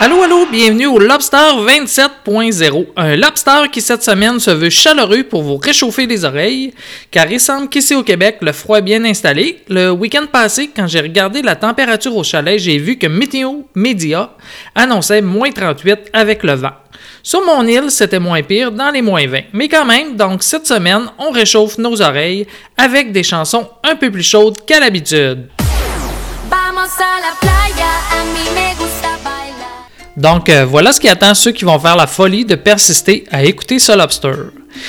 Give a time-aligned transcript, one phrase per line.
[0.00, 2.86] Allô, allô, bienvenue au Lobster 27.0.
[2.96, 6.72] Un lobster qui cette semaine se veut chaleureux pour vous réchauffer les oreilles,
[7.10, 9.60] car il semble qu'ici au Québec, le froid est bien installé.
[9.68, 14.30] Le week-end passé, quand j'ai regardé la température au chalet, j'ai vu que Météo Média
[14.76, 16.74] annonçait moins 38 avec le vent.
[17.24, 19.40] Sur mon île, c'était moins pire, dans les moins 20.
[19.52, 24.12] Mais quand même, donc cette semaine, on réchauffe nos oreilles avec des chansons un peu
[24.12, 25.48] plus chaudes qu'à l'habitude.
[30.18, 33.44] Donc euh, voilà ce qui attend ceux qui vont faire la folie de persister à
[33.44, 34.32] écouter ce lobster.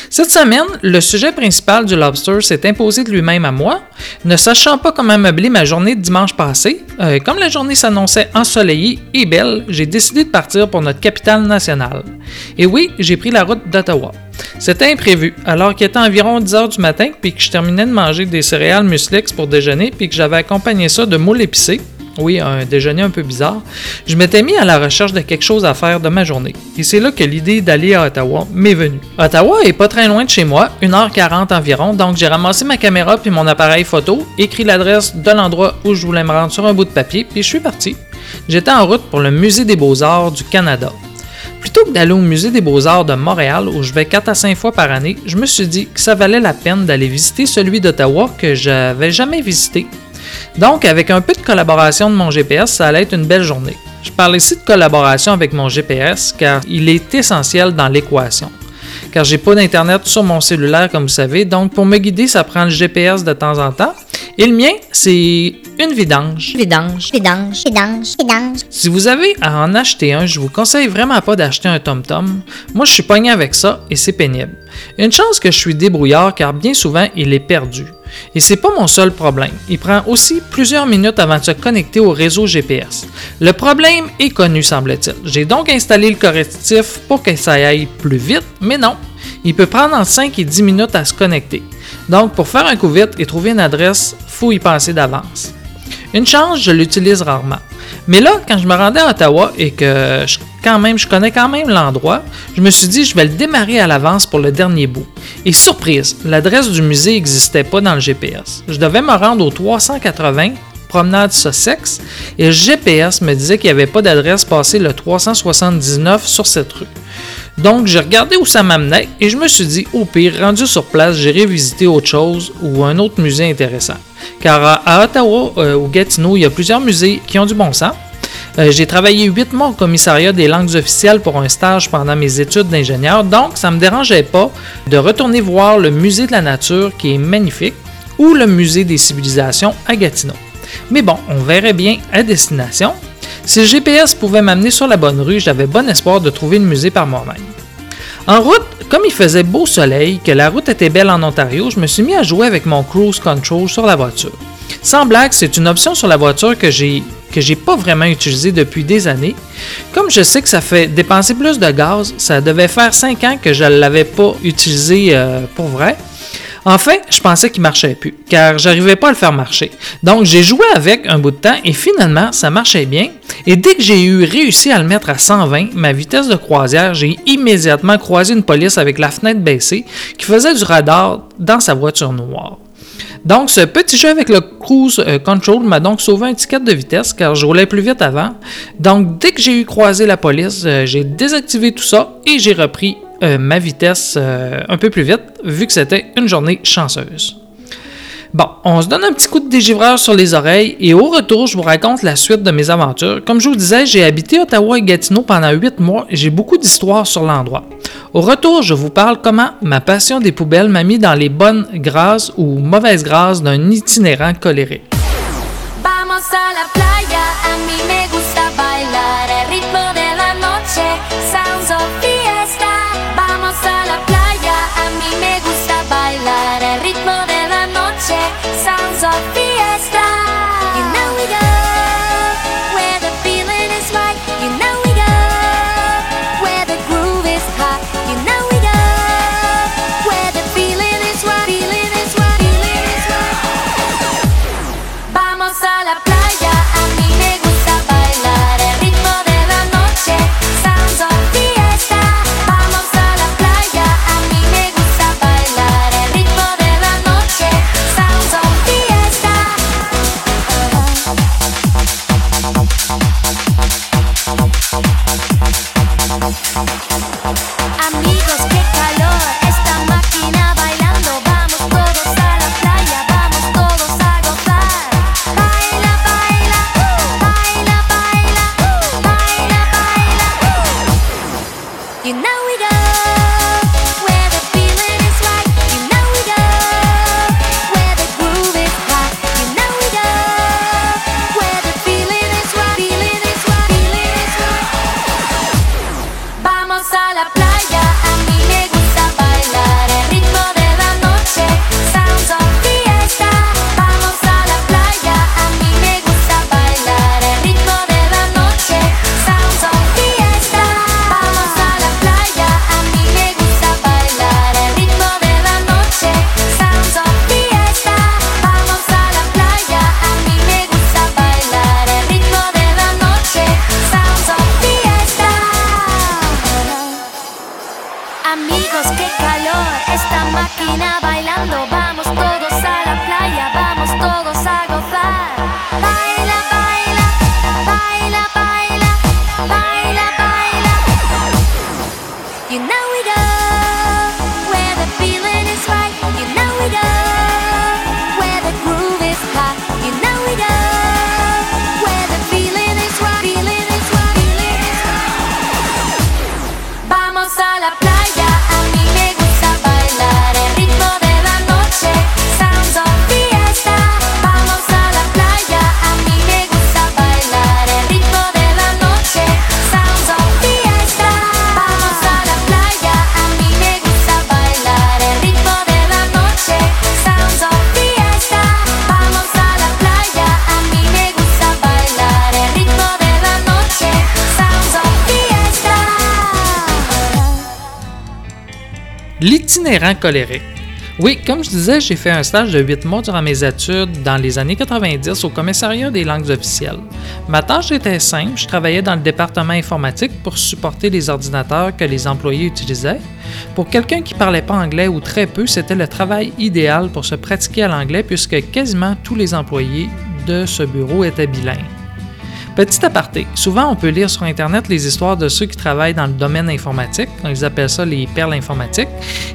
[0.10, 3.82] Cette semaine, le sujet principal du lobster s'est imposé de lui-même à moi,
[4.26, 6.82] ne sachant pas comment meubler ma journée de dimanche passé.
[7.00, 11.44] euh, comme la journée s'annonçait ensoleillée et belle, j'ai décidé de partir pour notre capitale
[11.44, 12.04] nationale.
[12.58, 14.12] Et oui, j'ai pris la route d'Ottawa.
[14.58, 17.92] C'était imprévu, alors qu'il était environ 10 heures du matin, puis que je terminais de
[17.92, 21.82] manger des céréales muslix pour déjeuner, puis que j'avais accompagné ça de moules épicées.
[22.20, 23.62] Oui, un déjeuner un peu bizarre.
[24.06, 26.54] Je m'étais mis à la recherche de quelque chose à faire de ma journée.
[26.78, 29.00] Et c'est là que l'idée d'aller à Ottawa m'est venue.
[29.18, 33.18] Ottawa est pas très loin de chez moi, 1h40 environ, donc j'ai ramassé ma caméra
[33.18, 36.74] puis mon appareil photo, écrit l'adresse de l'endroit où je voulais me rendre sur un
[36.74, 37.96] bout de papier, puis je suis parti.
[38.48, 40.92] J'étais en route pour le Musée des Beaux-Arts du Canada.
[41.62, 44.58] Plutôt que d'aller au Musée des Beaux-Arts de Montréal, où je vais 4 à 5
[44.58, 47.82] fois par année, je me suis dit que ça valait la peine d'aller visiter celui
[47.82, 49.88] d'Ottawa que j'avais jamais visité.
[50.60, 53.78] Donc, avec un peu de collaboration de mon GPS, ça allait être une belle journée.
[54.04, 58.52] Je parle ici de collaboration avec mon GPS car il est essentiel dans l'équation.
[59.14, 62.44] Car j'ai pas d'internet sur mon cellulaire comme vous savez, donc pour me guider, ça
[62.44, 63.94] prend le GPS de temps en temps.
[64.38, 66.54] Et le mien, c'est une vidange.
[66.58, 68.60] Vidange, vidange, vidange, vidange.
[68.70, 72.42] Si vous avez à en acheter un, je vous conseille vraiment pas d'acheter un TomTom.
[72.74, 74.56] Moi, je suis pogné avec ça et c'est pénible.
[74.98, 77.86] Une chance que je suis débrouillard car bien souvent, il est perdu.
[78.34, 79.52] Et c'est pas mon seul problème.
[79.70, 83.08] Il prend aussi plusieurs minutes avant de se connecter au réseau GPS.
[83.40, 85.16] Le problème est connu, semble-t-il.
[85.24, 88.96] J'ai donc installé le correctif pour que ça aille plus vite, mais non.
[89.44, 91.64] Il peut prendre entre 5 et 10 minutes à se connecter.
[92.08, 95.54] Donc, pour faire un coup vite et trouver une adresse, faut y penser d'avance.
[96.14, 97.60] Une chance, je l'utilise rarement.
[98.08, 101.32] Mais là, quand je me rendais à Ottawa et que je, quand même, je connais
[101.32, 102.24] quand même l'endroit,
[102.56, 105.08] je me suis dit je vais le démarrer à l'avance pour le dernier bout.
[105.46, 108.64] Et surprise, l'adresse du musée n'existait pas dans le GPS.
[108.68, 110.54] Je devais me rendre au 380
[110.90, 112.02] promenade Sussex
[112.38, 116.74] et le GPS me disait qu'il n'y avait pas d'adresse passée le 379 sur cette
[116.74, 116.88] rue.
[117.58, 120.86] Donc, j'ai regardé où ça m'amenait et je me suis dit, au pire, rendu sur
[120.86, 123.98] place, j'irai visiter autre chose ou un autre musée intéressant.
[124.42, 127.72] Car à, Ottawa euh, ou Gatineau, il y a plusieurs musées qui ont du bon
[127.72, 127.94] sens.
[128.58, 132.40] Euh, j'ai travaillé 8 mois au commissariat des langues officielles pour un stage pendant mes
[132.40, 134.52] études d'ingénieur, donc ça ne me dérangeait pas
[134.88, 137.76] de retourner voir le musée de la nature qui est magnifique
[138.18, 140.34] ou le musée des civilisations à Gatineau.
[140.92, 142.94] Mais bon, on verrait bien à destination.
[143.46, 146.66] Si le GPS pouvait m'amener sur la bonne rue, j'avais bon espoir de trouver le
[146.66, 147.42] musée par moi-même.
[148.28, 151.80] En route, comme il faisait beau soleil, que la route était belle en Ontario, je
[151.80, 154.38] me suis mis à jouer avec mon cruise control sur la voiture.
[154.84, 158.52] Sans blague, c'est une option sur la voiture que j'ai que j'ai pas vraiment utilisée
[158.52, 159.36] depuis des années.
[159.94, 163.38] Comme je sais que ça fait dépenser plus de gaz, ça devait faire 5 ans
[163.42, 165.98] que je ne l'avais pas utilisé euh, pour vrai.
[166.66, 169.72] En fait, je pensais qu'il marchait plus, car j'arrivais pas à le faire marcher.
[170.04, 173.08] Donc j'ai joué avec un bout de temps et finalement ça marchait bien.
[173.48, 176.94] Et dès que j'ai eu réussi à le mettre à 120, ma vitesse de croisière,
[176.94, 179.86] j'ai immédiatement croisé une police avec la fenêtre baissée
[180.18, 182.58] qui faisait du radar dans sa voiture noire.
[183.26, 186.72] Donc, ce petit jeu avec le cruise euh, control m'a donc sauvé un ticket de
[186.72, 188.36] vitesse car je roulais plus vite avant.
[188.80, 192.54] Donc, dès que j'ai eu croisé la police, euh, j'ai désactivé tout ça et j'ai
[192.54, 197.39] repris euh, ma vitesse un peu plus vite vu que c'était une journée chanceuse.
[198.32, 201.48] Bon, on se donne un petit coup de dégivreur sur les oreilles et au retour,
[201.48, 203.22] je vous raconte la suite de mes aventures.
[203.26, 206.58] Comme je vous disais, j'ai habité Ottawa et Gatineau pendant 8 mois et j'ai beaucoup
[206.58, 207.64] d'histoires sur l'endroit.
[208.14, 211.66] Au retour, je vous parle comment ma passion des poubelles m'a mis dans les bonnes
[211.74, 214.70] grâces ou mauvaises grâces d'un itinérant noche,
[282.50, 283.19] we go.
[390.02, 390.42] Colérique.
[391.00, 394.18] Oui, comme je disais, j'ai fait un stage de 8 mois durant mes études dans
[394.20, 396.80] les années 90 au commissariat des langues officielles.
[397.28, 401.84] Ma tâche était simple, je travaillais dans le département informatique pour supporter les ordinateurs que
[401.84, 403.00] les employés utilisaient.
[403.54, 407.14] Pour quelqu'un qui parlait pas anglais ou très peu, c'était le travail idéal pour se
[407.14, 409.88] pratiquer à l'anglais puisque quasiment tous les employés
[410.26, 411.79] de ce bureau étaient bilingues.
[412.60, 416.08] Petit aparté, souvent on peut lire sur Internet les histoires de ceux qui travaillent dans
[416.08, 418.90] le domaine informatique, ils appellent ça les perles informatiques.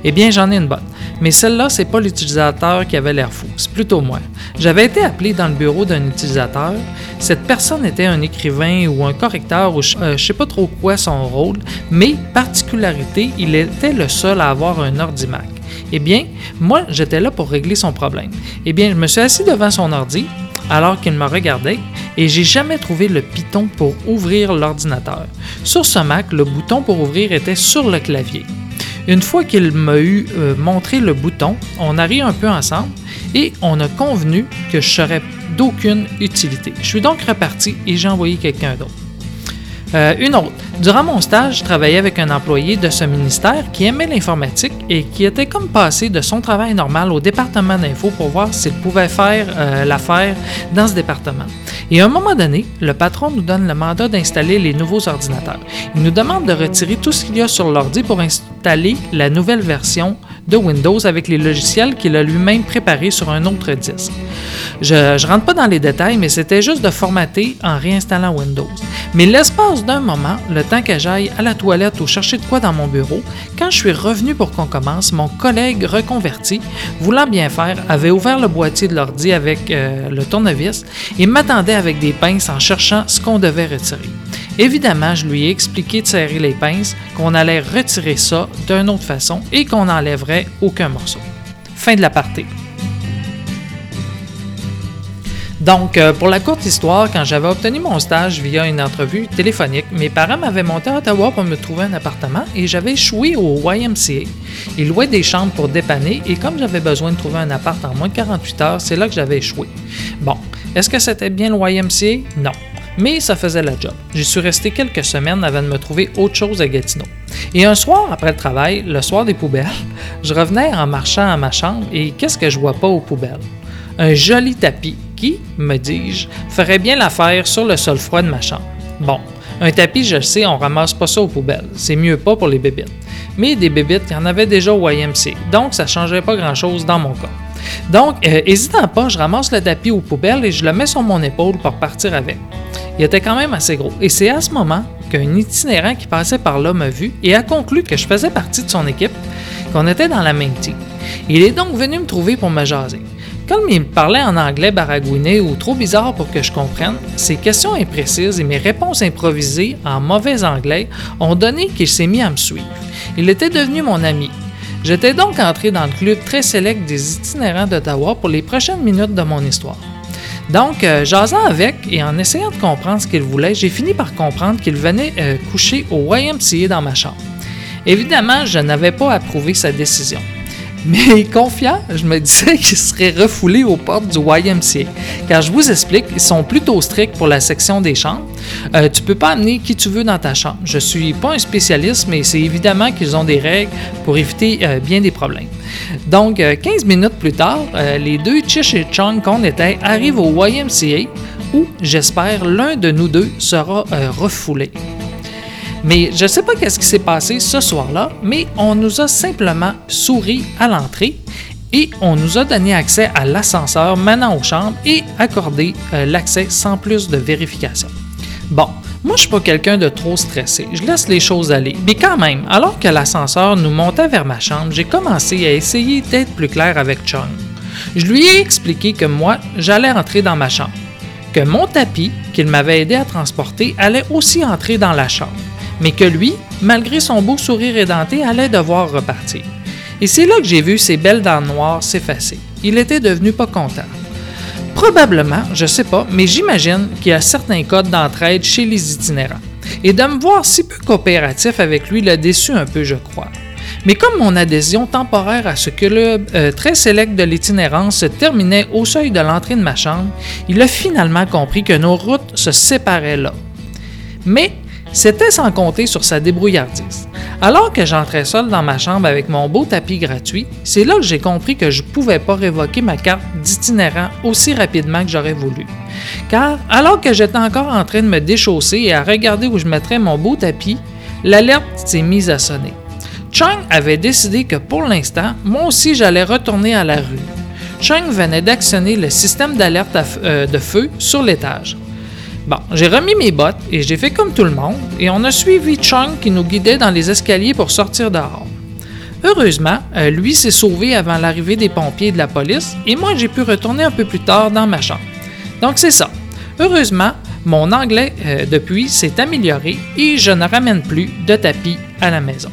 [0.05, 0.85] Eh bien, j'en ai une bonne.
[1.23, 4.19] Mais celle-là, c'est pas l'utilisateur qui avait l'air fou, c'est plutôt moi.
[4.59, 6.75] J'avais été appelé dans le bureau d'un utilisateur.
[7.19, 10.99] Cette personne était un écrivain ou un correcteur ou je, euh, sais pas trop quoi
[10.99, 11.57] son rôle,
[11.91, 15.49] mais particularité, il était le seul à avoir un ordi-Mac.
[15.93, 16.27] Eh bien,
[16.61, 18.31] moi, j'étais là pour régler son problème.
[18.67, 20.27] Eh bien, je me suis assis devant son ordi,
[20.71, 21.79] alors qu'il me regardait
[22.17, 25.27] et j'ai jamais trouvé le piton pour ouvrir l'ordinateur.
[25.65, 28.45] Sur ce Mac, le bouton pour ouvrir était sur le clavier.
[29.07, 32.89] Une fois qu'il m'a eu euh, montré le bouton, on a ri un peu ensemble
[33.35, 35.23] et on a convenu que je serais
[35.57, 36.73] d'aucune utilité.
[36.81, 39.04] Je suis donc reparti et j'ai envoyé quelqu'un d'autre.
[39.95, 40.51] Euh, une autre.
[40.81, 45.05] Durant mon stage, je travaillais avec un employé de ce ministère qui aimait l'informatique et
[45.05, 49.09] qui était comme passé de son travail normal au département d'info pour voir s'il pouvait
[49.09, 50.35] faire euh, l'affaire
[50.73, 51.45] dans ce département.
[51.91, 55.61] Et à un moment donné, le patron nous donne le mandat d'installer les nouveaux ordinateurs.
[55.95, 59.31] Il nous demande de retirer tout ce qu'il y a sur l'ordi pour installer la
[59.31, 64.13] nouvelle version de Windows avec les logiciels qu'il a lui-même préparés sur un autre disque.
[64.81, 68.69] Je ne rentre pas dans les détails, mais c'était juste de formater en réinstallant Windows.
[69.15, 72.61] Mais l'espace d'un moment, le temps que j'aille à la toilette ou chercher de quoi
[72.61, 73.23] dans mon bureau,
[73.59, 76.61] quand je suis revenu pour qu'on commence, mon collègue reconverti,
[77.01, 80.85] voulant bien faire, avait ouvert le boîtier de l'ordi avec euh, le tournevis
[81.19, 84.11] et m'attendait avec des pinces en cherchant ce qu'on devait retirer.
[84.59, 89.03] Évidemment, je lui ai expliqué de serrer les pinces, qu'on allait retirer ça d'une autre
[89.03, 91.21] façon et qu'on n'enlèverait aucun morceau.
[91.75, 92.47] Fin de la partie.
[95.65, 99.87] Donc, euh, pour la courte histoire, quand j'avais obtenu mon stage via une entrevue téléphonique,
[99.93, 103.59] mes parents m'avaient monté à Ottawa pour me trouver un appartement et j'avais échoué au
[103.73, 104.29] YMCA.
[104.77, 107.95] Ils louaient des chambres pour dépanner et comme j'avais besoin de trouver un appart en
[107.95, 109.67] moins de 48 heures, c'est là que j'avais échoué.
[110.21, 110.37] Bon,
[110.75, 112.29] est-ce que c'était bien le YMCA?
[112.37, 112.53] Non.
[112.97, 113.93] Mais ça faisait la job.
[114.15, 117.07] J'y suis resté quelques semaines avant de me trouver autre chose à Gatineau.
[117.53, 119.67] Et un soir, après le travail, le soir des poubelles,
[120.23, 123.41] je revenais en marchant à ma chambre et qu'est-ce que je vois pas aux poubelles?
[123.99, 128.41] Un joli tapis qui, me dis-je, ferait bien l'affaire sur le sol froid de ma
[128.41, 128.67] chambre.
[129.01, 129.21] Bon,
[129.61, 131.67] un tapis, je le sais, on ramasse pas ça aux poubelles.
[131.75, 132.93] C'est mieux pas pour les bébites.
[133.37, 136.87] Mais des bébites, il y en avait déjà au YMC, donc ça changeait pas grand-chose
[136.87, 137.31] dans mon cas.
[137.91, 141.03] Donc, euh, hésitant pas, je ramasse le tapis aux poubelles et je le mets sur
[141.03, 142.39] mon épaule pour partir avec.
[142.99, 143.93] Il était quand même assez gros.
[144.01, 147.43] Et c'est à ce moment qu'un itinérant qui passait par là m'a vu et a
[147.43, 149.13] conclu que je faisais partie de son équipe,
[149.73, 150.77] qu'on était dans la même team.
[151.29, 153.01] Il est donc venu me trouver pour me jaser.
[153.49, 157.37] Comme il me parlait en anglais baragouiné ou trop bizarre pour que je comprenne, ses
[157.37, 160.89] questions imprécises et mes réponses improvisées en mauvais anglais
[161.21, 162.65] ont donné qu'il s'est mis à me suivre.
[163.19, 164.31] Il était devenu mon ami.
[164.85, 169.15] J'étais donc entré dans le club très sélect des itinérants d'Ottawa pour les prochaines minutes
[169.15, 169.79] de mon histoire.
[170.51, 174.15] Donc, euh, jasant avec et en essayant de comprendre ce qu'il voulait, j'ai fini par
[174.15, 177.17] comprendre qu'il venait euh, coucher au YMCA dans ma chambre.
[177.87, 180.21] Évidemment, je n'avais pas approuvé sa décision.
[180.87, 184.91] Mais confiant, je me disais qu'il serait refoulé aux portes du YMCA.
[185.29, 188.27] Car je vous explique, ils sont plutôt stricts pour la section des chambres.
[188.75, 190.59] Euh, tu peux pas amener qui tu veux dans ta chambre.
[190.65, 193.71] Je suis pas un spécialiste, mais c'est évidemment qu'ils ont des règles
[194.05, 195.49] pour éviter euh, bien des problèmes.
[196.07, 200.19] Donc, euh, 15 minutes plus tard, euh, les deux Chish et Chong qu'on était arrivent
[200.19, 201.09] au YMCA
[201.55, 204.71] où, j'espère, l'un de nous deux sera euh, refoulé.
[205.85, 209.07] Mais je ne sais pas qu'est-ce qui s'est passé ce soir-là, mais on nous a
[209.07, 211.19] simplement souri à l'entrée
[211.75, 216.47] et on nous a donné accès à l'ascenseur menant aux chambres et accordé euh, l'accès
[216.49, 217.89] sans plus de vérification.
[218.51, 218.69] Bon,
[219.03, 221.77] moi je suis pas quelqu'un de trop stressé, je laisse les choses aller.
[221.87, 226.01] Mais quand même, alors que l'ascenseur nous montait vers ma chambre, j'ai commencé à essayer
[226.01, 227.29] d'être plus clair avec Chung.
[227.95, 230.73] Je lui ai expliqué que moi, j'allais entrer dans ma chambre,
[231.35, 235.33] que mon tapis, qu'il m'avait aidé à transporter, allait aussi entrer dans la chambre,
[235.81, 239.43] mais que lui, malgré son beau sourire édenté, allait devoir repartir.
[240.01, 242.39] Et c'est là que j'ai vu ses belles dents noires s'effacer.
[242.63, 243.85] Il était devenu pas content.
[244.75, 249.41] Probablement, je sais pas, mais j'imagine qu'il y a certains codes d'entraide chez les itinérants.
[249.83, 253.29] Et de me voir si peu coopératif avec lui l'a déçu un peu, je crois.
[253.87, 258.67] Mais comme mon adhésion temporaire à ce club euh, très sélect de l'itinérance se terminait
[258.73, 260.11] au seuil de l'entrée de ma chambre,
[260.49, 263.35] il a finalement compris que nos routes se séparaient là.
[264.25, 264.53] Mais
[264.95, 267.09] c'était sans compter sur sa débrouillardise.
[267.43, 271.03] Alors que j'entrais seul dans ma chambre avec mon beau tapis gratuit, c'est là que
[271.03, 275.33] j'ai compris que je ne pouvais pas révoquer ma carte d'itinérant aussi rapidement que j'aurais
[275.33, 275.67] voulu.
[276.31, 279.67] Car alors que j'étais encore en train de me déchausser et à regarder où je
[279.67, 280.79] mettrais mon beau tapis,
[281.25, 282.73] l'alerte s'est mise à sonner.
[283.33, 287.19] Chung avait décidé que pour l'instant, moi aussi j'allais retourner à la rue.
[287.81, 291.77] Chung venait d'actionner le système d'alerte euh, de feu sur l'étage.
[292.47, 295.31] Bon, j'ai remis mes bottes et j'ai fait comme tout le monde et on a
[295.31, 298.47] suivi Chung qui nous guidait dans les escaliers pour sortir dehors.
[299.23, 303.29] Heureusement, euh, lui s'est sauvé avant l'arrivée des pompiers de la police et moi j'ai
[303.29, 305.01] pu retourner un peu plus tard dans ma chambre.
[305.63, 306.11] Donc c'est ça.
[306.61, 307.13] Heureusement,
[307.47, 312.21] mon anglais euh, depuis s'est amélioré et je ne ramène plus de tapis à la
[312.21, 312.51] maison.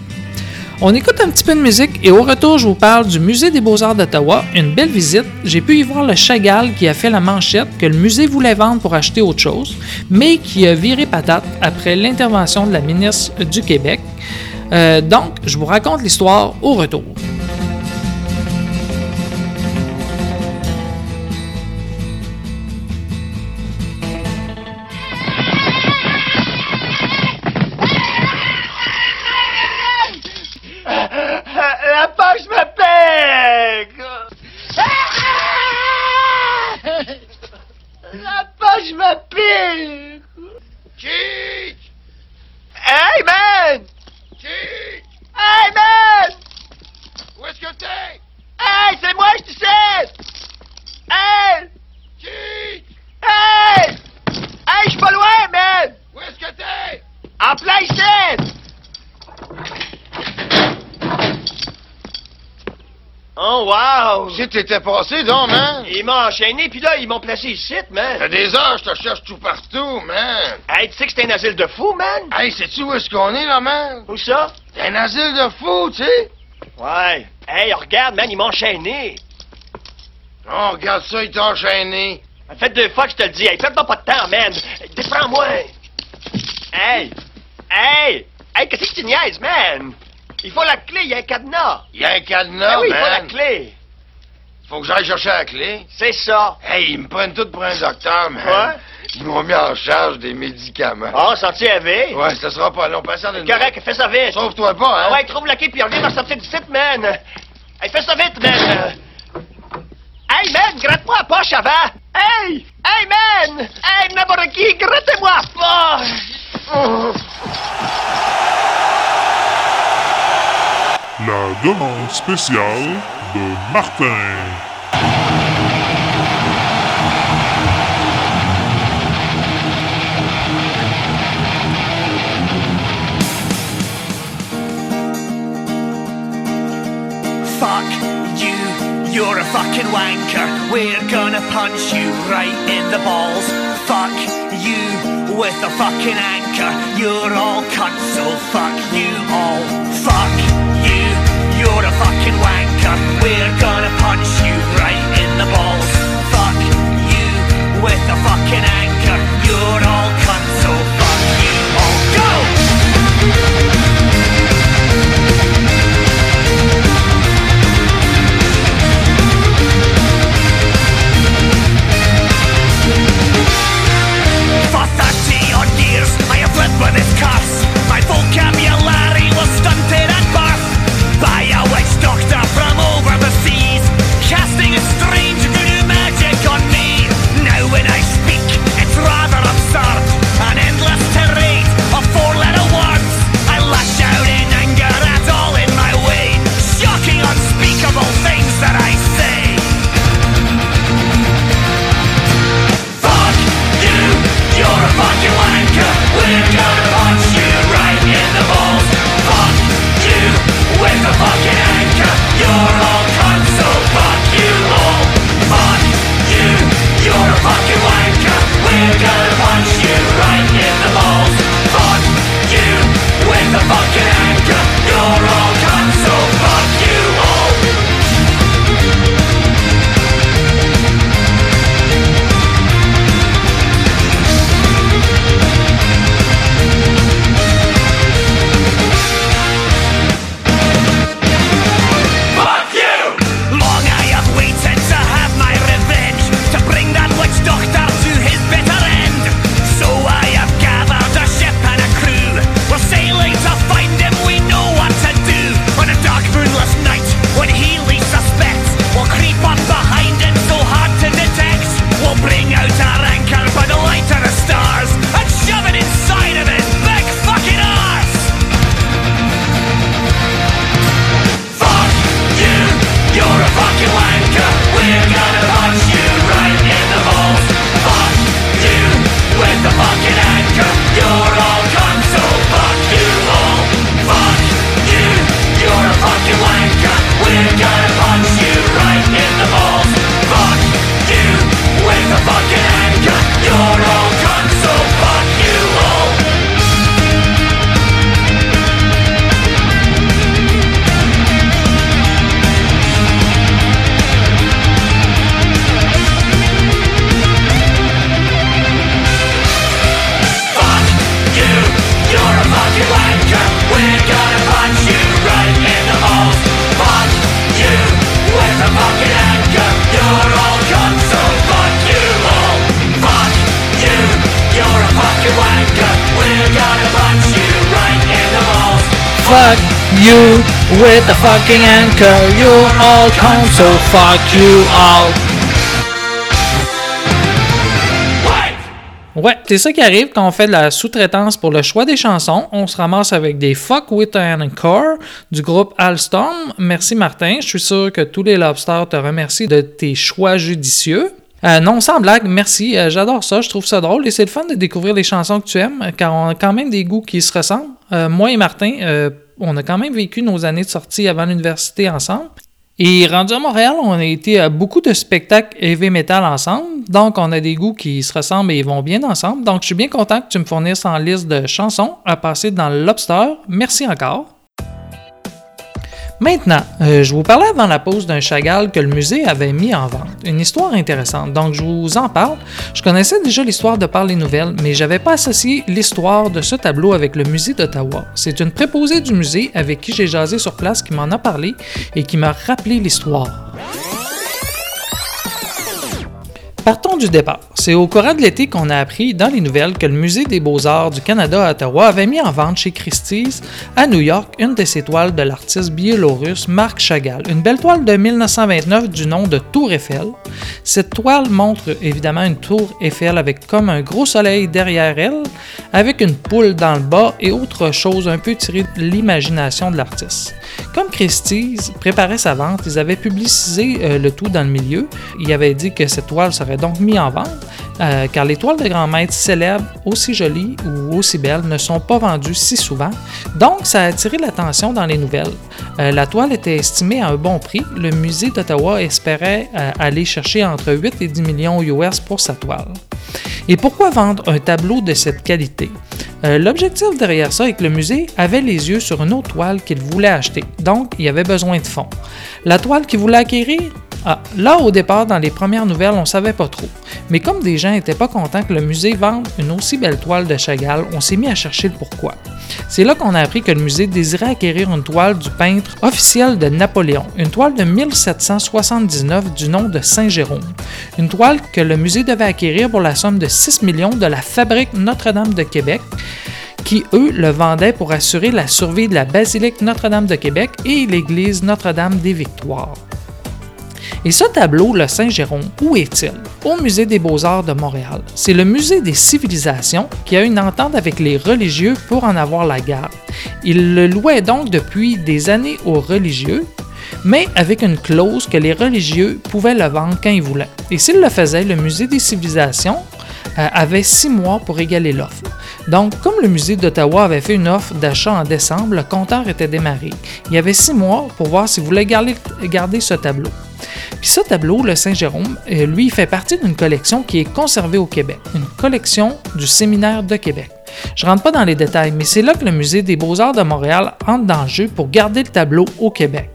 [0.83, 3.51] On écoute un petit peu de musique et au retour, je vous parle du Musée
[3.51, 4.43] des Beaux-Arts d'Ottawa.
[4.55, 5.25] Une belle visite.
[5.43, 8.55] J'ai pu y voir le Chagall qui a fait la manchette que le musée voulait
[8.55, 9.77] vendre pour acheter autre chose,
[10.09, 13.99] mais qui a viré patate après l'intervention de la ministre du Québec.
[14.71, 17.03] Euh, donc, je vous raconte l'histoire au retour.
[64.51, 65.85] T'étais passé, donc, man.
[65.89, 68.17] Ils m'ont enchaîné, puis là, ils m'ont placé ici, man.
[68.19, 70.59] T'as des heures, je te cherche tout partout, man.
[70.69, 72.23] Hey, tu sais que c'est un asile de fous, man?
[72.37, 74.05] Hey, sais-tu où est-ce qu'on est, là, man?
[74.07, 74.53] Où ça?
[74.75, 76.31] C'est un asile de fous, tu sais.
[76.77, 77.25] Ouais.
[77.47, 79.15] Hey, regarde, man, ils m'ont enchaîné.
[80.51, 82.21] Oh, regarde ça, il t'a enchaîné.
[82.49, 83.45] Ça fait deux fois que je te le dis.
[83.47, 84.53] Hey, perds-toi pas de temps, man.
[84.95, 85.45] Déprends-moi.
[86.73, 87.11] Hey!
[87.69, 88.25] Hey!
[88.55, 89.93] Hey, qu'est-ce que tu niaises, man?
[90.43, 91.83] Il faut la clé, il y a un cadenas.
[91.93, 93.27] Il y a un Ah cadenas, oui, il faut la man.
[93.27, 93.73] clé.
[94.71, 95.85] Faut que j'aille chercher la clé.
[95.89, 96.55] C'est ça.
[96.65, 98.47] Hey, ils me prennent tout pour un docteur, man.
[98.47, 98.77] Ouais?
[99.15, 101.11] Ils m'ont mis en charge des médicaments.
[101.13, 102.15] Oh, senti avec.
[102.15, 103.01] Ouais, ça sera pas long.
[103.01, 104.31] Passe en une Correct, fais ça vite.
[104.31, 105.07] Sauve-toi pas, hein.
[105.09, 107.03] Ah ouais, trouve la clé, puis reviens me sortir du site, man.
[107.81, 108.95] Hey, fais ça vite, man.
[110.31, 111.91] Hey, man, gratte-moi la poche avant.
[112.15, 112.65] Hey!
[112.85, 113.67] Hey, man!
[113.83, 116.07] Hey, n'importe qui, grattez-moi la poche.
[121.27, 123.01] La demande spéciale
[123.33, 124.37] de Martin.
[137.59, 137.85] Fuck
[138.41, 140.71] you, you're a fucking wanker.
[140.71, 143.45] We're gonna punch you right in the balls.
[143.87, 144.15] Fuck
[144.65, 146.71] you with a fucking anchor.
[146.99, 149.61] You're all cunts, so fuck you all.
[150.03, 150.50] Fuck
[153.21, 155.89] We're gonna punch you right in the balls.
[156.33, 156.57] Fuck
[157.13, 157.21] you
[157.85, 159.19] with a fucking anchor.
[159.45, 161.97] You're all cunts, so fuck you all.
[162.17, 162.29] Go!
[174.73, 177.40] For 30 odd years I have lived with this curse
[330.01, 330.41] you
[330.81, 332.17] with the fucking anchor.
[332.39, 335.11] You all come, so fuck you all.
[339.13, 341.97] Ouais, c'est ça qui arrive quand on fait de la sous-traitance pour le choix des
[341.97, 342.47] chansons.
[342.53, 344.97] On se ramasse avec des Fuck with an Encore
[345.31, 346.53] du groupe Alstom.
[346.57, 351.11] Merci Martin, je suis sûr que tous les lobsters te remercient de tes choix judicieux.
[351.43, 352.77] Euh, non, sans blague, merci.
[352.77, 355.41] Euh, J'adore ça, je trouve ça drôle et c'est le fun de découvrir les chansons
[355.41, 357.73] que tu aimes car on a quand même des goûts qui se ressemblent.
[357.91, 361.25] Euh, moi et Martin, euh, on a quand même vécu nos années de sortie avant
[361.25, 362.29] l'université ensemble.
[362.77, 366.83] Et rendu à Montréal, on a été à beaucoup de spectacles heavy metal ensemble.
[366.87, 369.43] Donc, on a des goûts qui se ressemblent et vont bien ensemble.
[369.43, 372.49] Donc, je suis bien content que tu me fournisses en liste de chansons à passer
[372.49, 373.35] dans le Lobster.
[373.47, 374.30] Merci encore.
[376.21, 379.73] Maintenant, euh, je vous parlais avant la pause d'un Chagall que le musée avait mis
[379.73, 380.07] en vente.
[380.23, 382.37] Une histoire intéressante, donc je vous en parle.
[382.75, 386.55] Je connaissais déjà l'histoire de par les nouvelles, mais j'avais pas associé l'histoire de ce
[386.55, 388.05] tableau avec le musée d'Ottawa.
[388.13, 391.55] C'est une préposée du musée avec qui j'ai jasé sur place qui m'en a parlé
[391.95, 393.51] et qui m'a rappelé l'histoire.
[396.63, 397.39] Partons du départ.
[397.55, 400.39] C'est au courant de l'été qu'on a appris dans les nouvelles que le Musée des
[400.39, 403.41] beaux-arts du Canada à Ottawa avait mis en vente chez Christie's
[403.75, 407.83] à New York une de ses toiles de l'artiste biélorusse Marc Chagall, une belle toile
[407.83, 410.07] de 1929 du nom de Tour Eiffel.
[410.63, 415.23] Cette toile montre évidemment une tour Eiffel avec comme un gros soleil derrière elle,
[415.73, 419.77] avec une poule dans le bas et autre chose un peu tirée de l'imagination de
[419.77, 420.35] l'artiste.
[420.73, 424.87] Comme Christie's préparait sa vente, ils avaient publicisé euh, le tout dans le milieu.
[425.19, 427.29] Ils avaient dit que cette toile serait donc mise en vente,
[427.81, 431.79] euh, car les toiles de grand maître célèbres, aussi jolies ou aussi belles, ne sont
[431.79, 432.91] pas vendues si souvent.
[433.35, 435.33] Donc, ça a attiré l'attention dans les nouvelles.
[435.79, 437.63] Euh, la toile était estimée à un bon prix.
[437.75, 442.33] Le musée d'Ottawa espérait euh, aller chercher entre 8 et 10 millions US pour sa
[442.33, 442.67] toile.
[443.47, 445.69] Et pourquoi vendre un tableau de cette qualité?
[446.23, 449.81] L'objectif derrière ça est que le musée avait les yeux sur une autre toile qu'il
[449.81, 451.87] voulait acheter, donc il avait besoin de fonds.
[452.45, 453.71] La toile qu'il voulait acquérir?
[454.03, 456.67] Ah, là, au départ, dans les premières nouvelles, on savait pas trop.
[457.11, 460.25] Mais comme des gens n'étaient pas contents que le musée vende une aussi belle toile
[460.25, 462.15] de Chagall, on s'est mis à chercher le pourquoi.
[462.67, 466.39] C'est là qu'on a appris que le musée désirait acquérir une toile du peintre officiel
[466.39, 470.41] de Napoléon, une toile de 1779 du nom de Saint-Jérôme.
[470.97, 474.21] Une toile que le musée devait acquérir pour la somme de 6 millions de la
[474.21, 475.81] fabrique Notre-Dame de Québec,
[476.63, 480.87] qui, eux, le vendaient pour assurer la survie de la basilique Notre-Dame de Québec et
[480.87, 482.73] l'église Notre-Dame des Victoires.
[484.05, 486.13] Et ce tableau, le Saint-Jérôme, où est-il?
[486.43, 488.01] Au Musée des Beaux-Arts de Montréal.
[488.15, 492.45] C'est le Musée des civilisations qui a une entente avec les religieux pour en avoir
[492.45, 492.91] la garde.
[493.43, 496.45] Il le louait donc depuis des années aux religieux,
[497.05, 500.49] mais avec une clause que les religieux pouvaient le vendre quand ils voulaient.
[500.69, 502.77] Et s'ils le faisaient, le Musée des civilisations
[503.37, 505.23] euh, avait six mois pour égaler l'offre.
[505.67, 509.47] Donc, comme le musée d'Ottawa avait fait une offre d'achat en décembre, le compteur était
[509.47, 509.91] démarré.
[510.27, 513.29] Il y avait six mois pour voir s'il voulait garder, garder ce tableau.
[513.99, 517.85] Puis ce tableau, le Saint-Jérôme, euh, lui, fait partie d'une collection qui est conservée au
[517.85, 520.49] Québec, une collection du Séminaire de Québec.
[520.95, 523.41] Je rentre pas dans les détails, mais c'est là que le Musée des Beaux-Arts de
[523.41, 526.29] Montréal entre dans le jeu pour garder le tableau au Québec.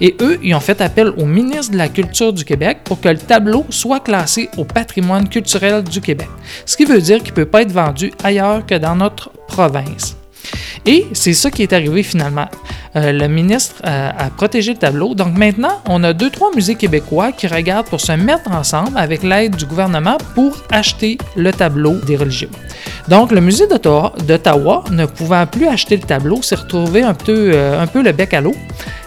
[0.00, 3.08] Et eux, ils ont fait appel au ministre de la Culture du Québec pour que
[3.08, 6.28] le tableau soit classé au patrimoine culturel du Québec.
[6.66, 10.19] Ce qui veut dire qu'il ne peut pas être vendu ailleurs que dans notre province.
[10.86, 12.48] Et c'est ça qui est arrivé finalement.
[12.96, 15.14] Euh, le ministre euh, a protégé le tableau.
[15.14, 19.22] Donc maintenant, on a deux, trois musées québécois qui regardent pour se mettre ensemble avec
[19.22, 22.50] l'aide du gouvernement pour acheter le tableau des religieux.
[23.08, 27.86] Donc le musée d'Ottawa, ne pouvant plus acheter le tableau, s'est retrouvé un peu, euh,
[27.94, 28.54] le bec à l'eau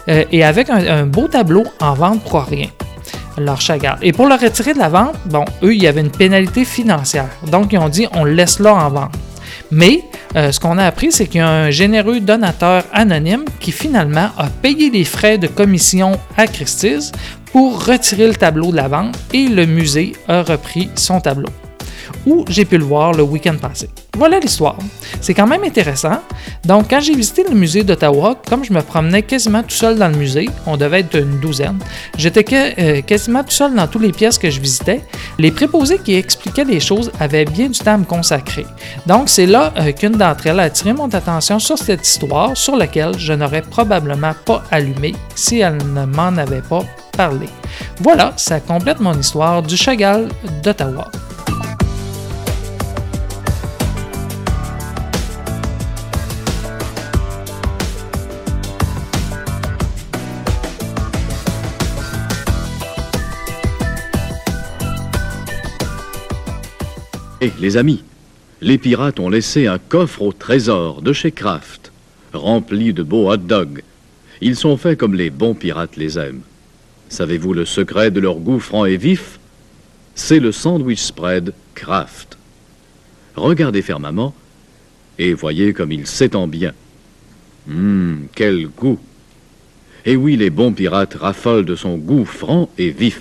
[0.06, 2.68] et avec un, beau tableau en vente pour rien
[3.38, 3.96] leur Chagall.
[4.02, 7.28] Et pour le retirer de la vente, bon, eux, il y avait une pénalité financière.
[7.50, 9.12] Donc, ils ont dit, on le laisse là en vente.
[9.70, 10.02] Mais
[10.36, 14.28] euh, ce qu'on a appris, c'est qu'il y a un généreux donateur anonyme qui finalement
[14.36, 17.12] a payé les frais de commission à Christie's
[17.52, 21.48] pour retirer le tableau de la vente et le musée a repris son tableau.
[22.26, 23.88] Où j'ai pu le voir le week-end passé.
[24.16, 24.78] Voilà l'histoire.
[25.20, 26.20] C'est quand même intéressant.
[26.64, 30.08] Donc, quand j'ai visité le musée d'Ottawa, comme je me promenais quasiment tout seul dans
[30.08, 31.78] le musée, on devait être une douzaine,
[32.16, 32.44] j'étais
[32.78, 35.02] euh, quasiment tout seul dans toutes les pièces que je visitais.
[35.38, 38.66] Les préposés qui expliquaient les choses avaient bien du temps à me consacrer.
[39.06, 42.76] Donc, c'est là euh, qu'une d'entre elles a attiré mon attention sur cette histoire sur
[42.76, 46.84] laquelle je n'aurais probablement pas allumé si elle ne m'en avait pas
[47.16, 47.48] parlé.
[48.00, 50.28] Voilà, ça complète mon histoire du Chagall
[50.62, 51.10] d'Ottawa.
[67.44, 68.02] Eh, les amis,
[68.62, 71.92] les pirates ont laissé un coffre au trésor de chez Kraft.
[72.32, 73.82] remplis de beaux hot dogs.
[74.40, 76.40] Ils sont faits comme les bons pirates les aiment.
[77.10, 79.38] Savez-vous le secret de leur goût franc et vif?
[80.14, 82.38] C'est le sandwich spread Kraft.
[83.36, 84.34] Regardez fermement
[85.18, 86.72] et voyez comme il s'étend bien.
[87.68, 88.98] Hum, quel goût
[90.06, 93.20] Et oui, les bons pirates raffolent de son goût franc et vif.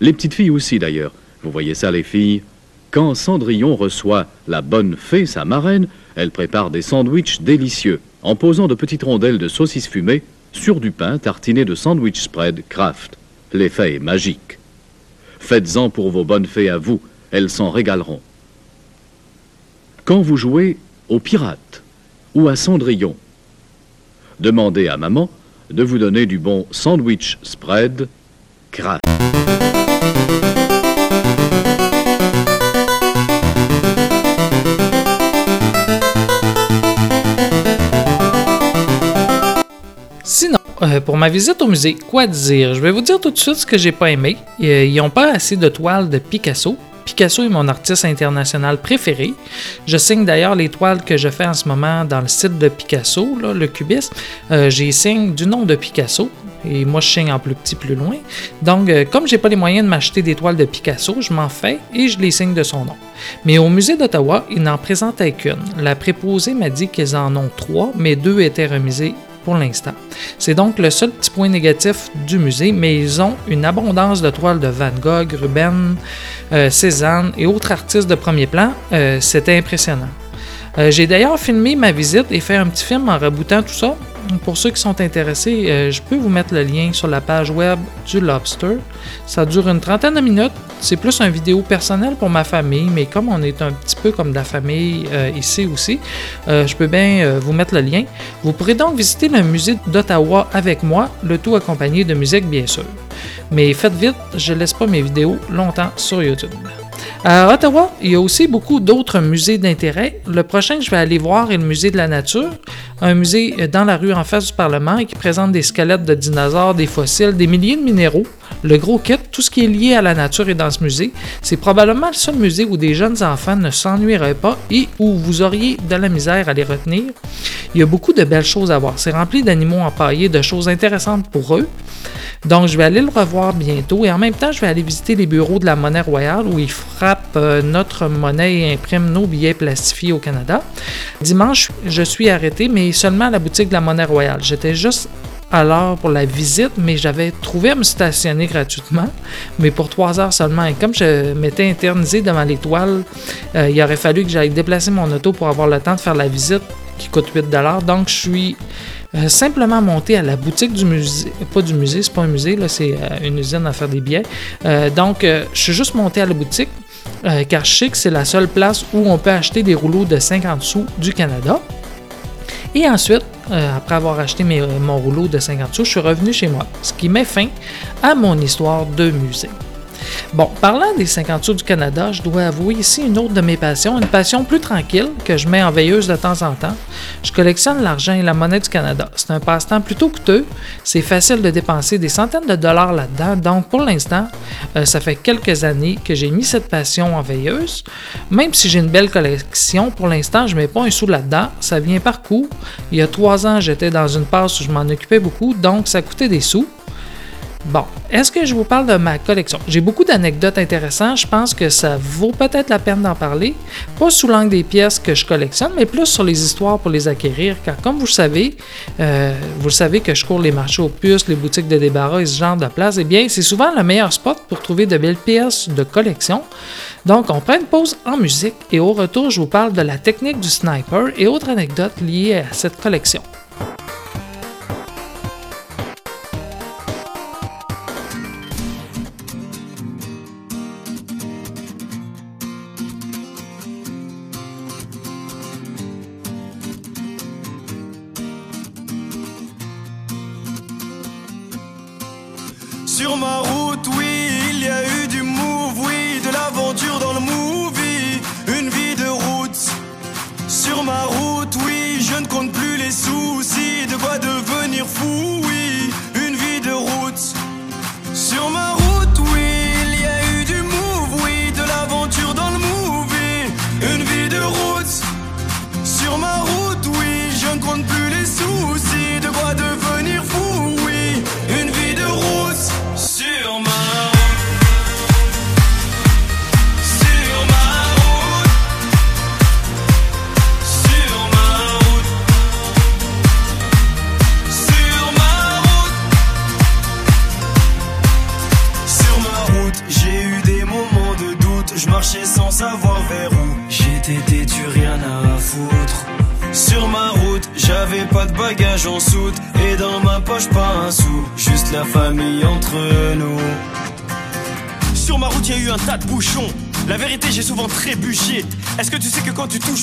[0.00, 1.12] Les petites filles aussi d'ailleurs.
[1.42, 2.42] Vous voyez ça les filles?
[2.90, 8.66] Quand Cendrillon reçoit la bonne fée, sa marraine, elle prépare des sandwichs délicieux en posant
[8.66, 10.22] de petites rondelles de saucisses fumées
[10.52, 13.18] sur du pain tartiné de sandwich spread Kraft.
[13.52, 14.58] L'effet est magique.
[15.38, 18.20] Faites-en pour vos bonnes fées à vous, elles s'en régaleront.
[20.04, 20.78] Quand vous jouez
[21.10, 21.82] aux pirates
[22.34, 23.14] ou à Cendrillon,
[24.40, 25.28] demandez à maman
[25.70, 28.08] de vous donner du bon sandwich spread
[28.70, 29.02] Kraft.
[40.82, 42.74] Euh, pour ma visite au musée, quoi dire?
[42.74, 44.36] Je vais vous dire tout de suite ce que j'ai pas aimé.
[44.62, 46.76] Euh, Ils n'ont pas assez de toiles de Picasso.
[47.04, 49.32] Picasso est mon artiste international préféré.
[49.86, 52.68] Je signe d'ailleurs les toiles que je fais en ce moment dans le site de
[52.68, 54.14] Picasso, le cubisme.
[54.50, 56.30] Euh, J'y signe du nom de Picasso.
[56.68, 58.16] Et moi, je signe en plus petit, plus loin.
[58.62, 61.48] Donc, euh, comme j'ai pas les moyens de m'acheter des toiles de Picasso, je m'en
[61.48, 62.96] fais et je les signe de son nom.
[63.44, 65.56] Mais au musée d'Ottawa, il n'en présentait qu'une.
[65.78, 69.14] La préposée m'a dit qu'ils en ont trois, mais deux étaient remisées
[69.56, 69.94] l'instant.
[70.38, 74.30] C'est donc le seul petit point négatif du musée, mais ils ont une abondance de
[74.30, 75.96] toiles de Van Gogh, Ruben,
[76.52, 78.72] euh, Cézanne et autres artistes de premier plan.
[78.92, 80.08] Euh, C'était impressionnant.
[80.78, 83.96] Euh, J'ai d'ailleurs filmé ma visite et fait un petit film en rebootant tout ça.
[84.44, 87.50] Pour ceux qui sont intéressés, euh, je peux vous mettre le lien sur la page
[87.50, 88.76] web du Lobster.
[89.26, 90.52] Ça dure une trentaine de minutes.
[90.80, 94.12] C'est plus une vidéo personnelle pour ma famille, mais comme on est un petit peu
[94.12, 95.98] comme de la famille euh, ici aussi,
[96.46, 98.04] euh, je peux bien vous mettre le lien.
[98.42, 102.66] Vous pourrez donc visiter le musée d'Ottawa avec moi, le tout accompagné de musique bien
[102.66, 102.84] sûr.
[103.50, 106.50] Mais faites vite, je laisse pas mes vidéos longtemps sur YouTube.
[107.24, 110.20] À Ottawa, il y a aussi beaucoup d'autres musées d'intérêt.
[110.26, 112.50] Le prochain que je vais aller voir est le musée de la nature,
[113.00, 116.04] un musée euh, dans la rue en face du Parlement et qui présente des squelettes
[116.04, 118.26] de dinosaures, des fossiles, des milliers de minéraux.
[118.62, 121.12] Le gros kit, tout ce qui est lié à la nature est dans ce musée.
[121.42, 125.42] C'est probablement le seul musée où des jeunes enfants ne s'ennuieraient pas et où vous
[125.42, 127.04] auriez de la misère à les retenir.
[127.74, 128.94] Il y a beaucoup de belles choses à voir.
[128.96, 131.68] C'est rempli d'animaux empaillés, de choses intéressantes pour eux.
[132.44, 135.16] Donc, je vais aller le revoir bientôt et en même temps, je vais aller visiter
[135.16, 139.26] les bureaux de la monnaie royale où ils frappent euh, notre monnaie et impriment nos
[139.26, 140.62] billets plastifiés au Canada.
[141.20, 144.40] Dimanche, je suis arrêté, mais seulement à la boutique de la monnaie royale.
[144.42, 145.08] J'étais juste
[145.50, 149.08] à l'heure pour la visite, mais j'avais trouvé à me stationner gratuitement,
[149.58, 150.64] mais pour trois heures seulement.
[150.64, 153.02] Et comme je m'étais internisé devant l'étoile,
[153.54, 156.14] euh, il aurait fallu que j'aille déplacer mon auto pour avoir le temps de faire
[156.14, 156.62] la visite
[156.98, 157.46] qui coûte 8
[157.86, 158.56] Donc, je suis
[159.14, 162.56] euh, simplement monté à la boutique du musée, pas du musée, c'est pas un musée,
[162.56, 164.24] là, c'est euh, une usine à faire des billets.
[164.94, 166.68] Donc, je suis juste monté à la boutique
[167.48, 170.18] car je sais que c'est la seule place où on peut acheter des rouleaux de
[170.18, 171.60] 50 sous du Canada.
[172.74, 176.32] Et ensuite, euh, après avoir acheté mes- mon rouleau de 50 sous, je suis revenu
[176.32, 177.48] chez moi, ce qui met fin
[178.02, 179.50] à mon histoire de musée.
[180.34, 183.56] Bon, parlant des 50 sous du Canada, je dois avouer ici une autre de mes
[183.56, 186.76] passions, une passion plus tranquille que je mets en veilleuse de temps en temps.
[187.22, 189.10] Je collectionne l'argent et la monnaie du Canada.
[189.16, 190.44] C'est un passe-temps plutôt coûteux.
[190.84, 193.36] C'est facile de dépenser des centaines de dollars là-dedans.
[193.36, 194.28] Donc, pour l'instant,
[194.76, 197.82] euh, ça fait quelques années que j'ai mis cette passion en veilleuse.
[198.30, 201.48] Même si j'ai une belle collection, pour l'instant, je mets pas un sou là-dedans.
[201.60, 202.50] Ça vient par coup.
[202.92, 205.88] Il y a trois ans, j'étais dans une passe où je m'en occupais beaucoup, donc
[205.88, 206.68] ça coûtait des sous.
[207.66, 209.58] Bon, est-ce que je vous parle de ma collection?
[209.66, 213.54] J'ai beaucoup d'anecdotes intéressantes, je pense que ça vaut peut-être la peine d'en parler.
[213.98, 217.08] Pas sous l'angle des pièces que je collectionne, mais plus sur les histoires pour les
[217.08, 218.56] acquérir, car comme vous le savez,
[219.00, 222.26] euh, vous savez que je cours les marchés aux puces, les boutiques de débarras et
[222.26, 225.16] ce genre de place, eh bien, c'est souvent le meilleur spot pour trouver de belles
[225.16, 226.42] pièces de collection.
[227.04, 229.98] Donc, on prend une pause en musique et au retour, je vous parle de la
[229.98, 233.20] technique du sniper et autres anecdotes liées à cette collection.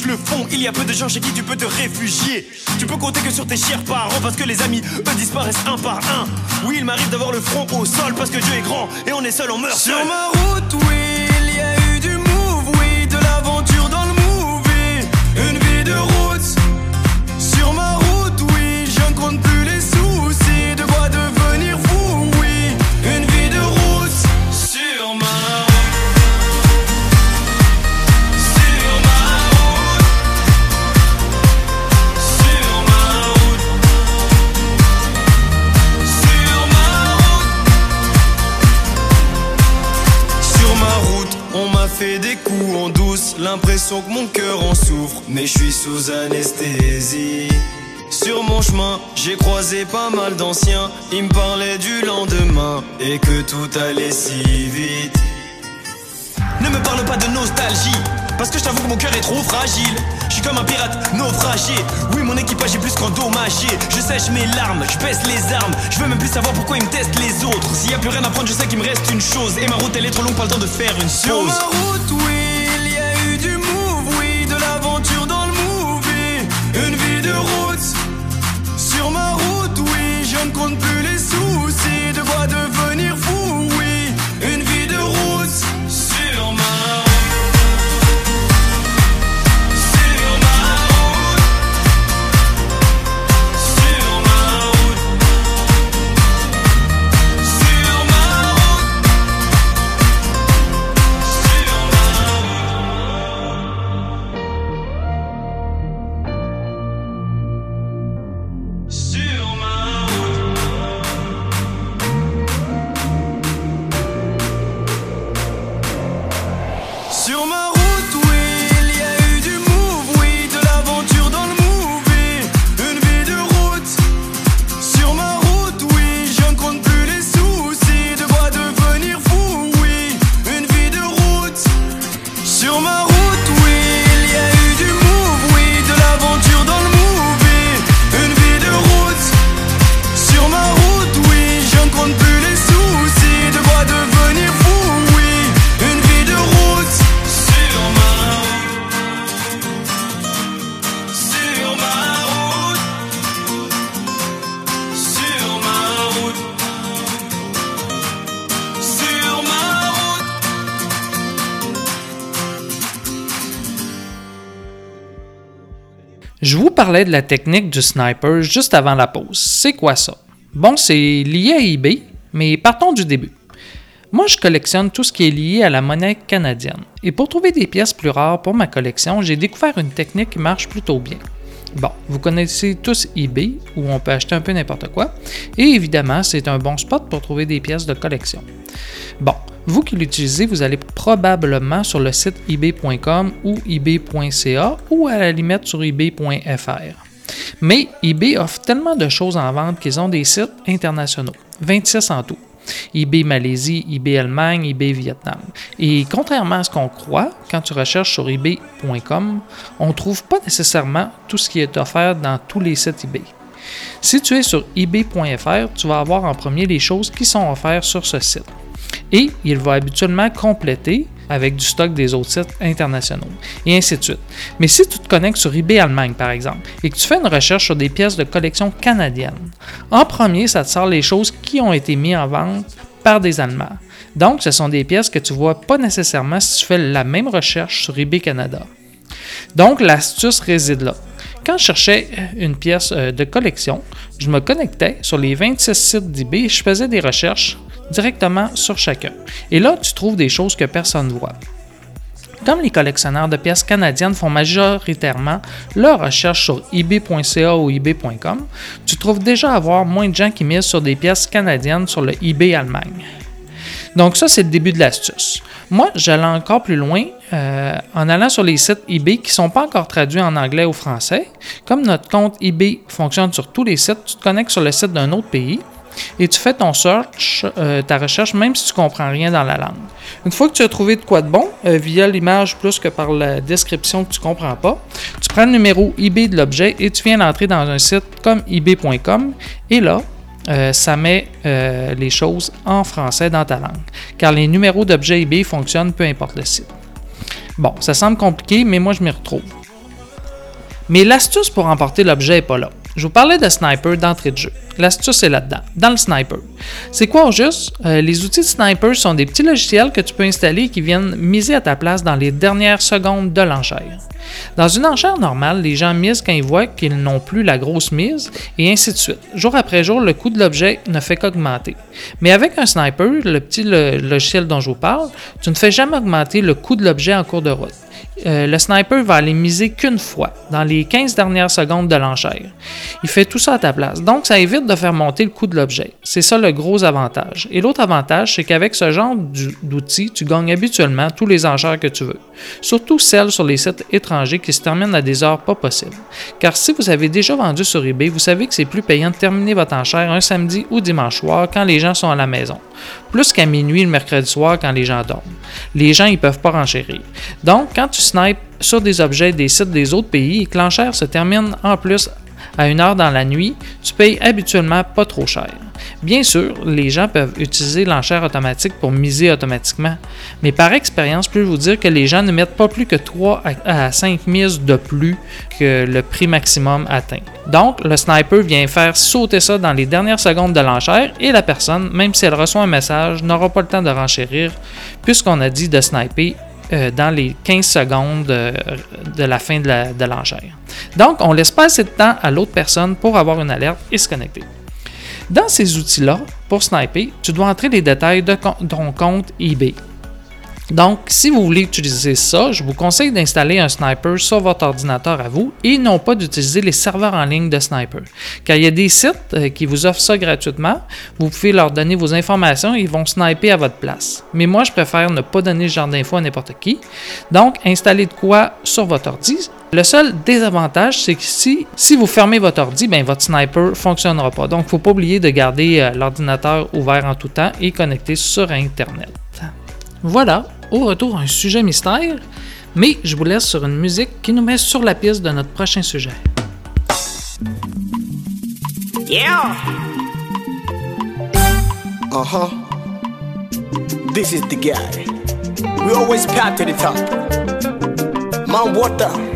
[0.06, 2.48] Le fond, il y a peu de gens chez qui tu peux te réfugier.
[2.80, 5.78] Tu peux compter que sur tes chers parents parce que les amis, eux, disparaissent un
[5.78, 6.26] par un.
[6.66, 9.24] Oui, il m'arrive d'avoir le front au sol parce que Dieu est grand et on
[9.24, 11.15] est seul, on meurt Sur ma route, oui,
[41.88, 46.12] fait des coups en douce, l'impression que mon cœur en souffre, mais je suis sous
[46.12, 47.50] anesthésie.
[48.10, 53.42] Sur mon chemin, j'ai croisé pas mal d'anciens, ils me parlaient du lendemain et que
[53.42, 55.16] tout allait si vite.
[56.62, 58.02] Ne me parle pas de nostalgie,
[58.38, 59.96] parce que je t'avoue que mon cœur est trop fragile.
[60.46, 61.76] Comme un pirate naufragé.
[62.14, 63.68] Oui, mon équipage est plus qu'endommagé.
[63.90, 65.74] Je sèche mes larmes, je baisse les armes.
[65.90, 67.74] Je veux même plus savoir pourquoi ils me testent les autres.
[67.76, 69.58] S'il y a plus rien à prendre, je sais qu'il me reste une chose.
[69.58, 71.48] Et ma route, elle est trop longue, pas le temps de faire une Sur pause.
[71.48, 76.48] ma route, oui, il y a eu du move, oui, de l'aventure dans le movie.
[76.76, 77.80] Une vie de route.
[78.78, 82.14] Sur ma route, oui, je ne compte plus les soucis.
[82.14, 82.95] De quoi devenir fou,
[166.76, 169.40] Parlais de la technique du sniper juste avant la pause.
[169.40, 170.18] C'est quoi ça?
[170.54, 172.02] Bon, c'est lié à eBay,
[172.34, 173.32] mais partons du début.
[174.12, 176.84] Moi, je collectionne tout ce qui est lié à la monnaie canadienne.
[177.02, 180.40] Et pour trouver des pièces plus rares pour ma collection, j'ai découvert une technique qui
[180.40, 181.18] marche plutôt bien.
[181.78, 185.16] Bon, vous connaissez tous eBay, où on peut acheter un peu n'importe quoi.
[185.58, 188.44] Et évidemment, c'est un bon spot pour trouver des pièces de collection.
[189.22, 189.36] Bon,
[189.68, 195.32] vous qui l'utilisez, vous allez probablement sur le site ebay.com ou ebay.ca ou à la
[195.32, 197.06] limite sur ebay.fr.
[197.62, 202.24] Mais eBay offre tellement de choses en vente qu'ils ont des sites internationaux, 26 en
[202.24, 202.38] tout.
[202.94, 205.40] eBay Malaisie, eBay Allemagne, eBay Vietnam.
[205.80, 209.40] Et contrairement à ce qu'on croit, quand tu recherches sur ebay.com,
[209.80, 213.22] on ne trouve pas nécessairement tout ce qui est offert dans tous les sites eBay.
[214.02, 217.84] Si tu es sur ebay.fr, tu vas avoir en premier les choses qui sont offertes
[217.84, 218.46] sur ce site.
[219.12, 223.28] Et il va habituellement compléter avec du stock des autres sites internationaux,
[223.66, 224.20] et ainsi de suite.
[224.60, 227.28] Mais si tu te connectes sur eBay Allemagne, par exemple, et que tu fais une
[227.28, 229.52] recherche sur des pièces de collection canadiennes,
[229.92, 232.66] en premier, ça te sort les choses qui ont été mises en vente
[233.04, 233.78] par des Allemands.
[234.16, 237.04] Donc, ce sont des pièces que tu ne vois pas nécessairement si tu fais la
[237.04, 238.66] même recherche sur eBay Canada.
[239.56, 240.96] Donc, l'astuce réside là.
[241.46, 243.84] Quand je cherchais une pièce euh, de collection,
[244.18, 247.58] je me connectais sur les 26 sites d'eBay et je faisais des recherches
[247.92, 249.12] directement sur chacun.
[249.52, 251.34] Et là, tu trouves des choses que personne ne voit.
[252.46, 255.42] Comme les collectionneurs de pièces canadiennes font majoritairement
[255.76, 258.46] leurs recherches sur ebay.ca ou ebay.com,
[258.86, 262.14] tu trouves déjà avoir moins de gens qui misent sur des pièces canadiennes sur le
[262.24, 263.04] eBay Allemagne.
[263.96, 265.42] Donc ça, c'est le début de l'astuce.
[265.72, 269.50] Moi, j'allais encore plus loin euh, en allant sur les sites eBay qui ne sont
[269.50, 271.28] pas encore traduits en anglais ou français.
[271.66, 274.94] Comme notre compte eBay fonctionne sur tous les sites, tu te connectes sur le site
[274.94, 275.62] d'un autre pays
[276.20, 279.58] et tu fais ton search, euh, ta recherche, même si tu comprends rien dans la
[279.58, 279.76] langue.
[280.26, 282.88] Une fois que tu as trouvé de quoi de bon, euh, via l'image plus que
[282.88, 284.82] par la description que tu comprends pas,
[285.22, 288.42] tu prends le numéro eBay de l'objet et tu viens l'entrer dans un site comme
[288.48, 289.34] ebay.com
[289.70, 290.02] et là,
[290.48, 293.84] euh, ça met les choses en français dans ta langue,
[294.18, 296.68] car les numéros d'objets eBay fonctionnent peu importe le site.
[297.58, 299.44] Bon, ça semble compliqué, mais moi je m'y retrouve.
[300.90, 302.70] Mais l'astuce pour emporter l'objet n'est pas là.
[302.96, 304.52] Je vous parlais de sniper d'entrée de jeu.
[304.78, 306.38] L'astuce est là-dedans, dans le sniper.
[306.94, 307.74] C'est quoi au juste?
[307.86, 311.16] Euh, les outils de sniper sont des petits logiciels que tu peux installer qui viennent
[311.16, 314.00] miser à ta place dans les dernières secondes de l'enchère.
[314.56, 317.92] Dans une enchère normale, les gens misent quand ils voient qu'ils n'ont plus la grosse
[317.92, 319.20] mise, et ainsi de suite.
[319.34, 321.76] Jour après jour, le coût de l'objet ne fait qu'augmenter.
[322.22, 325.10] Mais avec un sniper, le petit logiciel dont je vous parle,
[325.42, 327.74] tu ne fais jamais augmenter le coût de l'objet en cours de route.
[328.26, 332.50] Euh, le sniper va aller miser qu'une fois, dans les 15 dernières secondes de l'enchère.
[333.04, 335.48] Il fait tout ça à ta place, donc ça évite de faire monter le coût
[335.48, 335.92] de l'objet.
[336.02, 337.48] C'est ça le gros avantage.
[337.52, 339.16] Et l'autre avantage, c'est qu'avec ce genre
[339.64, 342.20] d'outils, tu gagnes habituellement tous les enchères que tu veux.
[342.62, 345.98] Surtout celles sur les sites étrangers qui se terminent à des heures pas possibles.
[346.40, 349.16] Car si vous avez déjà vendu sur eBay, vous savez que c'est plus payant de
[349.16, 352.60] terminer votre enchère un samedi ou dimanche soir quand les gens sont à la maison,
[353.12, 355.22] plus qu'à minuit le mercredi soir quand les gens dorment.
[355.74, 357.02] Les gens ils peuvent pas renchérir.
[357.44, 360.96] Donc, quand tu snipes sur des objets des sites des autres pays et que l'enchère
[360.96, 362.10] se termine en plus
[362.58, 365.50] à une heure dans la nuit, tu payes habituellement pas trop cher.
[366.02, 369.98] Bien sûr, les gens peuvent utiliser l'enchère automatique pour miser automatiquement,
[370.42, 372.96] mais par expérience, je peux vous dire que les gens ne mettent pas plus que
[372.96, 375.18] 3 à à 5 mises de plus
[375.60, 377.20] que le prix maximum atteint.
[377.48, 381.42] Donc, le sniper vient faire sauter ça dans les dernières secondes de l'enchère et la
[381.42, 384.52] personne, même si elle reçoit un message, n'aura pas le temps de renchérir
[385.02, 386.36] puisqu'on a dit de sniper
[386.74, 388.52] euh, dans les 15 secondes euh,
[389.16, 390.58] de la fin de l'enchère.
[390.98, 393.98] Donc, on laisse pas assez de temps à l'autre personne pour avoir une alerte et
[393.98, 394.44] se connecter.
[395.30, 398.36] Dans ces outils-là, pour sniper, tu dois entrer les détails de
[398.68, 399.74] ton compte eBay.
[400.72, 405.22] Donc, si vous voulez utiliser ça, je vous conseille d'installer un sniper sur votre ordinateur
[405.22, 408.02] à vous et non pas d'utiliser les serveurs en ligne de sniper.
[408.44, 410.82] Car il y a des sites euh, qui vous offrent ça gratuitement.
[411.20, 414.24] Vous pouvez leur donner vos informations et ils vont sniper à votre place.
[414.34, 416.80] Mais moi, je préfère ne pas donner ce genre d'infos à n'importe qui.
[417.32, 419.50] Donc, installez de quoi sur votre ordi.
[419.72, 424.32] Le seul désavantage, c'est que si, vous fermez votre ordi, ben, votre sniper ne fonctionnera
[424.32, 424.48] pas.
[424.48, 427.72] Donc, il ne faut pas oublier de garder euh, l'ordinateur ouvert en tout temps et
[427.72, 429.25] connecté sur Internet.
[430.04, 432.18] Voilà, au retour un sujet mystère,
[432.76, 435.50] mais je vous laisse sur une musique qui nous met sur la piste de notre
[435.50, 436.14] prochain sujet.
[439.08, 439.56] Yeah!
[442.12, 442.50] Uh huh.
[444.14, 445.06] This is the guy.
[445.86, 446.96] We always to the top.
[448.74, 449.36] Water.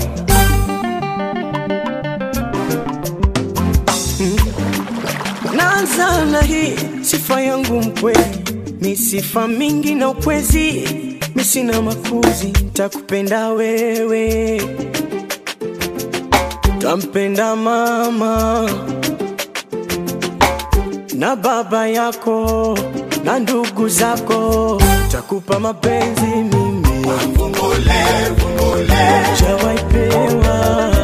[8.81, 10.87] Ni sifa mingi na ukwezi,
[11.35, 14.61] mi sina makuzi, takupenda wewe,
[16.79, 18.69] tampenda mama
[21.13, 22.77] na baba yako
[23.23, 26.79] na ndugu zako, takupa mapenzi mimi.
[29.39, 30.95] Jawaipewa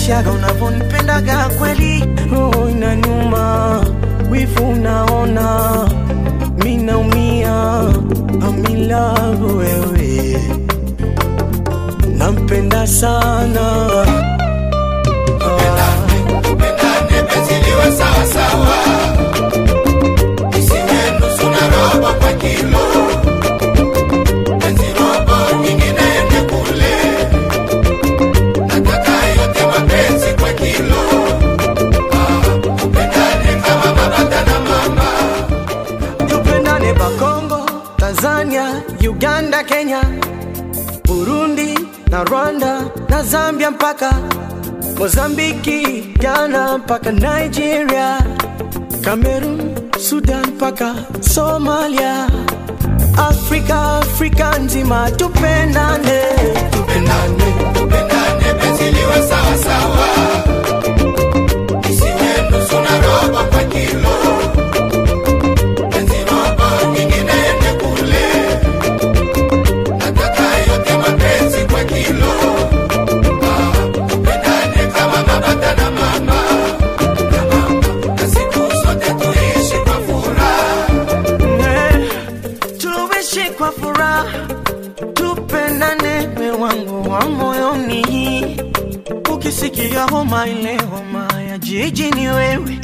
[0.00, 3.80] unanistaajabishaga unavyonipendaga kweli roho inaniuma
[4.30, 5.88] wivu unaona
[6.64, 7.80] mi naumia
[8.48, 10.40] amilavu wewe
[12.18, 13.88] nampenda sana
[15.38, 16.10] tupendane
[39.90, 40.02] kenya
[41.06, 41.74] burundi
[42.10, 42.72] na rwanda
[43.08, 44.10] na zambia mpaka
[44.98, 45.82] mozambiki
[46.18, 48.22] ghana mpaka nigeria
[49.04, 52.26] cameroon sudan mpaka somalia
[53.28, 56.20] afrika afrika nzima tupendane
[56.70, 60.59] tupendane tupendane beziliwe sawasawa isiwe
[90.06, 92.78] homa ile homa ya jiji ni wewe,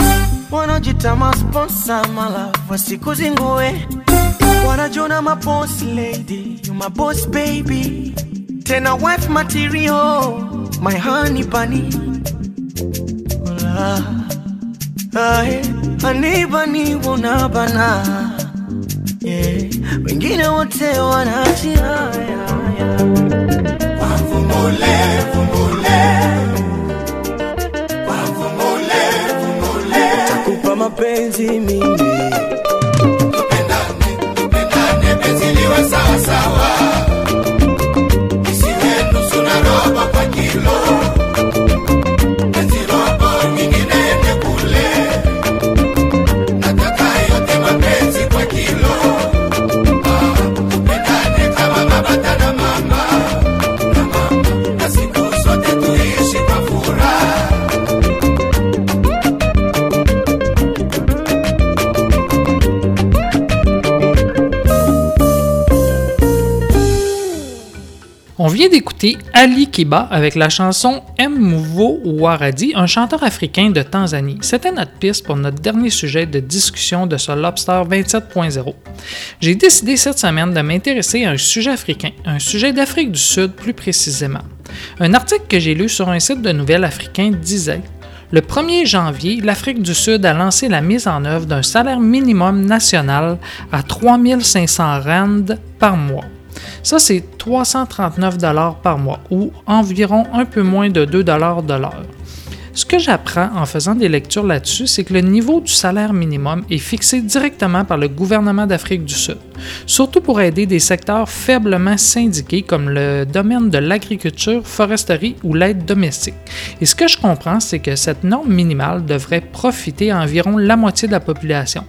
[0.50, 3.88] wanajita masponsa malafu siku zingue,
[4.68, 8.14] wanajona maboss lady, you my boss baby,
[8.62, 10.40] tena wife material,
[10.82, 11.90] my honey bunny.
[13.44, 14.02] Hola.
[15.18, 15.62] Ae,
[16.02, 18.04] honey bunny wona bana
[19.20, 19.62] yeah.
[20.04, 22.10] Wengine wote wanaachia
[24.00, 24.56] takupa
[30.90, 32.12] mapenzi mingi
[33.32, 36.68] tupendane tupendane penzi liwe sawasawa
[38.52, 40.72] isiwe nusu na robo kwa kilo
[68.56, 74.38] vient d'écouter Ali Kiba avec la chanson Mvo Waradi, un chanteur africain de Tanzanie.
[74.40, 78.74] C'était notre piste pour notre dernier sujet de discussion de ce Lobster 27.0.
[79.42, 83.52] J'ai décidé cette semaine de m'intéresser à un sujet africain, un sujet d'Afrique du Sud
[83.52, 84.44] plus précisément.
[85.00, 87.82] Un article que j'ai lu sur un site de nouvelles africain disait
[88.32, 92.64] le 1er janvier, l'Afrique du Sud a lancé la mise en œuvre d'un salaire minimum
[92.64, 93.36] national
[93.70, 95.44] à 3500 rand
[95.78, 96.24] par mois.
[96.82, 101.74] Ça, c'est 339 dollars par mois ou environ un peu moins de 2 dollars de
[101.74, 102.04] l'heure.
[102.76, 106.62] Ce que j'apprends en faisant des lectures là-dessus, c'est que le niveau du salaire minimum
[106.68, 109.38] est fixé directement par le gouvernement d'Afrique du Sud,
[109.86, 115.86] surtout pour aider des secteurs faiblement syndiqués comme le domaine de l'agriculture, foresterie ou l'aide
[115.86, 116.34] domestique.
[116.82, 120.76] Et ce que je comprends, c'est que cette norme minimale devrait profiter à environ la
[120.76, 121.82] moitié de la population.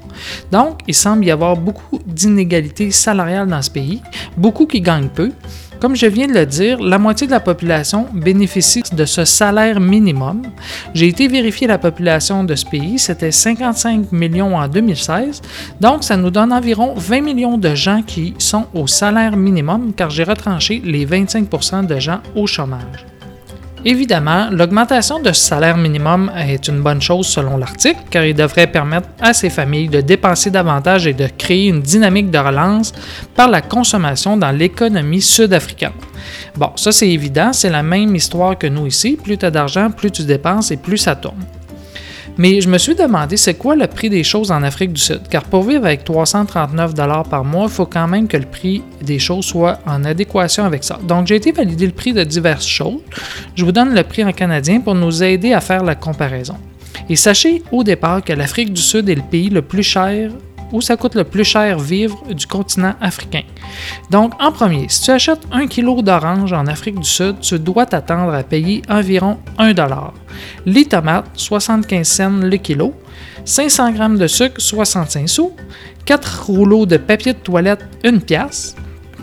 [0.54, 4.02] Donc, il semble y avoir beaucoup d'inégalités salariales dans ce pays,
[4.38, 5.34] beaucoup qui gagnent peu,
[5.80, 9.80] comme je viens de le dire, la moitié de la population bénéficie de ce salaire
[9.80, 10.42] minimum.
[10.94, 15.42] J'ai été vérifier la population de ce pays, c'était 55 millions en 2016,
[15.80, 20.10] donc ça nous donne environ 20 millions de gens qui sont au salaire minimum car
[20.10, 23.17] j'ai retranché les 25% de gens au chômage.
[23.86, 28.68] Évidemment, l'augmentation de ce salaire minimum est une bonne chose selon l'article, car il devrait
[28.68, 32.92] permettre à ces familles de dépenser davantage et de créer une dynamique de relance
[33.36, 35.94] par la consommation dans l'économie sud-africaine.
[36.56, 39.92] Bon, ça c'est évident, c'est la même histoire que nous ici, plus tu as d'argent,
[39.92, 41.46] plus tu dépenses et plus ça tourne.
[42.38, 45.22] Mais je me suis demandé c'est quoi le prix des choses en Afrique du Sud,
[45.30, 48.84] car pour vivre avec 339 dollars par mois, il faut quand même que le prix
[49.02, 51.00] des choses soit en adéquation avec ça.
[51.08, 53.00] Donc j'ai été valider le prix de diverses choses.
[53.56, 56.58] Je vous donne le prix en canadien pour nous aider à faire la comparaison.
[57.10, 60.32] Et sachez au départ que l'Afrique du Sud est le pays le plus cher
[60.72, 63.44] où ça coûte le plus cher vivre du continent africain.
[64.10, 67.86] Donc, en premier, si tu achètes un kilo d'orange en Afrique du Sud, tu dois
[67.86, 70.14] t'attendre à payer environ 1 dollar.
[70.66, 72.94] Les tomates, 75 cents le kilo.
[73.46, 75.54] 500 g de sucre, 65 sous.
[76.06, 78.76] 4 rouleaux de papier de toilette, 1 pièce.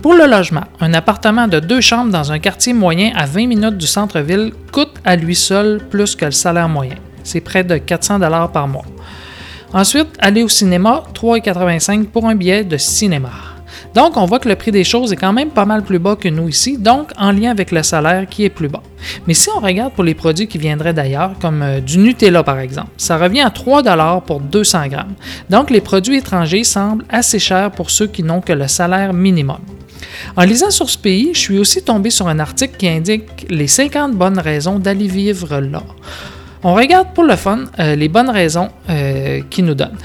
[0.03, 3.79] Pour le logement, un appartement de deux chambres dans un quartier moyen à 20 minutes
[3.79, 6.97] du centre-ville coûte à lui seul plus que le salaire moyen.
[7.23, 8.85] C'est près de 400 dollars par mois.
[9.75, 13.33] Ensuite, aller au cinéma, 3,85 pour un billet de cinéma.
[13.93, 16.15] Donc, on voit que le prix des choses est quand même pas mal plus bas
[16.15, 18.85] que nous ici, donc en lien avec le salaire qui est plus bas.
[19.27, 22.61] Mais si on regarde pour les produits qui viendraient d'ailleurs, comme euh, du Nutella par
[22.61, 23.83] exemple, ça revient à 3
[24.21, 25.15] pour 200 grammes.
[25.51, 29.59] Donc, les produits étrangers semblent assez chers pour ceux qui n'ont que le salaire minimum.
[30.37, 33.67] En lisant sur ce pays, je suis aussi tombé sur un article qui indique les
[33.67, 35.83] 50 bonnes raisons d'aller vivre là.
[36.67, 39.99] On regarde pour le fun euh, les bonnes raisons euh, nous donnent.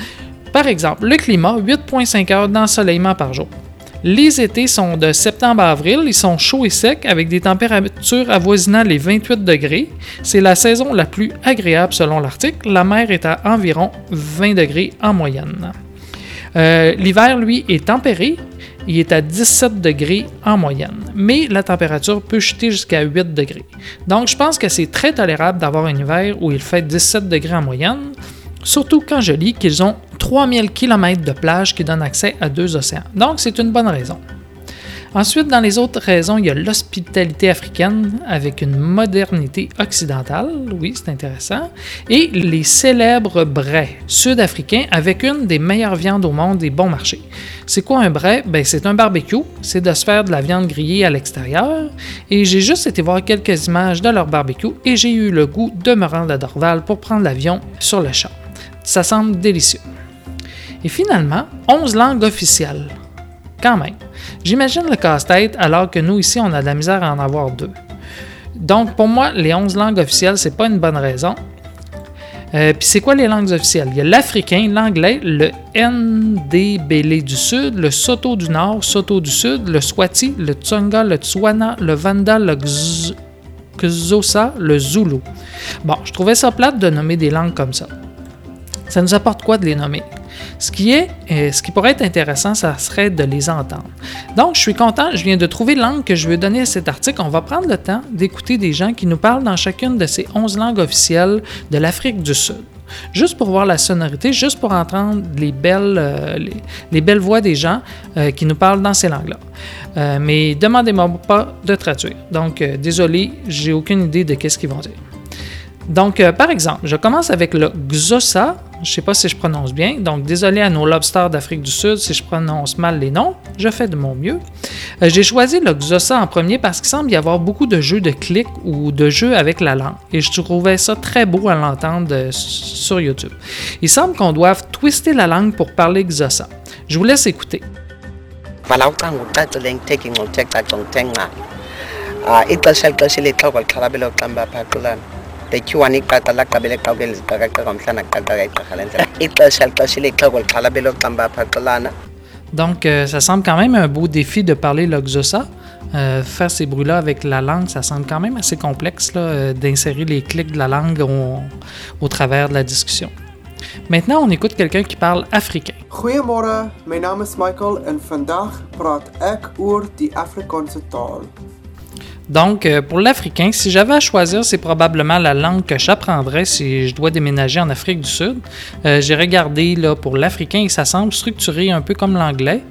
[0.51, 3.47] Par exemple, le climat, 8,5 heures d'ensoleillement par jour.
[4.03, 8.29] Les étés sont de septembre à avril, ils sont chauds et secs avec des températures
[8.29, 9.89] avoisinant les 28 degrés.
[10.21, 12.69] C'est la saison la plus agréable selon l'article.
[12.69, 15.71] La mer est à environ 20 degrés en moyenne.
[16.55, 18.35] Euh, L'hiver, lui, est tempéré.
[18.87, 23.65] Il est à 17 degrés en moyenne, mais la température peut chuter jusqu'à 8 degrés.
[24.07, 27.55] Donc, je pense que c'est très tolérable d'avoir un hiver où il fait 17 degrés
[27.55, 28.13] en moyenne,
[28.63, 32.75] surtout quand je lis qu'ils ont 3000 km de plage qui donnent accès à deux
[32.75, 33.03] océans.
[33.13, 34.19] Donc, c'est une bonne raison.
[35.15, 40.93] Ensuite, dans les autres raisons, il y a l'hospitalité africaine avec une modernité occidentale, oui,
[40.95, 41.71] c'est intéressant,
[42.09, 47.21] et les célèbres brets sud-africains avec une des meilleures viandes au monde et bon marché.
[47.65, 48.43] C'est quoi un bret?
[48.45, 51.89] Ben, c'est un barbecue, c'est de se faire de la viande grillée à l'extérieur,
[52.29, 55.73] et j'ai juste été voir quelques images de leur barbecue et j'ai eu le goût
[55.83, 58.31] de me rendre à Dorval pour prendre l'avion sur le champ.
[58.83, 59.81] Ça semble délicieux.
[60.83, 62.87] Et finalement, 11 langues officielles.
[63.61, 63.95] Quand même.
[64.43, 67.51] J'imagine le casse-tête alors que nous ici, on a de la misère à en avoir
[67.51, 67.69] deux.
[68.55, 71.35] Donc pour moi, les 11 langues officielles, c'est pas une bonne raison.
[72.55, 73.89] Euh, Puis c'est quoi les langues officielles?
[73.91, 79.29] Il y a l'africain, l'anglais, le Ndebele du Sud, le Soto du Nord, Soto du
[79.29, 83.13] Sud, le Swati, le Tsonga, le Tswana, le Vanda, le Gz-
[83.77, 85.19] Xhosa, le Zulu.
[85.85, 87.85] Bon, je trouvais ça plate de nommer des langues comme ça.
[88.89, 90.01] Ça nous apporte quoi de les nommer?
[90.57, 93.89] Ce qui, est, euh, ce qui pourrait être intéressant, ça serait de les entendre.
[94.35, 96.87] Donc, je suis content, je viens de trouver l'angle que je veux donner à cet
[96.87, 97.21] article.
[97.21, 100.27] On va prendre le temps d'écouter des gens qui nous parlent dans chacune de ces
[100.35, 102.57] 11 langues officielles de l'Afrique du Sud.
[103.13, 107.81] Juste pour voir la sonorité, juste pour entendre les belles, euh, voix des gens
[108.17, 109.37] euh, qui nous parlent dans ces langues-là.
[110.19, 112.15] Mais demandez-moi pas de traduire.
[112.31, 114.93] Donc, désolé, j'ai aucune idée de qu'est-ce qu'ils vont dire.
[115.89, 118.55] Donc, par exemple, je commence avec le Xhosa.
[118.81, 119.95] Je sais pas si je prononce bien.
[119.99, 123.35] Donc, désolé à nos lobsters d'Afrique du Sud si je prononce mal les noms.
[123.57, 124.39] Je fais de mon mieux.
[125.01, 127.99] Euh, J'ai choisi le Xhosa en premier parce qu'il semble y avoir beaucoup de jeux
[127.99, 129.95] de clics ou de jeux avec la langue.
[130.13, 133.33] Et je trouvais ça très beau à l'entendre euh, sur YouTube.
[133.81, 136.47] Il semble qu'on doive twister la langue pour parler Xhosa.
[136.87, 137.61] Je vous laisse écouter.
[147.73, 150.91] Mhlana igqirha lendlela ixesha lixeshile lixhalabele
[152.51, 155.45] Donc, euh, ça semble quand même un beau défi de parler le Xhosa.
[155.95, 160.05] Euh, faire ces bruits-là avec la langue, ça semble quand même assez complexe euh, d'insérer
[160.05, 161.39] les clics de la langue au,
[161.99, 163.09] au travers de la discussion.
[163.89, 165.73] Maintenant, on écoute quelqu'un qui parle africain.
[166.85, 171.25] Naam is Michael en vandag praat ek oor die Afrikaanse taal.
[172.29, 176.87] Donc, euh, pour l'africain, si j'avais à choisir, c'est probablement la langue que j'apprendrais si
[176.87, 178.37] je dois déménager en Afrique du Sud.
[178.85, 182.61] Euh, J'ai regardé là, pour l'africain et ça semble structuré un peu comme l'anglais.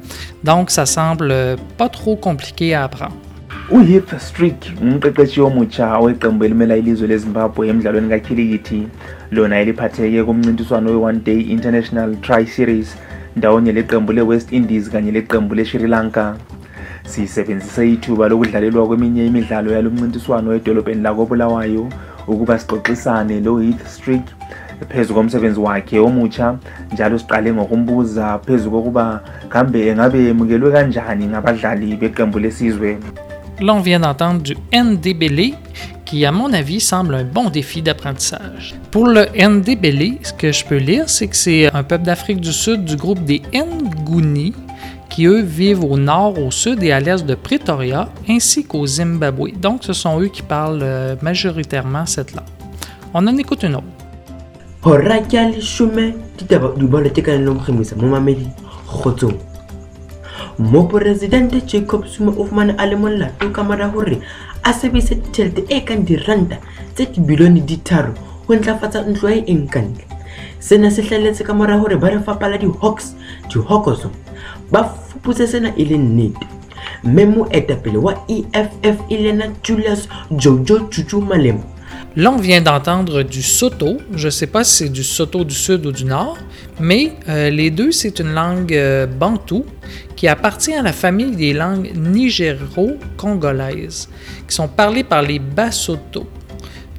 [0.45, 3.17] Donc, ça semble euh, pas trop compliqué à apprendre.
[17.93, 21.89] Ithuba lokudlalelwa kweminye imidlalo yalo mncintiswano edolobheni lakobulawayo
[22.27, 24.27] ukuba sixoxisane lo-heath strick
[24.89, 26.59] phezu komsebenzi wakhe omutsha
[26.93, 32.99] njalo siqale ngokumbuza phezu kokuba kambe engabe emukelwe kanjani ngabadlali beqembu lesizwe
[33.61, 35.55] Là, on vient d'entendre du Ndebele,
[36.05, 38.77] qui, à mon avis, semble un bon défi d'apprentissage.
[38.93, 42.53] Pour le Ndebele, ce que je peux lire, c'est que c'est un peuple d'Afrique du
[42.53, 44.55] Sud du groupe des Nguni,
[45.09, 49.53] qui eux vivent au nord, au sud et à l'est de Pretoria, ainsi qu'au Zimbabwe.
[49.57, 52.45] Donc, ce sont eux qui parlent euh, majoritairement cette langue.
[53.15, 53.87] On en écoute une autre.
[57.23, 57.39] ka
[60.59, 64.19] moporesidente jacob zuma o fumane a le molato ka mora hore
[64.65, 66.57] a sebedise ditšhelete e kang diranta
[66.95, 68.13] tse dibilione di tharo
[68.49, 70.03] ho ntlafatsa ntlo ya e eng kantle
[70.59, 73.15] sena se hlahelletse ka mora hore ba re fapa la di-hawks
[73.49, 74.11] dihokoso
[79.63, 81.63] julius jojo malemo
[82.17, 83.99] Là, on vient d'entendre du Soto.
[84.15, 86.37] Je ne sais pas si c'est du Soto du Sud ou du Nord,
[86.81, 89.65] mais euh, les deux, c'est une langue euh, bantou
[90.17, 94.09] qui appartient à la famille des langues nigéro-congolaises,
[94.49, 96.27] qui sont parlées par les Basoto.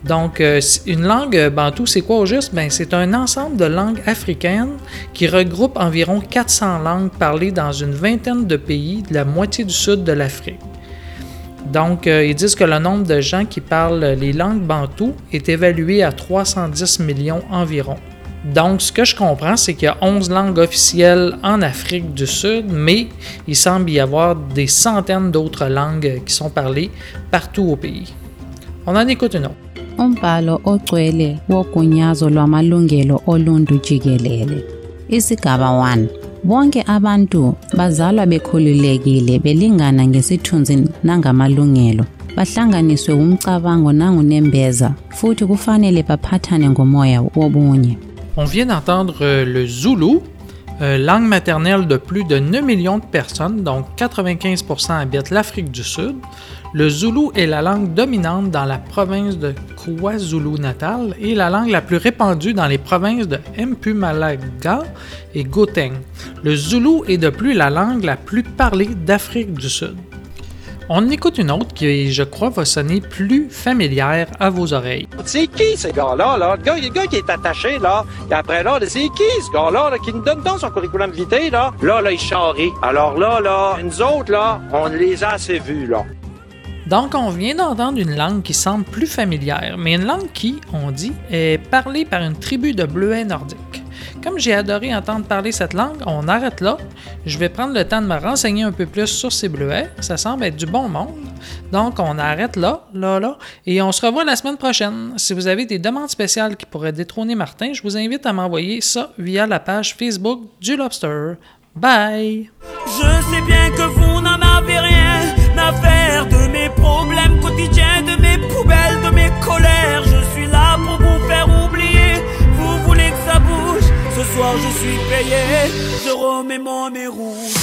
[0.05, 2.55] Donc, euh, une langue bantou, c'est quoi au juste?
[2.55, 4.77] Ben, c'est un ensemble de langues africaines
[5.13, 9.73] qui regroupe environ 400 langues parlées dans une vingtaine de pays de la moitié du
[9.73, 10.59] sud de l'Afrique.
[11.65, 15.49] Donc, euh, ils disent que le nombre de gens qui parlent les langues bantoues est
[15.49, 17.97] évalué à 310 millions environ.
[18.45, 22.25] Donc, ce que je comprends, c'est qu'il y a 11 langues officielles en Afrique du
[22.25, 23.09] Sud, mais
[23.47, 26.89] il semble y avoir des centaines d'autres langues qui sont parlées
[27.31, 28.13] partout au pays.
[28.87, 29.68] On en écoute une autre.
[30.03, 34.57] Umbhalo ogcwele wogunyazo lwamalungelo oluntu jikelele
[35.09, 36.07] isigaba 1
[36.43, 37.41] bonke abantu
[37.77, 47.97] bazalwa bekhululekile belingana ngesithunzi nangamalungelo bahlanganiswe umcabango nangunembeza futhi kufanele baphathane ngomoya wobunye
[48.37, 50.21] On vient d'entendre euh, le Zoulou.
[50.81, 55.83] Euh, langue maternelle de plus de 9 millions de personnes, donc 95% habitent l'Afrique du
[55.83, 56.15] Sud.
[56.73, 61.81] Le zoulou est la langue dominante dans la province de KwaZulu-Natal et la langue la
[61.81, 64.83] plus répandue dans les provinces de Mpumalanga
[65.33, 65.93] et Gauteng.
[66.43, 69.95] Le zoulou est de plus la langue la plus parlée d'Afrique du Sud.
[70.91, 75.07] On écoute une autre qui, je crois, va sonner plus familière à vos oreilles.
[75.23, 76.35] C'est qui ce gars-là?
[76.35, 76.55] Là?
[76.57, 79.91] Le, gars, le gars qui est attaché, là, et après là, c'est qui ce gars-là
[79.91, 81.71] là, qui nous donne dans son curriculum vitae, là?
[81.83, 82.71] Là, là, il charrie.
[82.81, 86.03] Alors là, là, nous autres, là, on les a assez vus, là.
[86.87, 90.89] Donc, on vient d'entendre une langue qui semble plus familière, mais une langue qui, on
[90.89, 93.83] dit, est parlée par une tribu de bleuets nordiques.
[94.23, 96.77] Comme j'ai adoré entendre parler cette langue, on arrête là.
[97.25, 99.89] Je vais prendre le temps de me renseigner un peu plus sur ces bleuets.
[100.01, 101.15] Ça semble être du bon monde.
[101.71, 105.13] Donc, on arrête là, là, là, et on se revoit la semaine prochaine.
[105.15, 108.81] Si vous avez des demandes spéciales qui pourraient détrôner Martin, je vous invite à m'envoyer
[108.81, 111.35] ça via la page Facebook du Lobster.
[111.75, 112.49] Bye!
[112.85, 118.03] Je sais bien que vous n'en avez rien à faire de mes problèmes quotidiens,
[124.57, 125.43] Je suis payé.
[126.05, 127.53] Je remets mon nez rouge.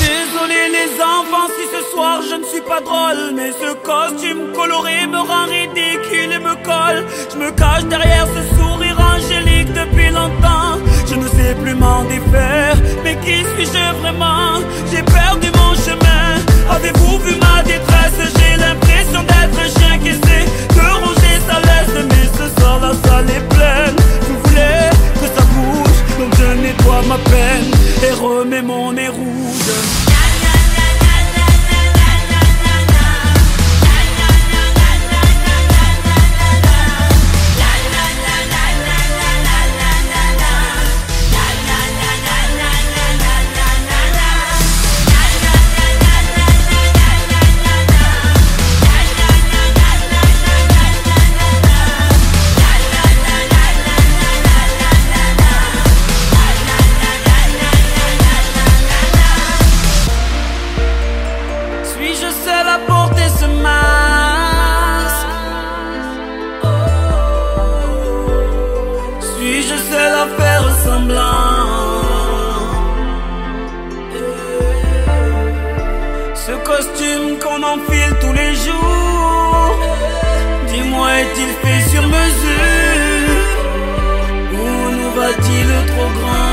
[0.00, 5.06] Désolé les enfants si ce soir je ne suis pas drôle Mais ce costume coloré
[5.06, 10.63] me rend ridicule et me colle Je me cache derrière ce sourire angélique depuis longtemps
[11.14, 12.74] Je ne sais plus m'en défaire.
[13.04, 14.58] Mais qui suis-je vraiment?
[14.90, 16.42] J'ai perdu mon chemin.
[16.68, 18.18] Avez-vous vu ma détresse?
[18.36, 20.44] J'ai l'impression d'être un chien qui essaie
[20.74, 23.94] de ronger sa laisse Mais ce soir la salle est pleine.
[24.22, 24.90] Vous voulez
[25.20, 26.18] que ça bouge?
[26.18, 27.70] Donc je nettoie ma peine
[28.02, 30.13] Et remets mon nez rouge
[78.20, 79.78] tous les jours.
[80.68, 83.38] Dis-moi, est-il fait sur mesure?
[84.52, 86.43] Ou nous va-t-il trop grand?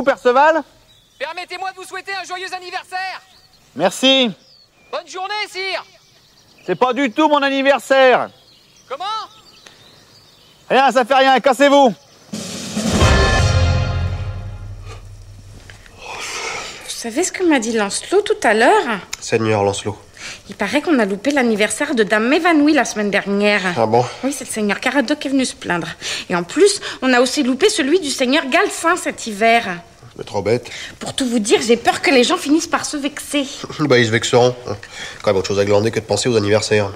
[0.00, 0.62] Vous, Perceval
[1.18, 3.20] Permettez-moi de vous souhaiter un joyeux anniversaire
[3.76, 4.30] Merci.
[4.90, 5.84] Bonne journée, sire
[6.64, 8.30] C'est pas du tout mon anniversaire.
[8.88, 9.04] Comment?
[10.68, 11.94] Rien, ça fait rien, cassez-vous.
[16.72, 18.98] Vous savez ce que m'a dit Lancelot tout à l'heure?
[19.20, 19.98] Seigneur Lancelot.
[20.50, 23.62] Il paraît qu'on a loupé l'anniversaire de Dame évanouie la semaine dernière.
[23.76, 24.04] Ah bon?
[24.24, 25.86] Oui, c'est le seigneur Caradoc qui est venu se plaindre.
[26.28, 29.78] Et en plus, on a aussi loupé celui du seigneur Galcin cet hiver.
[30.18, 30.68] Mais trop bête.
[30.98, 33.44] Pour tout vous dire, j'ai peur que les gens finissent par se vexer.
[33.78, 34.56] bah, ils se vexeront.
[35.22, 36.90] Quand même autre chose à glander que de penser aux anniversaires.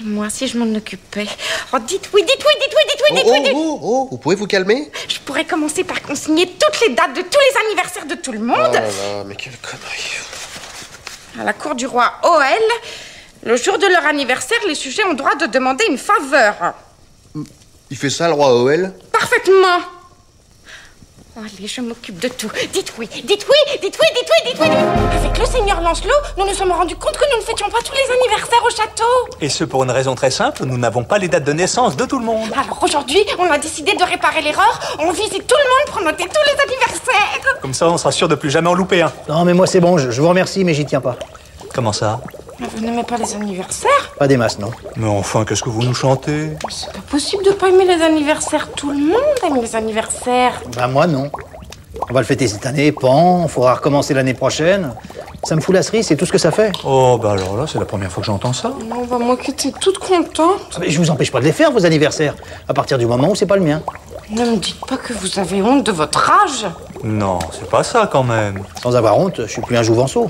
[0.00, 1.28] Et moi, si je m'en occupais.
[1.72, 3.38] Oh, dites oui, dites oui, dites oui, dites oui, dites oui.
[3.38, 4.90] Oh, dites- oh, oh, vous pouvez vous calmer?
[5.08, 8.40] Je pourrais commencer par consigner toutes les dates de tous les anniversaires de tout le
[8.40, 8.74] Oh monde.
[8.74, 10.18] là là, mais quelle connerie.
[11.38, 12.40] À la cour du roi OL,
[13.44, 16.74] le jour de leur anniversaire, les sujets ont droit de demander une faveur.
[17.90, 19.78] Il fait ça, le roi OL Parfaitement.
[21.38, 22.50] Oh, allez, je m'occupe de tout.
[22.72, 24.68] Dites oui, dites oui, dites oui, dites oui, dites oui, dites oui.
[25.18, 27.92] Avec le seigneur Lancelot, nous nous sommes rendus compte que nous ne fêtions pas tous
[27.92, 29.36] les anniversaires au château.
[29.42, 32.06] Et ce pour une raison très simple, nous n'avons pas les dates de naissance de
[32.06, 32.50] tout le monde.
[32.54, 34.80] Alors aujourd'hui, on a décidé de réparer l'erreur.
[34.98, 37.58] On visite tout le monde pour noter tous les anniversaires.
[37.60, 39.12] Comme ça, on sera sûr de plus jamais en louper un.
[39.28, 41.16] Non, mais moi c'est bon, je, je vous remercie, mais j'y tiens pas.
[41.74, 42.18] Comment ça?
[42.58, 44.70] Mais vous n'aimez pas les anniversaires Pas des masses, non.
[44.96, 46.50] Mais enfin, qu'est-ce que vous nous chantez?
[46.70, 48.68] C'est pas possible de pas aimer les anniversaires.
[48.72, 50.62] Tout le monde aime les anniversaires.
[50.76, 51.30] Bah, moi non.
[52.08, 54.92] On va le fêter cette année, pan, on faudra recommencer l'année prochaine.
[55.44, 56.72] Ça me fout la cerise, c'est tout ce que ça fait.
[56.84, 58.72] Oh, bah alors là, c'est la première fois que j'entends ça.
[58.88, 60.60] Non, bah moi qui étais toute contente.
[60.74, 62.34] Ah, Mais je vous empêche pas de les faire, vos anniversaires,
[62.68, 63.82] à partir du moment où c'est pas le mien.
[64.30, 66.66] Ne me dites pas que vous avez honte de votre âge.
[67.04, 68.62] Non, c'est pas ça quand même.
[68.82, 70.28] Sans avoir honte, je suis plus un jouvenceau.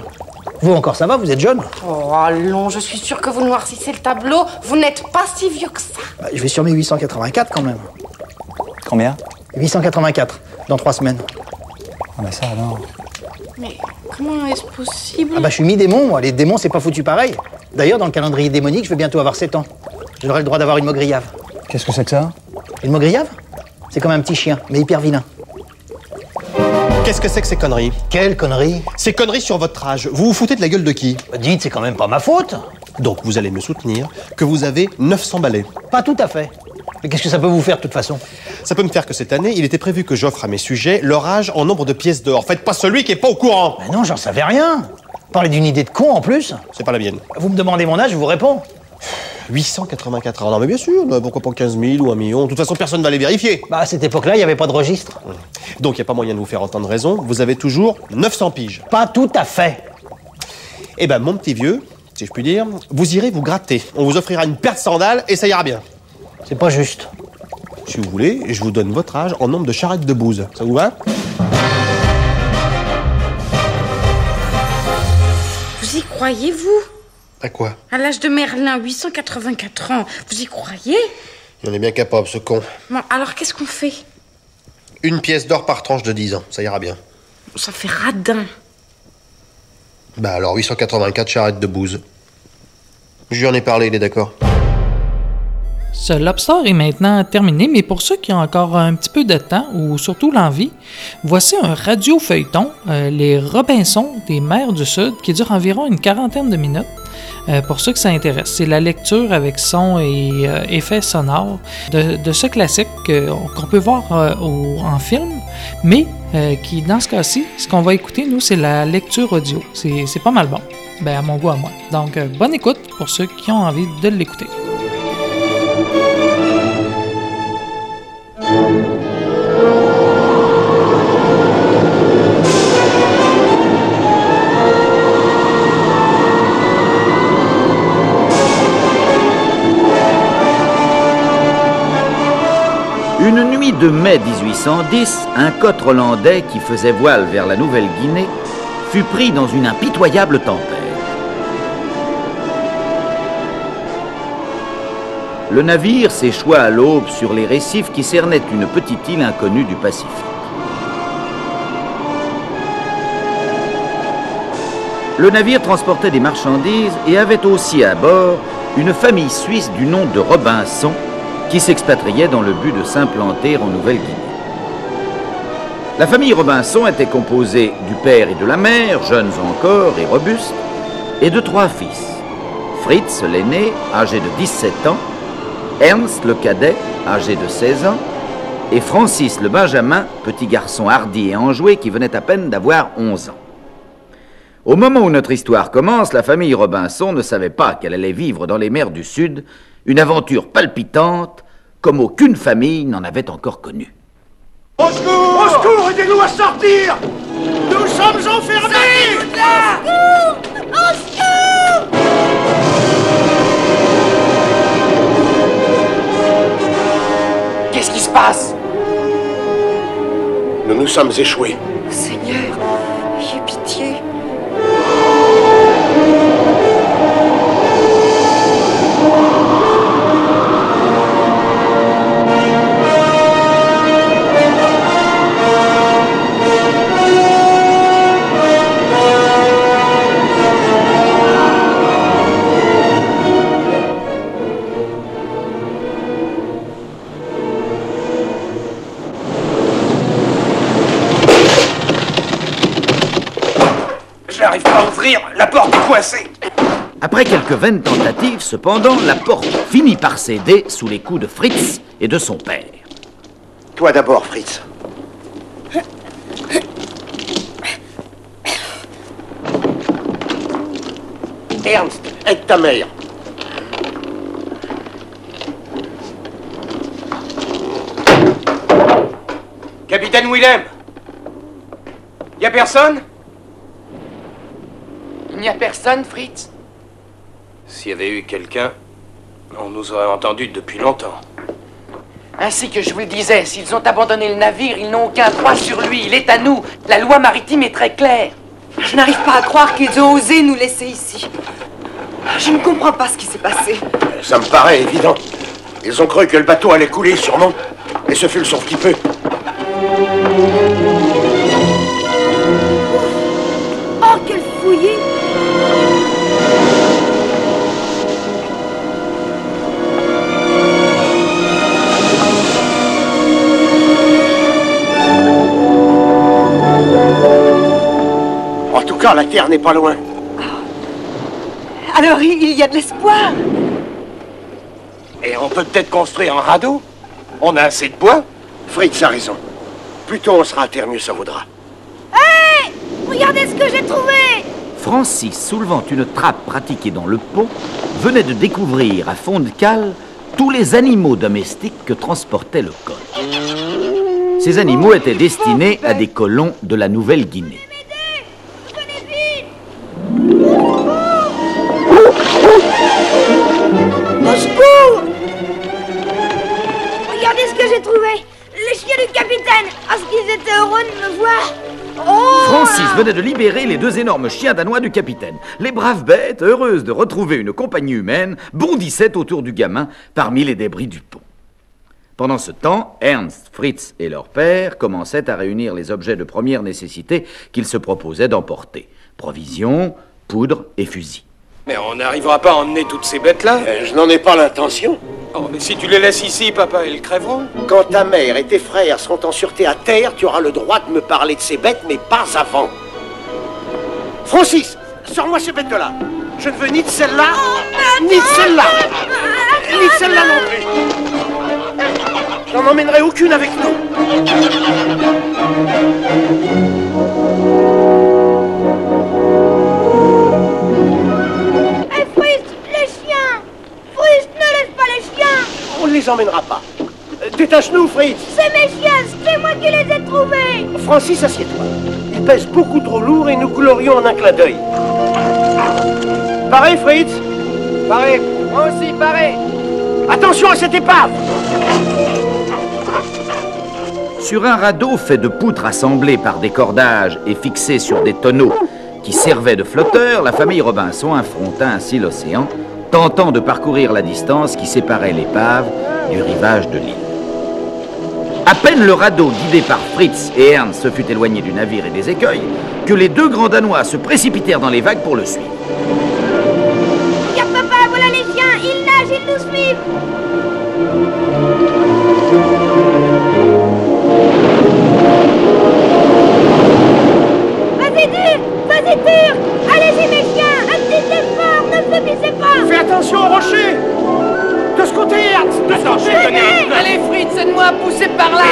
[0.62, 3.92] Vous encore ça va, vous êtes jeune Oh, allons, je suis sûre que vous noircissez
[3.92, 4.44] le tableau.
[4.62, 6.00] Vous n'êtes pas si vieux que ça.
[6.20, 7.78] Bah, Je vais sur mes 884 quand même.
[8.88, 9.16] Combien?
[9.56, 11.18] 884, dans trois semaines.
[12.18, 12.76] Ah, mais ça, non.
[13.58, 13.76] Mais
[14.16, 15.32] comment est-ce possible?
[15.36, 16.20] Ah bah je suis mi-démon, moi.
[16.20, 17.34] Les démons, c'est pas foutu pareil.
[17.74, 19.64] D'ailleurs, dans le calendrier démonique, je vais bientôt avoir 7 ans.
[20.22, 21.24] J'aurai le droit d'avoir une mogriave.
[21.68, 22.32] Qu'est-ce que c'est que ça?
[22.82, 23.26] Une mogriave
[23.90, 25.22] C'est comme un petit chien, mais hyper vilain.
[27.06, 30.08] Qu'est-ce que c'est que ces conneries Quelle connerie Ces conneries sur votre âge.
[30.12, 32.18] Vous vous foutez de la gueule de qui Bah, Dites, c'est quand même pas ma
[32.18, 32.56] faute.
[32.98, 35.64] Donc vous allez me soutenir que vous avez 900 balais.
[35.92, 36.50] Pas tout à fait.
[37.04, 38.18] Mais qu'est-ce que ça peut vous faire de toute façon
[38.64, 40.98] Ça peut me faire que cette année, il était prévu que j'offre à mes sujets
[41.00, 42.44] leur âge en nombre de pièces d'or.
[42.44, 43.78] Faites pas celui qui est pas au courant.
[43.82, 44.88] Mais non, j'en savais rien.
[45.30, 46.56] Parlez d'une idée de con en plus.
[46.72, 47.20] C'est pas la mienne.
[47.36, 48.62] Vous me demandez mon âge, je vous réponds.
[49.50, 50.50] 884 ans.
[50.50, 52.44] Non mais bien sûr, pourquoi pas 15 000 ou un million?
[52.44, 53.62] De toute façon, personne ne va les vérifier.
[53.70, 55.20] Bah à cette époque-là, il n'y avait pas de registre.
[55.80, 57.20] Donc il n'y a pas moyen de vous faire entendre raison.
[57.22, 58.82] Vous avez toujours 900 piges.
[58.90, 59.84] Pas tout à fait.
[60.98, 61.82] Eh ben mon petit vieux,
[62.14, 63.82] si je puis dire, vous irez vous gratter.
[63.94, 65.80] On vous offrira une paire de sandales et ça ira bien.
[66.44, 67.08] C'est pas juste.
[67.86, 70.46] Si vous voulez, je vous donne votre âge en nombre de charrettes de bouse.
[70.54, 70.92] Ça vous va?
[75.80, 76.95] Vous y croyez, vous?
[77.46, 80.98] À quoi À l'âge de Merlin, 884 ans, vous y croyez
[81.62, 82.60] Il en est bien capable, ce con.
[82.90, 83.92] Bon, alors qu'est-ce qu'on fait
[85.04, 86.96] Une pièce d'or par tranche de 10 ans, ça ira bien.
[87.54, 88.46] Ça fait radin.
[90.16, 92.00] Bah alors 884 charrettes de bouse.
[93.30, 94.32] Je lui en ai parlé, il est d'accord.
[95.92, 99.38] Ce Lobster est maintenant terminé, mais pour ceux qui ont encore un petit peu de
[99.38, 100.72] temps ou surtout l'envie,
[101.22, 106.50] voici un radio-feuilleton, euh, Les Robinsons des mers du Sud, qui dure environ une quarantaine
[106.50, 106.86] de minutes.
[107.48, 111.58] Euh, pour ceux que ça intéresse, c'est la lecture avec son et euh, effets sonores
[111.92, 115.30] de, ce classique qu'on peut voir euh, en film,
[115.84, 119.62] mais euh, qui, dans ce cas-ci, ce qu'on va écouter, nous, c'est la lecture audio.
[119.74, 120.60] C'est pas mal bon,
[121.02, 121.70] ben, à mon goût à moi.
[121.92, 124.46] Donc, bonne écoute pour ceux qui ont envie de l'écouter.
[143.72, 148.28] De mai 1810, un cotte hollandais qui faisait voile vers la Nouvelle-Guinée
[148.90, 150.76] fut pris dans une impitoyable tempête.
[155.50, 159.74] Le navire s'échoua à l'aube sur les récifs qui cernaient une petite île inconnue du
[159.74, 160.10] Pacifique.
[165.18, 168.38] Le navire transportait des marchandises et avait aussi à bord
[168.76, 170.92] une famille suisse du nom de Robinson
[171.50, 174.14] qui s'expatriait dans le but de s'implanter en Nouvelle-Guinée.
[175.98, 180.54] La famille Robinson était composée du père et de la mère, jeunes encore et robustes,
[181.22, 182.06] et de trois fils.
[182.82, 184.98] Fritz, l'aîné, âgé de 17 ans,
[185.80, 186.76] Ernst, le cadet,
[187.06, 187.98] âgé de 16 ans,
[188.72, 193.30] et Francis, le benjamin, petit garçon hardi et enjoué qui venait à peine d'avoir 11
[193.30, 193.38] ans.
[194.64, 198.48] Au moment où notre histoire commence, la famille Robinson ne savait pas qu'elle allait vivre
[198.48, 199.44] dans les mers du Sud
[199.86, 201.44] une aventure palpitante
[201.80, 203.94] comme aucune famille n'en avait encore connue.
[204.78, 206.96] Au secours Au secours Aidez-nous à sortir
[207.70, 209.16] Nous sommes enfermés
[210.72, 211.26] Au secours
[217.72, 218.54] Qu'est-ce qui se passe
[220.66, 221.56] Nous nous sommes échoués.
[221.90, 222.58] Seigneur,
[223.20, 223.95] ayez pitié.
[254.88, 256.26] Ouvrir, la porte est coincée.
[257.00, 261.80] Après quelques vaines tentatives, cependant, la porte finit par céder sous les coups de Fritz
[262.00, 262.64] et de son père.
[263.74, 264.62] Toi d'abord, Fritz.
[271.64, 272.86] Ernst, aide ta mère.
[279.88, 280.62] Capitaine Willem
[282.40, 283.00] Y a personne?
[285.36, 286.50] Il n'y a personne, Fritz
[287.68, 288.72] S'il y avait eu quelqu'un,
[289.60, 291.20] on nous aurait entendus depuis longtemps.
[292.40, 295.54] Ainsi que je vous le disais, s'ils ont abandonné le navire, ils n'ont aucun droit
[295.54, 296.04] sur lui.
[296.06, 296.64] Il est à nous.
[296.88, 298.30] La loi maritime est très claire.
[298.78, 301.28] Je n'arrive pas à croire qu'ils ont osé nous laisser ici.
[302.38, 303.78] Je ne comprends pas ce qui s'est passé.
[304.22, 305.14] Ça me paraît évident.
[305.84, 307.52] Ils ont cru que le bateau allait couler, sûrement.
[308.08, 308.94] Et ce fut le sauve qui peut.
[329.14, 329.94] La terre n'est pas loin.
[331.96, 333.32] Alors il il y a de l'espoir.
[335.22, 336.82] Et on peut peut-être construire un radeau
[337.40, 338.24] On a assez de bois
[338.68, 339.36] Fritz a raison.
[340.06, 341.44] Plus tôt on sera à terre, mieux ça vaudra.
[342.12, 342.72] Hé
[343.08, 344.44] Regardez ce que j'ai trouvé
[344.78, 347.48] Francis, soulevant une trappe pratiquée dans le pont,
[348.02, 349.94] venait de découvrir à fond de cale
[350.36, 352.96] tous les animaux domestiques que transportait le col.
[354.40, 357.65] Ces animaux étaient destinés à des colons de la Nouvelle-Guinée.
[371.98, 375.36] Oh Francis venait de libérer les deux énormes chiens danois du capitaine.
[375.60, 380.54] Les braves bêtes, heureuses de retrouver une compagnie humaine, bondissaient autour du gamin parmi les
[380.54, 381.20] débris du pont.
[382.16, 386.62] Pendant ce temps, Ernst, Fritz et leur père commençaient à réunir les objets de première
[386.62, 388.88] nécessité qu'ils se proposaient d'emporter.
[389.18, 389.94] Provisions,
[390.26, 391.25] poudre et fusils.
[391.66, 394.98] Mais on n'arrivera pas à emmener toutes ces bêtes-là Euh, je n'en ai pas l'intention.
[395.34, 397.46] Oh, mais si tu les laisses ici, papa, elles crèveront.
[397.66, 400.78] Quand ta mère et tes frères seront en sûreté à terre, tu auras le droit
[400.78, 402.68] de me parler de ces bêtes, mais pas avant.
[404.26, 404.78] Francis,
[405.12, 405.90] sors-moi ces bêtes-là.
[406.38, 407.30] Je ne veux ni de celle-là,
[408.00, 408.64] ni de celle-là,
[409.72, 410.64] ni de celle-là non plus.
[412.52, 413.74] J'en emmènerai aucune avec nous.
[425.96, 426.60] Les emmènera pas.
[427.38, 428.16] Détache-nous, Fritz.
[428.36, 431.64] C'est mes chiens C'est moi qui les ai trouvés Francis, assieds-toi.
[432.12, 434.56] Ils pèsent beaucoup trop lourd et nous coulerions en un clin d'œil.
[436.50, 437.10] Pareil, Fritz
[437.88, 438.20] Pareil.
[438.52, 439.34] Moi aussi, pareil
[440.08, 441.10] Attention à cette épave
[444.20, 448.52] Sur un radeau fait de poutres assemblées par des cordages et fixées sur des tonneaux
[449.02, 452.48] qui servaient de flotteurs, la famille Robinson affronta ainsi l'océan,
[452.90, 455.66] tentant de parcourir la distance qui séparait l'épave
[456.10, 456.94] du rivage de l'île.
[458.46, 461.90] À peine le radeau guidé par Fritz et Ernst se fut éloigné du navire et
[461.90, 462.42] des écueils,
[462.86, 465.50] que les deux grands Danois se précipitèrent dans les vagues pour le suivre.
[467.32, 469.76] Regarde papa, voilà les chiens Ils nagent, ils nous suivent
[482.20, 482.66] Pas.
[482.68, 483.76] Fais attention au rocher.
[484.78, 486.10] De ce côté, Ernst De ce côté.
[486.78, 488.42] Allez, Fritz, aide-moi à pousser par là.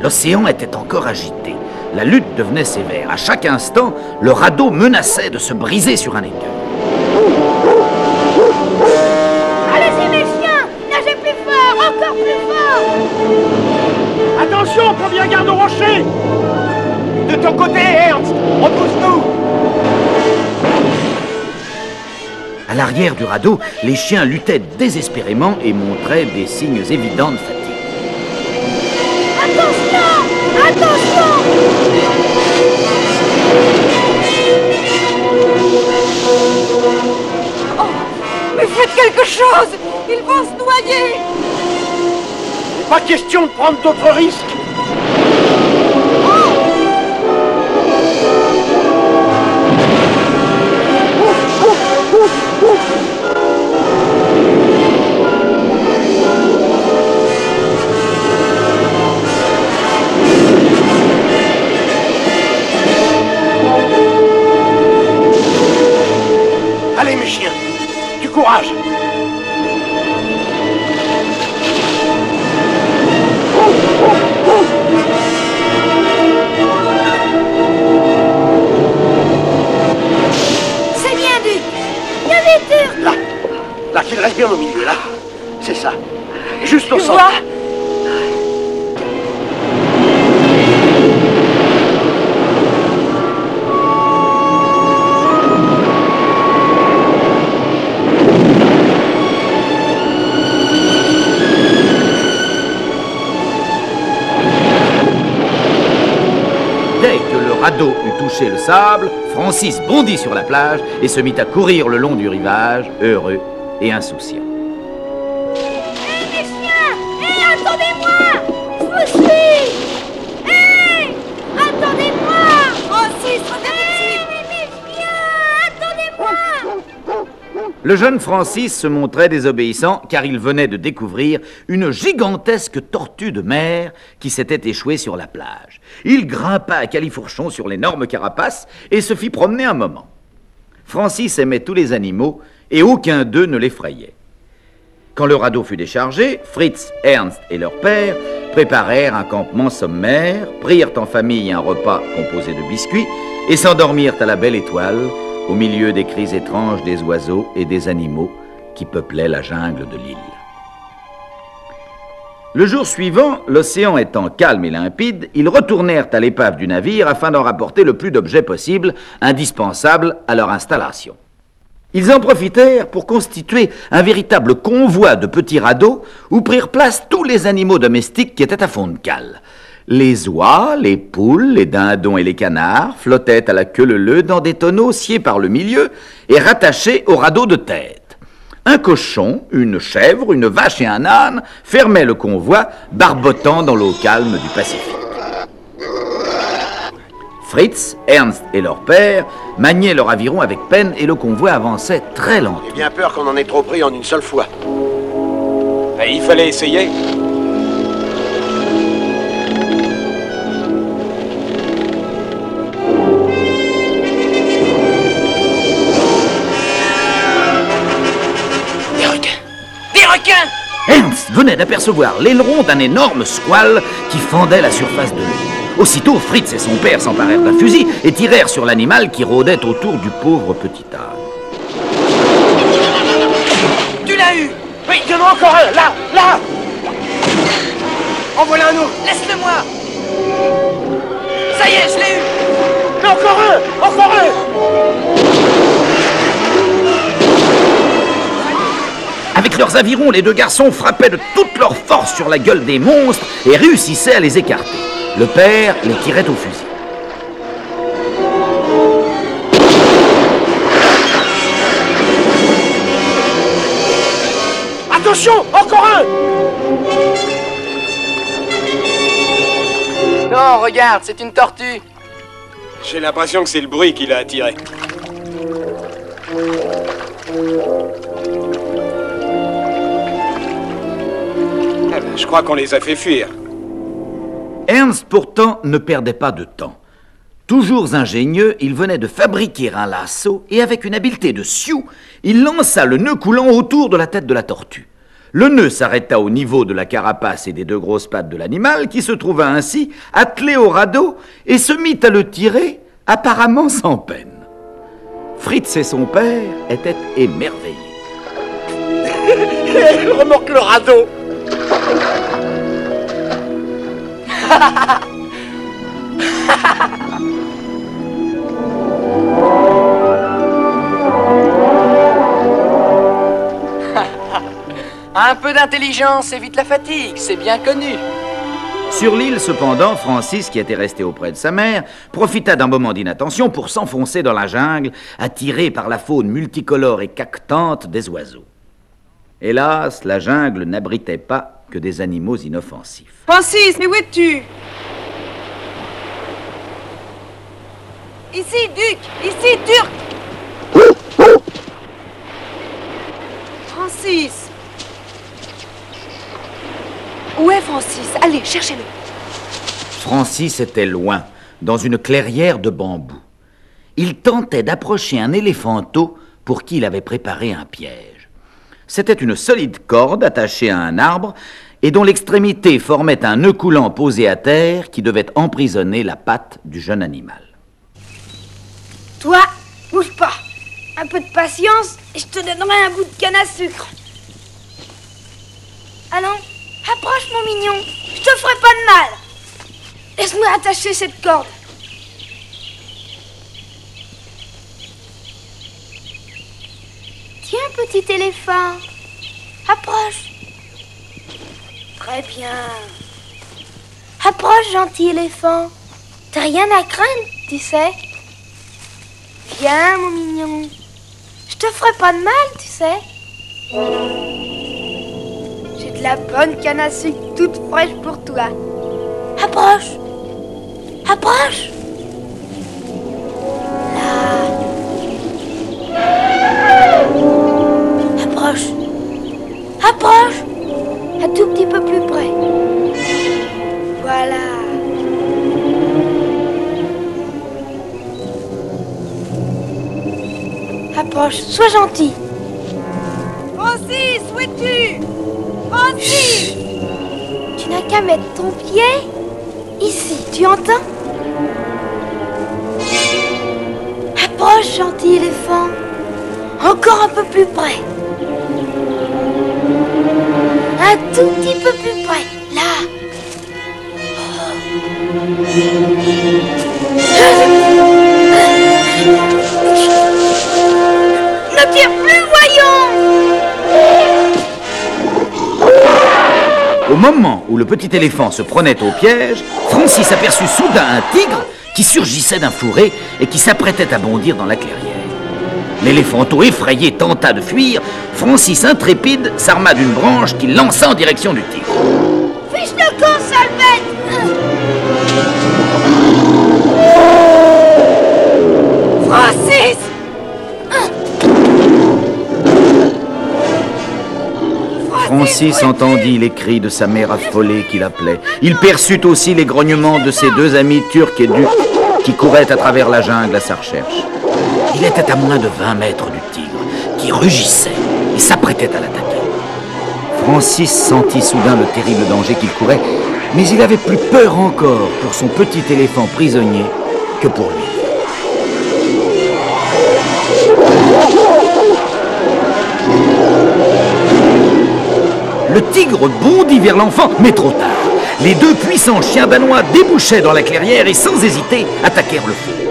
[0.00, 1.54] L'océan était encore agité.
[1.94, 3.08] La lutte devenait sévère.
[3.10, 6.48] À chaque instant, le radeau menaçait de se briser sur un écueil.
[9.74, 10.66] Allez-y mes chiens.
[10.90, 14.42] Nagez plus fort Encore plus fort.
[14.42, 16.04] Attention, prends bien garde au rocher.
[17.28, 18.32] De ton côté, Ernst
[18.62, 19.22] Repousse-nous
[22.72, 27.62] À l'arrière du radeau, les chiens luttaient désespérément et montraient des signes évidents de fatigue.
[29.44, 29.92] Attention
[30.68, 31.28] Attention.
[37.78, 37.82] Oh,
[38.56, 39.68] mais faites quelque chose
[40.08, 41.16] Ils vont se noyer.
[42.88, 44.51] Pas question de prendre d'autres risques
[67.32, 67.50] chien.
[68.20, 68.66] Du courage.
[80.96, 81.58] C'est bien, vu.
[82.26, 83.04] Bien vite, Duc.
[83.04, 83.12] Là,
[83.94, 84.92] là, qu'il reste bien au milieu, là.
[85.62, 85.92] C'est ça.
[86.64, 87.42] Juste au centre.
[108.40, 112.28] Le sable, Francis bondit sur la plage et se mit à courir le long du
[112.28, 113.40] rivage, heureux
[113.80, 114.51] et insouciant.
[127.92, 133.42] Le jeune Francis se montrait désobéissant car il venait de découvrir une gigantesque tortue de
[133.42, 135.82] mer qui s'était échouée sur la plage.
[136.06, 140.06] Il grimpa à califourchon sur l'énorme carapace et se fit promener un moment.
[140.86, 142.40] Francis aimait tous les animaux
[142.70, 144.14] et aucun d'eux ne l'effrayait.
[145.14, 148.16] Quand le radeau fut déchargé, Fritz, Ernst et leur père
[148.52, 153.06] préparèrent un campement sommaire, prirent en famille un repas composé de biscuits
[153.50, 155.10] et s'endormirent à la belle étoile
[155.52, 158.32] au milieu des cris étranges des oiseaux et des animaux
[158.74, 160.16] qui peuplaient la jungle de l'île.
[162.54, 167.30] Le jour suivant, l'océan étant calme et limpide, ils retournèrent à l'épave du navire afin
[167.30, 171.16] d'en rapporter le plus d'objets possible, indispensables à leur installation.
[171.92, 177.24] Ils en profitèrent pour constituer un véritable convoi de petits radeaux où prirent place tous
[177.24, 179.42] les animaux domestiques qui étaient à fond de cale.
[179.88, 184.40] Les oies, les poules, les dindons et les canards flottaient à la queue leu dans
[184.40, 185.90] des tonneaux sciés par le milieu
[186.28, 188.16] et rattachés au radeau de tête.
[188.64, 193.92] Un cochon, une chèvre, une vache et un âne fermaient le convoi, barbotant dans l'eau
[194.00, 194.94] calme du Pacifique.
[197.48, 199.26] Fritz, Ernst et leur père
[199.58, 202.62] maniaient leur aviron avec peine et le convoi avançait très lentement.
[202.68, 204.46] J'ai bien peur qu'on en ait trop pris en une seule fois.
[206.02, 206.88] Et il fallait essayer.
[221.30, 225.52] Venait d'apercevoir l'aileron d'un énorme squale qui fendait la surface de l'eau.
[225.78, 229.94] Aussitôt, Fritz et son père s'emparèrent d'un fusil et tirèrent sur l'animal qui rôdait autour
[229.94, 231.22] du pauvre petit âne.
[234.04, 234.50] Tu l'as eu!
[234.88, 236.38] Oui, il y en a encore un, là, là!
[238.36, 238.90] En voilà un autre.
[239.06, 239.64] Laisse-le-moi.
[241.58, 242.22] Ça y est, je l'ai eu!
[243.02, 245.11] Mais encore un Encore un
[249.44, 252.78] Avec leurs avirons, les deux garçons frappaient de toute leur force sur la gueule des
[252.78, 254.78] monstres et réussissaient à les écarter.
[255.18, 256.62] Le père les tirait au fusil.
[264.92, 266.04] Attention Encore un
[270.30, 271.82] Non, regarde, c'est une tortue
[272.84, 274.54] J'ai l'impression que c'est le bruit qui l'a attiré.
[282.16, 283.28] Je crois qu'on les a fait fuir.
[284.68, 286.78] Ernst pourtant ne perdait pas de temps.
[287.46, 291.84] Toujours ingénieux, il venait de fabriquer un lasso et avec une habileté de sioux,
[292.22, 294.88] il lança le nœud coulant autour de la tête de la tortue.
[295.32, 298.88] Le nœud s'arrêta au niveau de la carapace et des deux grosses pattes de l'animal
[298.88, 301.16] qui se trouva ainsi attelé au radeau
[301.46, 304.28] et se mit à le tirer, apparemment sans peine.
[305.38, 307.76] Fritz et son père étaient émerveillés.
[310.04, 311.06] Il remorque le radeau
[325.14, 327.96] Un peu d'intelligence évite la fatigue, c'est bien connu.
[328.90, 333.50] Sur l'île, cependant, Francis, qui était resté auprès de sa mère, profita d'un moment d'inattention
[333.50, 338.44] pour s'enfoncer dans la jungle, attiré par la faune multicolore et cactante des oiseaux.
[339.44, 343.24] Hélas, la jungle n'abritait pas que des animaux inoffensifs.
[343.26, 344.40] Francis, mais où es-tu?
[348.32, 349.90] Ici, Duc Ici, Turc
[353.66, 354.48] Francis
[357.40, 358.14] Où est Francis?
[358.22, 358.84] Allez, cherchez-le.
[360.02, 361.24] Francis était loin,
[361.60, 363.18] dans une clairière de bambou.
[363.96, 368.11] Il tentait d'approcher un éléphanteau pour qui il avait préparé un piège.
[368.94, 371.32] C'était une solide corde attachée à un arbre
[371.80, 376.58] et dont l'extrémité formait un nœud coulant posé à terre qui devait emprisonner la patte
[376.66, 377.40] du jeune animal.
[379.18, 379.40] Toi,
[379.90, 380.34] bouge pas.
[380.98, 383.88] Un peu de patience et je te donnerai un bout de canne à sucre.
[386.10, 386.36] Allons,
[386.92, 387.82] approche mon mignon.
[388.14, 389.10] Je te ferai pas de mal.
[390.18, 391.46] Laisse-moi attacher cette corde.
[397.52, 398.76] Petit éléphant.
[399.68, 400.32] Approche.
[401.98, 402.56] Très bien.
[404.24, 405.68] Approche, gentil éléphant.
[406.32, 407.92] T'as rien à craindre, tu sais.
[409.58, 410.68] Viens, mon mignon.
[411.48, 412.98] Je te ferai pas de mal, tu sais.
[415.78, 418.48] J'ai de la bonne canne à sucre toute fraîche pour toi.
[419.42, 419.90] Approche.
[421.06, 421.71] Approche.
[430.02, 430.42] Approche.
[431.22, 432.28] Un tout petit peu plus près.
[434.00, 434.34] Voilà.
[440.98, 442.12] Approche, sois gentil.
[443.56, 445.00] Francis, où es-tu
[445.70, 446.54] Francis
[447.58, 448.82] Tu n'as qu'à mettre ton pied
[449.80, 450.82] ici, tu entends?
[454.24, 455.68] Approche, gentil éléphant.
[456.60, 457.91] Encore un peu plus près.
[460.92, 462.24] Un tout petit peu plus près.
[462.54, 462.60] Là.
[471.50, 472.76] Ne tire plus, voyons
[476.90, 481.46] Au moment où le petit éléphant se prenait au piège, Francis aperçut soudain un tigre
[481.74, 484.91] qui surgissait d'un fourré et qui s'apprêtait à bondir dans la clairière.
[485.84, 487.80] L'éléphanteau effrayé tenta de fuir.
[488.14, 491.66] Francis, intrépide, s'arma d'une branche qu'il lança en direction du tigre.
[492.54, 493.92] Fiche de camp, sale bête
[499.08, 499.76] Francis
[505.06, 508.18] Francis entendit les cris de sa mère affolée qui l'appelait.
[508.40, 511.48] Il perçut aussi les grognements de ses deux amis turcs et ducs
[512.04, 514.06] qui couraient à travers la jungle à sa recherche.
[514.82, 516.58] Il était à moins de 20 mètres du tigre,
[516.98, 517.70] qui rugissait
[518.16, 519.20] et s'apprêtait à l'attaquer.
[520.24, 522.80] Francis sentit soudain le terrible danger qu'il courait,
[523.36, 526.64] mais il avait plus peur encore pour son petit éléphant prisonnier
[527.20, 527.62] que pour lui.
[535.54, 537.68] Le tigre bondit vers l'enfant, mais trop tard.
[538.20, 542.61] Les deux puissants chiens danois débouchaient dans la clairière et sans hésiter attaquèrent le feu.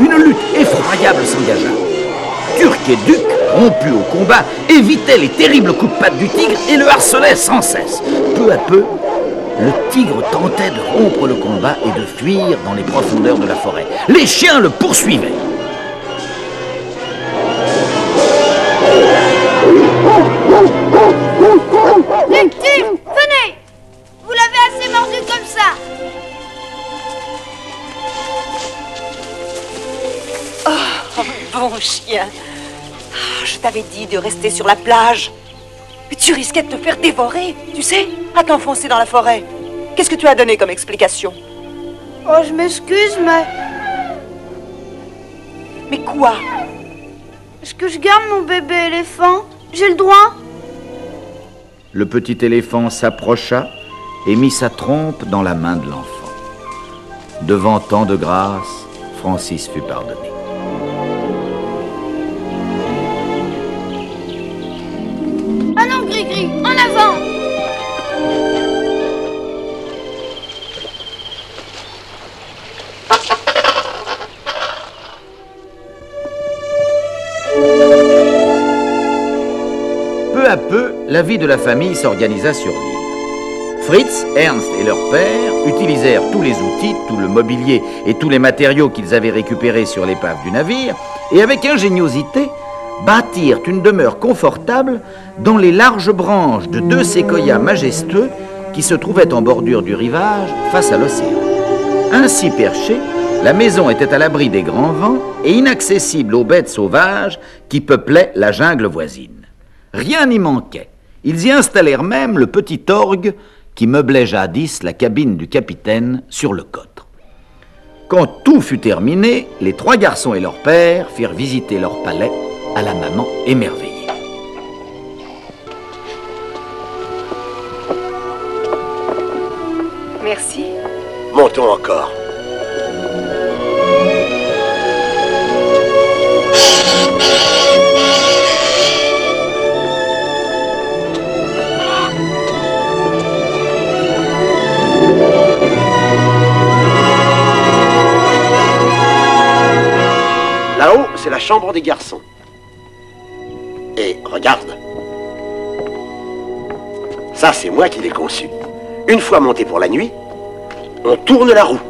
[0.00, 1.70] Une lutte effroyable s'engagea.
[2.58, 3.20] Turc et Duc,
[3.54, 7.62] rompus au combat, évitaient les terribles coups de patte du tigre et le harcelaient sans
[7.62, 8.02] cesse.
[8.34, 8.84] Peu à peu,
[9.60, 13.54] le tigre tentait de rompre le combat et de fuir dans les profondeurs de la
[13.54, 13.86] forêt.
[14.08, 15.32] Les chiens le poursuivaient.
[33.64, 35.32] T'avais dit de rester sur la plage.
[36.10, 39.42] Mais tu risquais de te faire dévorer, tu sais, à t'enfoncer dans la forêt.
[39.96, 41.32] Qu'est-ce que tu as donné comme explication?
[42.28, 43.46] Oh, je m'excuse, mais...
[45.90, 46.34] Mais quoi?
[47.62, 49.46] Est-ce que je garde mon bébé éléphant?
[49.72, 50.34] J'ai le droit?
[51.92, 53.70] Le petit éléphant s'approcha
[54.26, 56.32] et mit sa trompe dans la main de l'enfant.
[57.40, 58.84] Devant tant de grâce,
[59.22, 60.33] Francis fut pardonné.
[81.14, 83.82] La vie de la famille s'organisa sur l'île.
[83.82, 88.40] Fritz, Ernst et leur père utilisèrent tous les outils, tout le mobilier et tous les
[88.40, 90.96] matériaux qu'ils avaient récupérés sur l'épave du navire
[91.30, 92.50] et avec ingéniosité
[93.06, 95.02] bâtirent une demeure confortable
[95.38, 98.28] dans les larges branches de deux séquoias majestueux
[98.72, 101.28] qui se trouvaient en bordure du rivage face à l'océan.
[102.12, 102.98] Ainsi perchée,
[103.44, 107.38] la maison était à l'abri des grands vents et inaccessible aux bêtes sauvages
[107.68, 109.46] qui peuplaient la jungle voisine.
[109.92, 110.88] Rien n'y manquait.
[111.24, 113.34] Ils y installèrent même le petit orgue
[113.74, 117.06] qui meublait jadis la cabine du capitaine sur le cotre.
[118.08, 122.30] Quand tout fut terminé, les trois garçons et leur père firent visiter leur palais
[122.76, 124.06] à la maman émerveillée.
[130.22, 130.66] Merci.
[131.34, 132.10] Montons encore.
[151.24, 152.20] C'est la chambre des garçons.
[153.96, 154.76] Et regarde.
[157.32, 158.46] Ça, c'est moi qui l'ai conçu.
[159.08, 160.10] Une fois monté pour la nuit,
[161.02, 161.80] on tourne la roue.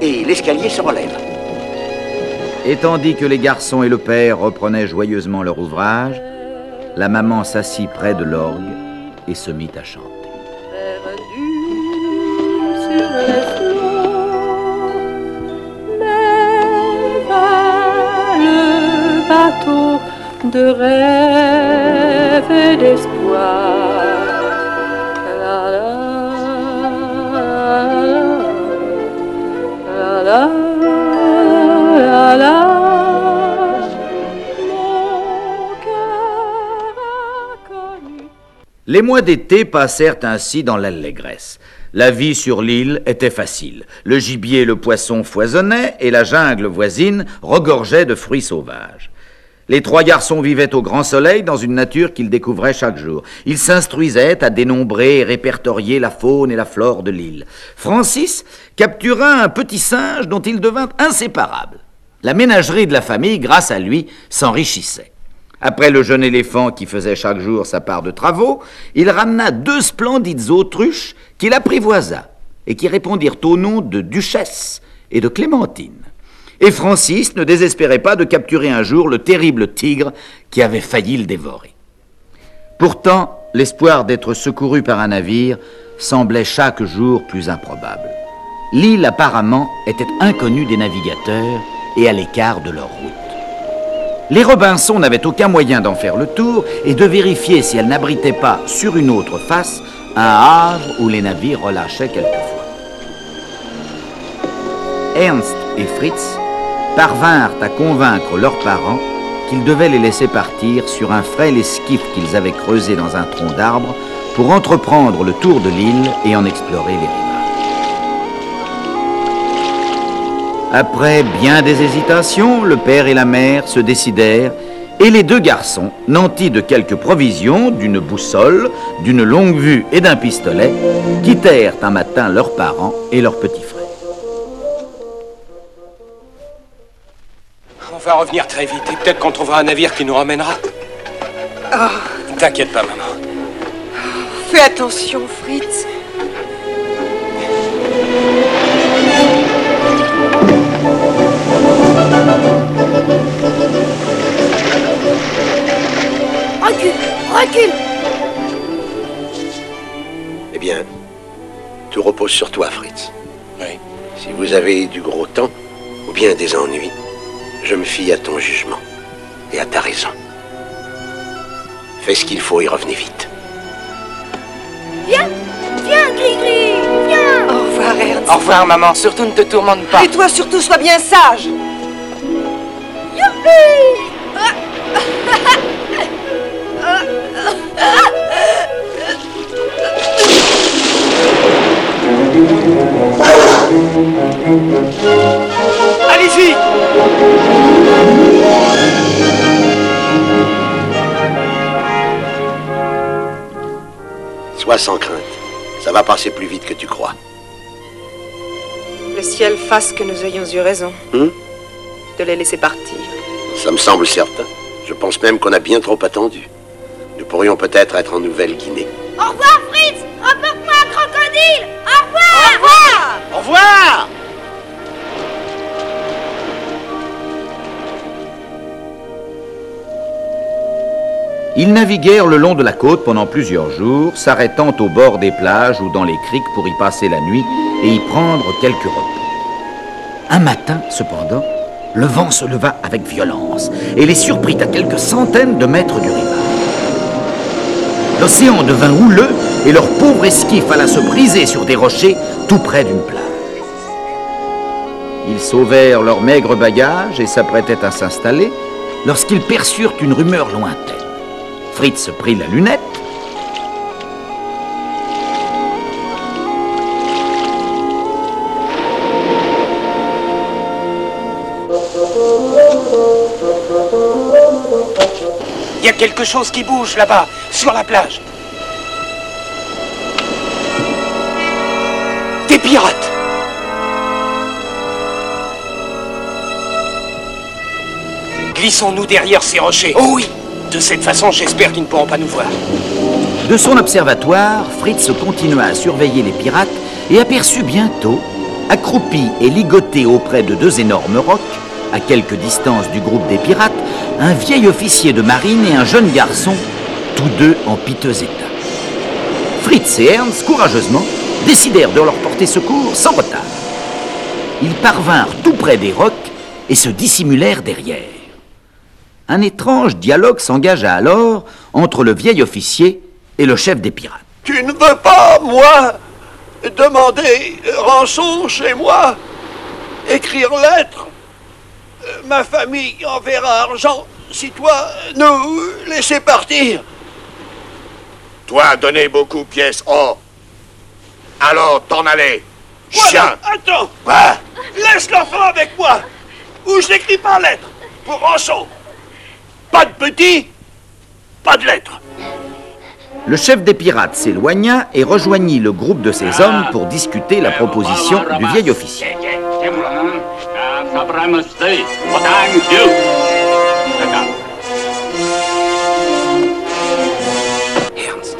[0.00, 1.16] Et l'escalier se relève.
[2.66, 6.20] Et tandis que les garçons et le père reprenaient joyeusement leur ouvrage,
[6.96, 8.72] la maman s'assit près de l'orgue
[9.28, 10.13] et se mit à chanter.
[38.86, 41.58] Les mois d'été passèrent ainsi dans l'allégresse.
[41.92, 43.84] La vie sur l'île était facile.
[44.04, 49.10] Le gibier et le poisson foisonnaient et la jungle voisine regorgeait de fruits sauvages.
[49.68, 53.22] Les trois garçons vivaient au grand soleil dans une nature qu'ils découvraient chaque jour.
[53.46, 57.46] Ils s'instruisaient à dénombrer et répertorier la faune et la flore de l'île.
[57.76, 58.44] Francis
[58.76, 61.78] captura un petit singe dont il devint inséparable.
[62.22, 65.12] La ménagerie de la famille, grâce à lui, s'enrichissait.
[65.60, 68.62] Après le jeune éléphant qui faisait chaque jour sa part de travaux,
[68.94, 72.30] il ramena deux splendides autruches qu'il apprivoisa
[72.66, 76.02] et qui répondirent au nom de Duchesse et de Clémentine.
[76.60, 80.12] Et Francis ne désespérait pas de capturer un jour le terrible tigre
[80.50, 81.74] qui avait failli le dévorer.
[82.78, 85.58] Pourtant, l'espoir d'être secouru par un navire
[85.98, 88.10] semblait chaque jour plus improbable.
[88.72, 91.60] L'île apparemment était inconnue des navigateurs
[91.96, 93.12] et à l'écart de leur route.
[94.30, 98.32] Les Robinson n'avaient aucun moyen d'en faire le tour et de vérifier si elle n'abritait
[98.32, 99.80] pas sur une autre face
[100.16, 102.64] un havre où les navires relâchaient quelquefois.
[105.16, 106.38] Ernst et Fritz
[106.96, 108.98] parvinrent à convaincre leurs parents
[109.48, 113.56] qu'ils devaient les laisser partir sur un frêle esquif qu'ils avaient creusé dans un tronc
[113.56, 113.94] d'arbre
[114.36, 117.24] pour entreprendre le tour de l'île et en explorer les rivages.
[120.72, 124.52] Après bien des hésitations, le père et la mère se décidèrent
[125.00, 128.70] et les deux garçons, nantis de quelques provisions, d'une boussole,
[129.02, 130.72] d'une longue vue et d'un pistolet,
[131.22, 133.83] quittèrent un matin leurs parents et leurs petits frères.
[138.04, 140.54] Va revenir très vite et peut-être qu'on trouvera un navire qui nous ramènera.
[141.72, 143.02] Oh, T'inquiète pas, maman.
[144.50, 145.86] fais attention, Fritz.
[156.62, 156.92] Recule
[157.32, 157.72] Recule
[160.54, 160.84] Eh bien,
[161.90, 163.10] tout repose sur toi, Fritz.
[163.60, 163.78] Oui.
[164.16, 165.50] Si vous avez du gros temps,
[166.08, 166.90] ou bien des ennuis,
[167.64, 168.78] je me fie à ton jugement
[169.52, 170.08] et à ta raison.
[172.02, 173.28] Fais ce qu'il faut et revenez vite.
[175.06, 175.28] Viens
[175.86, 176.74] Viens, Gris-Gris
[177.08, 178.30] Viens Au revoir, Ernst.
[178.30, 178.94] Au revoir, maman.
[178.94, 180.04] Surtout ne te tourmente pas.
[180.04, 181.46] Et toi surtout, sois bien sage.
[183.14, 183.50] Youpi
[196.10, 196.54] Allez-y
[204.58, 205.20] Sois sans crainte.
[205.80, 207.14] Ça va passer plus vite que tu crois.
[209.16, 211.28] Le ciel fasse que nous ayons eu raison Hmm?
[212.18, 212.96] De les laisser partir.
[213.56, 214.44] Ça me semble certain.
[214.86, 216.48] Je pense même qu'on a bien trop attendu.
[217.18, 218.86] Nous pourrions peut-être être en Nouvelle-Guinée.
[219.18, 219.60] Au revoir,
[231.56, 235.80] Ils naviguèrent le long de la côte pendant plusieurs jours, s'arrêtant au bord des plages
[235.80, 237.44] ou dans les criques pour y passer la nuit
[237.84, 239.20] et y prendre quelques repos.
[240.30, 241.44] Un matin, cependant,
[241.94, 246.08] le vent se leva avec violence et les surprit à quelques centaines de mètres du
[246.08, 246.34] rivage.
[248.20, 249.30] L'océan devint houleux
[249.64, 252.16] et leur pauvre esquif alla se briser sur des rochers
[252.48, 253.23] tout près d'une plage.
[255.26, 258.52] Ils sauvèrent leur maigre bagage et s'apprêtaient à s'installer
[259.06, 260.94] lorsqu'ils perçurent une rumeur lointaine.
[261.72, 262.80] Fritz prit la lunette.
[275.80, 278.20] Il y a quelque chose qui bouge là-bas, sur la plage.
[282.48, 283.13] Des pirates.
[288.64, 289.94] Glissons-nous derrière ces rochers.
[289.94, 290.26] Oh oui
[290.72, 292.46] De cette façon, j'espère qu'ils ne pourront pas nous voir.
[293.50, 296.72] De son observatoire, Fritz continua à surveiller les pirates
[297.10, 298.18] et aperçut bientôt,
[298.70, 301.40] accroupi et ligoté auprès de deux énormes rocs,
[301.92, 303.70] à quelque distance du groupe des pirates,
[304.18, 306.54] un vieil officier de marine et un jeune garçon,
[307.16, 308.48] tous deux en piteux état.
[309.62, 311.04] Fritz et Ernst, courageusement,
[311.44, 313.44] décidèrent de leur porter secours sans retard.
[314.62, 316.14] Ils parvinrent tout près des rocs
[316.70, 318.13] et se dissimulèrent derrière.
[319.28, 323.00] Un étrange dialogue s'engagea alors entre le vieil officier
[323.38, 324.20] et le chef des pirates.
[324.42, 325.94] Tu ne veux pas, moi,
[326.76, 329.16] demander rançon chez moi
[330.08, 331.06] Écrire lettre?
[332.26, 336.82] Ma famille enverra argent si toi nous laisser partir.
[338.46, 340.18] Toi, donner beaucoup pièces or.
[341.40, 342.42] Alors, t'en allais.
[342.92, 343.38] Voilà, Chien.
[343.42, 344.36] attends Quoi?
[344.76, 346.00] Laisse l'enfant avec moi
[346.66, 347.68] Ou je n'écris pas lettre
[348.04, 348.66] pour rançon.
[349.74, 350.46] Pas de petit,
[351.42, 352.00] pas de lettre.
[353.26, 357.50] Le chef des pirates s'éloigna et rejoignit le groupe de ses hommes pour discuter la
[357.50, 359.16] proposition du vieil officier.
[367.96, 368.38] Ernst,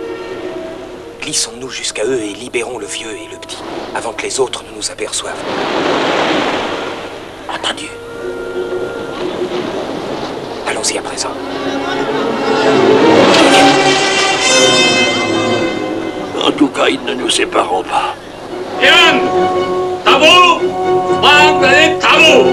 [1.21, 3.59] glissons-nous jusqu'à eux et libérons le vieux et le petit,
[3.97, 5.43] avant que les autres ne nous aperçoivent.
[7.53, 7.89] Entendu.
[10.85, 11.31] Allons-y à présent.
[16.47, 18.15] En tout cas, ils ne nous sépareront pas.
[18.83, 19.21] Yann
[20.05, 20.61] Tabo
[21.23, 22.53] Mande Tabo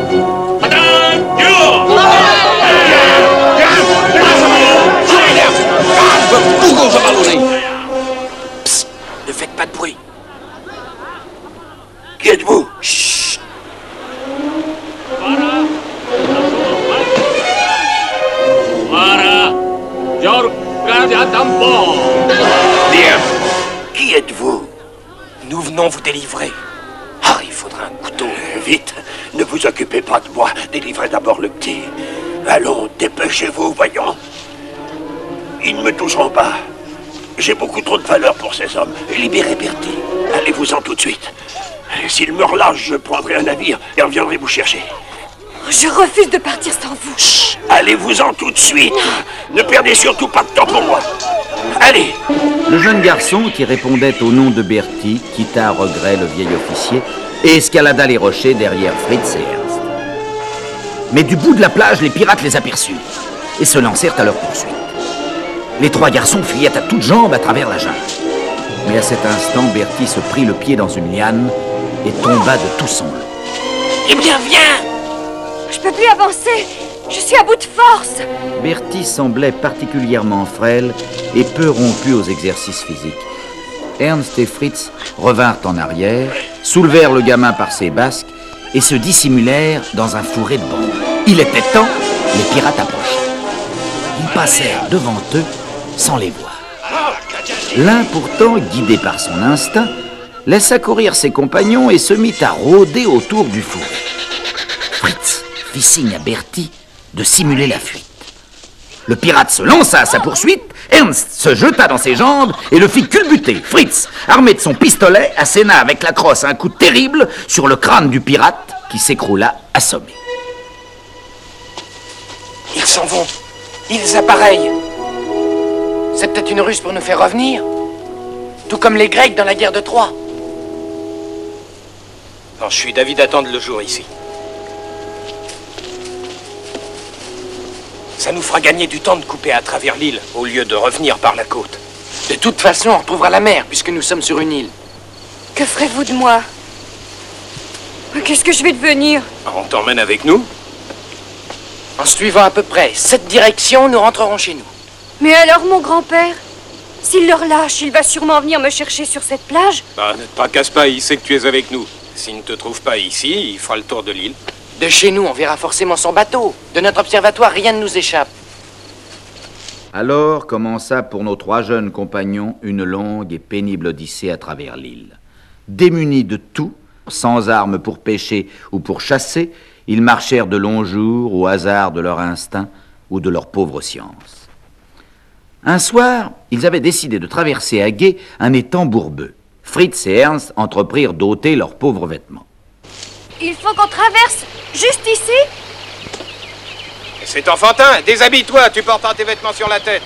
[8.63, 8.87] Psst,
[9.27, 9.97] ne faites pas de bruit.
[12.19, 12.69] Qui êtes-vous?
[22.91, 23.17] Bien.
[23.93, 24.67] Qui êtes-vous?
[25.49, 26.51] Nous venons vous délivrer.
[27.23, 28.27] Ah, il faudra un couteau.
[28.63, 28.93] Vite,
[29.33, 30.51] ne vous occupez pas de moi.
[30.71, 31.81] Délivrez d'abord le petit.
[32.47, 34.15] Allons, dépêchez-vous, voyons.
[35.65, 36.53] Ils ne me toucheront pas.
[37.39, 38.93] J'ai beaucoup trop de valeur pour ces hommes.
[39.17, 39.97] Libérez Bertie.
[40.35, 41.33] Allez-vous-en tout de suite.
[42.07, 44.83] S'ils me relâchent, je prendrai un navire et reviendrai vous chercher.
[45.69, 47.50] Je refuse de partir sans vous.
[47.71, 48.93] Allez-vous-en tout de suite.
[49.53, 50.99] Ne perdez surtout pas de temps pour moi.
[51.79, 52.13] Allez,
[52.69, 57.01] Le jeune garçon, qui répondait au nom de Bertie, quitta à regret le vieil officier
[57.43, 59.79] et escalada les rochers derrière Fritz et Ernst.
[61.13, 62.95] Mais du bout de la plage, les pirates les aperçurent
[63.59, 64.71] et se lancèrent à leur poursuite.
[65.79, 67.95] Les trois garçons fuyaient à toutes jambes à travers la jungle.
[68.87, 71.49] Mais à cet instant, Bertie se prit le pied dans une liane
[72.05, 73.11] et tomba de tout son long.
[74.09, 74.59] Eh bien, viens
[75.71, 76.90] Je peux plus avancer.
[77.13, 78.21] Je suis à bout de force.
[78.63, 80.93] Bertie semblait particulièrement frêle
[81.35, 83.13] et peu rompu aux exercices physiques.
[83.99, 86.31] Ernst et Fritz revinrent en arrière,
[86.63, 88.27] soulevèrent le gamin par ses basques
[88.73, 90.93] et se dissimulèrent dans un fourré de bambous.
[91.27, 91.87] Il était temps,
[92.37, 93.29] les pirates approchaient.
[94.21, 95.43] Ils passèrent devant eux
[95.97, 96.61] sans les voir.
[97.75, 99.89] L'un pourtant, guidé par son instinct,
[100.47, 103.85] laissa courir ses compagnons et se mit à rôder autour du fourré.
[104.93, 105.43] Fritz
[105.73, 106.71] fit signe à Bertie
[107.13, 108.05] de simuler la fuite.
[109.07, 112.87] Le pirate se lança à sa poursuite, Ernst se jeta dans ses jambes et le
[112.87, 113.55] fit culbuter.
[113.55, 118.09] Fritz, armé de son pistolet, asséna avec la crosse un coup terrible sur le crâne
[118.09, 120.13] du pirate qui s'écroula assommé.
[122.75, 123.25] Ils s'en vont.
[123.89, 124.71] Ils appareillent.
[126.15, 127.63] C'est peut-être une ruse pour nous faire revenir.
[128.69, 130.13] Tout comme les Grecs dans la guerre de Troie.
[132.61, 134.05] Non, je suis d'avis d'attendre le jour ici.
[138.21, 141.17] Ça nous fera gagner du temps de couper à travers l'île au lieu de revenir
[141.17, 141.79] par la côte.
[142.29, 144.69] De toute façon, on retrouvera la mer puisque nous sommes sur une île.
[145.55, 146.43] Que ferez-vous de moi?
[148.23, 149.23] Qu'est-ce que je vais devenir?
[149.55, 150.45] On t'emmène avec nous?
[151.97, 154.69] En suivant à peu près cette direction, nous rentrerons chez nous.
[155.19, 156.35] Mais alors, mon grand-père
[157.01, 159.83] S'il le relâche, il va sûrement venir me chercher sur cette plage?
[159.97, 161.87] Bah, ne te tracasse pas, il sait que tu es avec nous.
[162.13, 164.35] S'il ne te trouve pas ici, il fera le tour de l'île.
[164.81, 166.55] De chez nous, on verra forcément son bateau.
[166.73, 168.29] De notre observatoire, rien ne nous échappe.
[169.93, 175.19] Alors commença pour nos trois jeunes compagnons une longue et pénible odyssée à travers l'île.
[175.67, 176.73] Démunis de tout,
[177.07, 179.51] sans armes pour pêcher ou pour chasser,
[179.85, 182.67] ils marchèrent de longs jours au hasard de leur instinct
[183.11, 184.49] ou de leur pauvre science.
[185.63, 189.35] Un soir, ils avaient décidé de traverser à gué un étang bourbeux.
[189.61, 192.47] Fritz et Ernst entreprirent d'ôter leurs pauvres vêtements.
[193.41, 195.49] Il faut qu'on traverse juste ici
[197.31, 198.01] c'est enfantin.
[198.05, 200.01] Déshabille-toi, tu porteras tes vêtements sur la tête.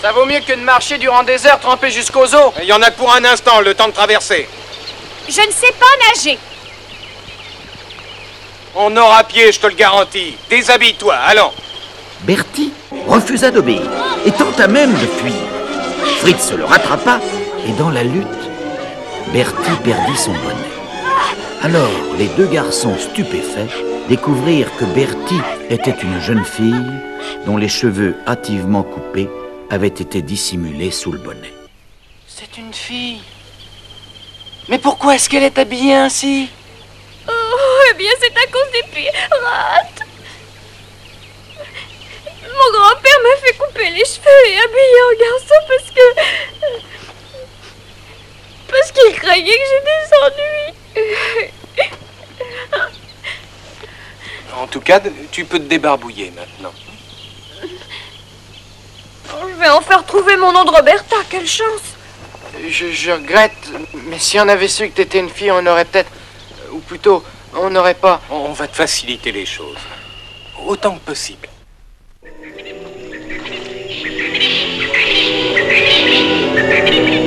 [0.00, 2.52] Ça vaut mieux que de marcher durant des heures trempé jusqu'aux os.
[2.62, 4.48] Il y en a pour un instant, le temps de traverser.
[5.28, 6.38] Je ne sais pas nager.
[8.76, 10.36] On aura pied, je te le garantis.
[10.50, 11.52] Déshabille-toi, allons.
[12.20, 12.72] Bertie
[13.08, 13.82] refusa d'obéir
[14.26, 15.34] et tenta même de fuir.
[16.20, 17.20] Fritz le rattrapa
[17.66, 18.26] et dans la lutte,
[19.32, 20.73] Bertie perdit son bonnet.
[21.64, 23.72] Alors, les deux garçons stupéfaits
[24.10, 26.84] découvrirent que Bertie était une jeune fille
[27.46, 29.30] dont les cheveux hâtivement coupés
[29.70, 31.54] avaient été dissimulés sous le bonnet.
[32.28, 33.22] C'est une fille.
[34.68, 36.50] Mais pourquoi est-ce qu'elle est habillée ainsi?
[37.26, 40.02] Oh, eh bien, c'est à cause des pirates.
[42.42, 46.06] Mon grand-père m'a fait couper les cheveux et habiller en garçon parce que.
[48.68, 50.83] Parce qu'il croyait que j'ai des ennuis.
[54.56, 55.00] En tout cas,
[55.32, 56.72] tu peux te débarbouiller maintenant.
[59.26, 61.82] Je vais enfin retrouver mon nom de Roberta, quelle chance.
[62.68, 63.52] je, je regrette,
[64.06, 66.10] mais si on avait su que t'étais une fille, on aurait peut-être.
[66.70, 68.20] Ou plutôt, on n'aurait pas.
[68.30, 69.78] On va te faciliter les choses.
[70.66, 71.48] Autant que possible.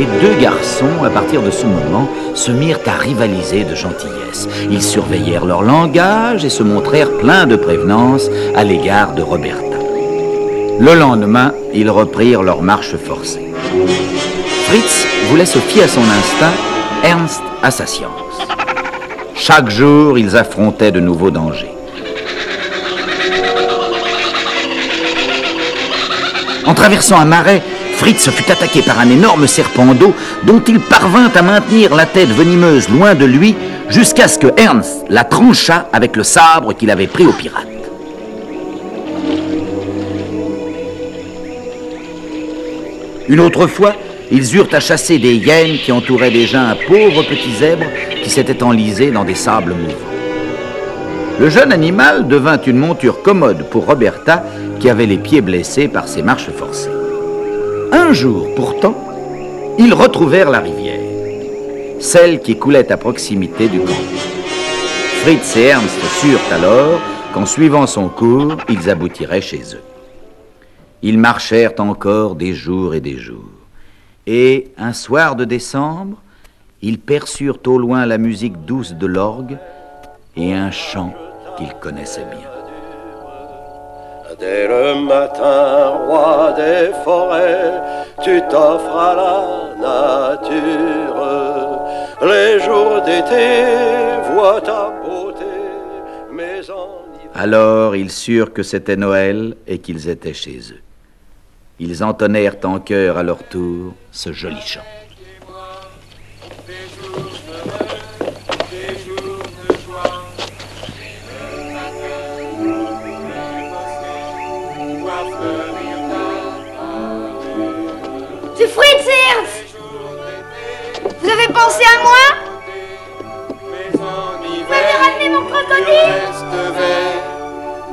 [0.00, 4.48] Les deux garçons, à partir de ce moment, se mirent à rivaliser de gentillesse.
[4.70, 9.76] Ils surveillèrent leur langage et se montrèrent pleins de prévenance à l'égard de Roberta.
[10.78, 13.52] Le lendemain, ils reprirent leur marche forcée.
[14.68, 16.56] Fritz voulait se fier à son instinct,
[17.04, 18.38] Ernst à sa science.
[19.34, 21.74] Chaque jour, ils affrontaient de nouveaux dangers.
[26.64, 27.60] En traversant un marais,
[28.00, 30.14] Fritz fut attaqué par un énorme serpent d'eau
[30.44, 33.54] dont il parvint à maintenir la tête venimeuse loin de lui
[33.90, 37.66] jusqu'à ce que Ernst la tranchât avec le sabre qu'il avait pris au pirate.
[43.28, 43.92] Une autre fois,
[44.32, 47.84] ils eurent à chasser des hyènes qui entouraient déjà un pauvre petit zèbre
[48.22, 50.08] qui s'était enlisé dans des sables mouvants.
[51.38, 54.42] Le jeune animal devint une monture commode pour Roberta
[54.78, 56.99] qui avait les pieds blessés par ses marches forcées.
[57.92, 58.94] Un jour, pourtant,
[59.78, 61.00] ils retrouvèrent la rivière,
[61.98, 64.04] celle qui coulait à proximité du camp.
[65.22, 67.00] Fritz et Ernst surent alors
[67.34, 69.82] qu'en suivant son cours, ils aboutiraient chez eux.
[71.02, 73.50] Ils marchèrent encore des jours et des jours.
[74.26, 76.18] Et un soir de décembre,
[76.82, 79.58] ils perçurent au loin la musique douce de l'orgue
[80.36, 81.12] et un chant
[81.58, 82.59] qu'ils connaissaient bien.
[84.40, 87.74] Dès le matin, roi des forêts,
[88.22, 89.42] tu t'offres à la
[90.38, 91.20] nature.
[92.22, 93.64] Les jours d'été
[94.32, 95.44] voient ta beauté,
[96.32, 97.04] mais en
[97.34, 100.80] Alors ils surent que c'était Noël et qu'ils étaient chez eux.
[101.78, 104.99] Ils entonnèrent en chœur à leur tour ce joli chant.
[121.20, 122.24] Vous avez pensé à moi
[123.92, 126.20] Vous m'avez ramené mon crocodile.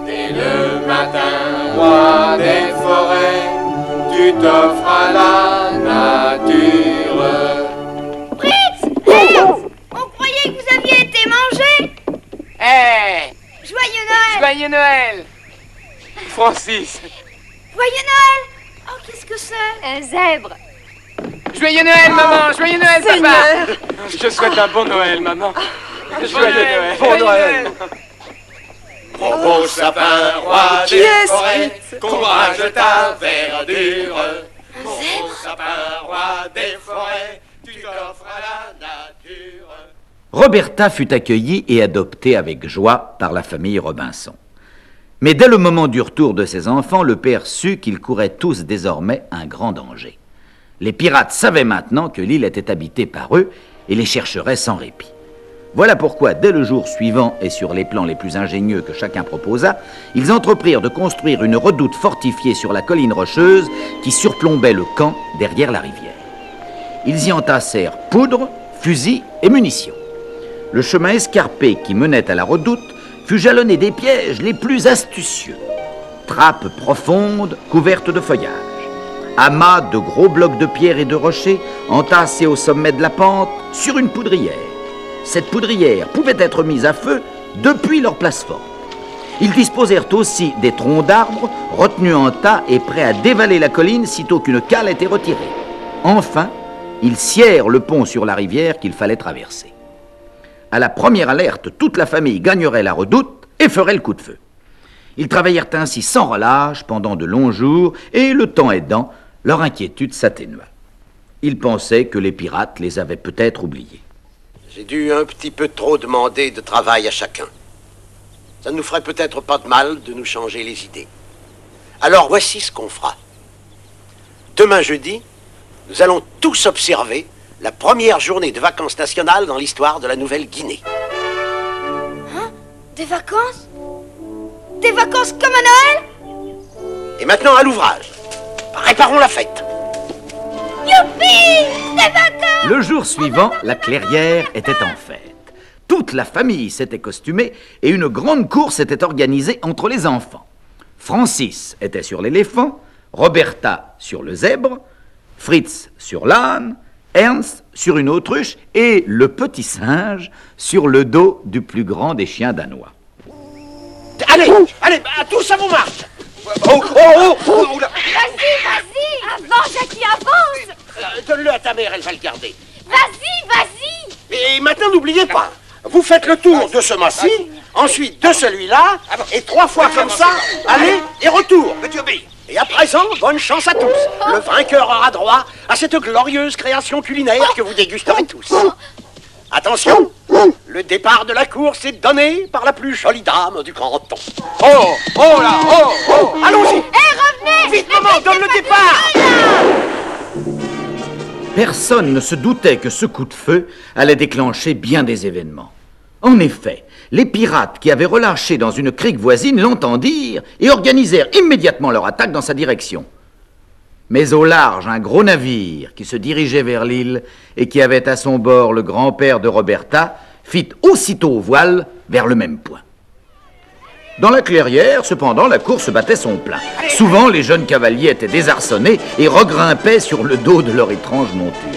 [0.05, 3.49] Dès le matin, roi des forêts,
[4.15, 7.23] tu t'offres à la nature.
[8.39, 8.81] Fritz
[9.91, 11.73] On croyait que vous aviez été mangé.
[12.59, 13.33] Hé
[13.63, 14.39] Joyeux Noël.
[14.39, 15.25] Joyeux Noël.
[16.29, 17.01] Francis.
[17.73, 18.41] Joyeux Noël.
[18.89, 19.55] Oh, qu'est-ce que c'est?
[19.83, 20.51] Un zèbre
[21.59, 23.31] Joyeux Noël, maman Joyeux Noël, Seigneur.
[23.67, 25.53] papa Je te souhaite un bon Noël, maman.
[26.23, 27.71] Joyeux Noël Bon Noël.
[29.19, 34.15] Mon beau sapin, roi des forêts, courage ta verdure.
[34.83, 35.63] Mon beau sapin,
[36.03, 39.67] roi des forêts, tu t'offres à la nature.
[40.31, 44.35] Roberta fut accueillie et adoptée avec joie par la famille Robinson.
[45.21, 48.65] Mais dès le moment du retour de ses enfants, le père sut qu'ils couraient tous
[48.65, 50.19] désormais un grand danger.
[50.79, 53.49] Les pirates savaient maintenant que l'île était habitée par eux
[53.89, 55.11] et les chercheraient sans répit.
[55.73, 59.23] Voilà pourquoi, dès le jour suivant et sur les plans les plus ingénieux que chacun
[59.23, 59.79] proposa,
[60.15, 63.67] ils entreprirent de construire une redoute fortifiée sur la colline rocheuse
[64.03, 66.13] qui surplombait le camp derrière la rivière.
[67.05, 68.49] Ils y entassèrent poudre,
[68.81, 69.93] fusils et munitions.
[70.71, 72.79] Le chemin escarpé qui menait à la redoute
[73.25, 75.57] fut jalonné des pièges les plus astucieux.
[76.27, 78.51] Trappes profondes couvertes de feuillage,
[79.37, 83.49] amas de gros blocs de pierre et de rochers entassés au sommet de la pente
[83.71, 84.53] sur une poudrière.
[85.23, 87.21] Cette poudrière pouvait être mise à feu
[87.63, 88.61] depuis leur place forte.
[89.39, 94.07] Ils disposèrent aussi des troncs d'arbres, retenus en tas et prêts à dévaler la colline
[94.07, 95.37] sitôt qu'une cale était retirée.
[96.03, 96.49] Enfin,
[97.03, 99.73] ils scièrent le pont sur la rivière qu'il fallait traverser.
[100.71, 104.21] À la première alerte, toute la famille gagnerait la redoute et ferait le coup de
[104.21, 104.37] feu.
[105.17, 109.11] Ils travaillèrent ainsi sans relâche pendant de longs jours, et le temps aidant,
[109.47, 110.65] leur inquiétude s'atténua.
[111.41, 114.01] Ils pensaient que les pirates les avaient peut-être oubliés.
[114.69, 117.45] J'ai dû un petit peu trop demander de travail à chacun.
[118.61, 121.07] Ça ne nous ferait peut-être pas de mal de nous changer les idées.
[122.01, 123.15] Alors voici ce qu'on fera.
[124.57, 125.21] Demain jeudi,
[125.87, 127.25] nous allons tous observer
[127.61, 130.81] la première journée de vacances nationales dans l'histoire de la Nouvelle-Guinée.
[132.35, 132.51] Hein?
[132.97, 133.69] Des vacances?
[134.81, 136.03] Des vacances comme à Noël?
[137.21, 138.16] Et maintenant à l'ouvrage.
[138.83, 139.63] Préparons la fête.
[140.85, 141.67] Youpi
[142.67, 145.21] Le jour suivant, la clairière était en fête.
[145.87, 150.45] Toute la famille s'était costumée et une grande course était organisée entre les enfants.
[150.97, 152.79] Francis était sur l'éléphant,
[153.13, 154.79] Roberta sur le zèbre,
[155.37, 156.75] Fritz sur l'âne,
[157.13, 162.25] Ernst sur une autruche et le petit singe sur le dos du plus grand des
[162.25, 162.91] chiens danois.
[164.33, 164.51] Allez,
[164.81, 166.03] allez, bah, tout ça vous marche.
[166.65, 167.89] Oh, oh, oh, oh, oh, là.
[167.89, 171.57] Vas-y, vas-y Avance, Jackie, avance Euh,
[171.93, 172.55] Elle va le garder.
[172.85, 175.51] Vas-y, vas-y Et maintenant, n'oubliez pas,
[175.83, 177.31] vous faites le tour de ce mât-ci,
[177.73, 178.99] ensuite de celui-là,
[179.31, 180.27] et trois fois comme ça,
[180.67, 181.75] allez et retour.
[182.49, 184.31] Et à présent, bonne chance à tous.
[184.31, 188.53] Le vainqueur aura droit à cette glorieuse création culinaire que vous dégusterez tous.
[189.51, 190.11] Attention,
[190.67, 194.15] le départ de la course est donné par la plus jolie dame du canton.
[194.61, 196.77] Oh, oh là, oh, oh, allons-y.
[196.77, 200.06] Hé, revenez Vite, maman, donne le départ.
[201.57, 205.71] Personne ne se doutait que ce coup de feu allait déclencher bien des événements.
[206.21, 211.89] En effet, les pirates qui avaient relâché dans une crique voisine l'entendirent et organisèrent immédiatement
[211.89, 213.05] leur attaque dans sa direction.
[214.11, 217.23] Mais au large, un gros navire qui se dirigeait vers l'île
[217.57, 222.27] et qui avait à son bord le grand-père de Roberta fit aussitôt au voile vers
[222.27, 222.81] le même point.
[224.19, 226.57] Dans la clairière, cependant, la course battait son plein.
[226.89, 231.76] Souvent, les jeunes cavaliers étaient désarçonnés et regrimpaient sur le dos de leur étrange monture.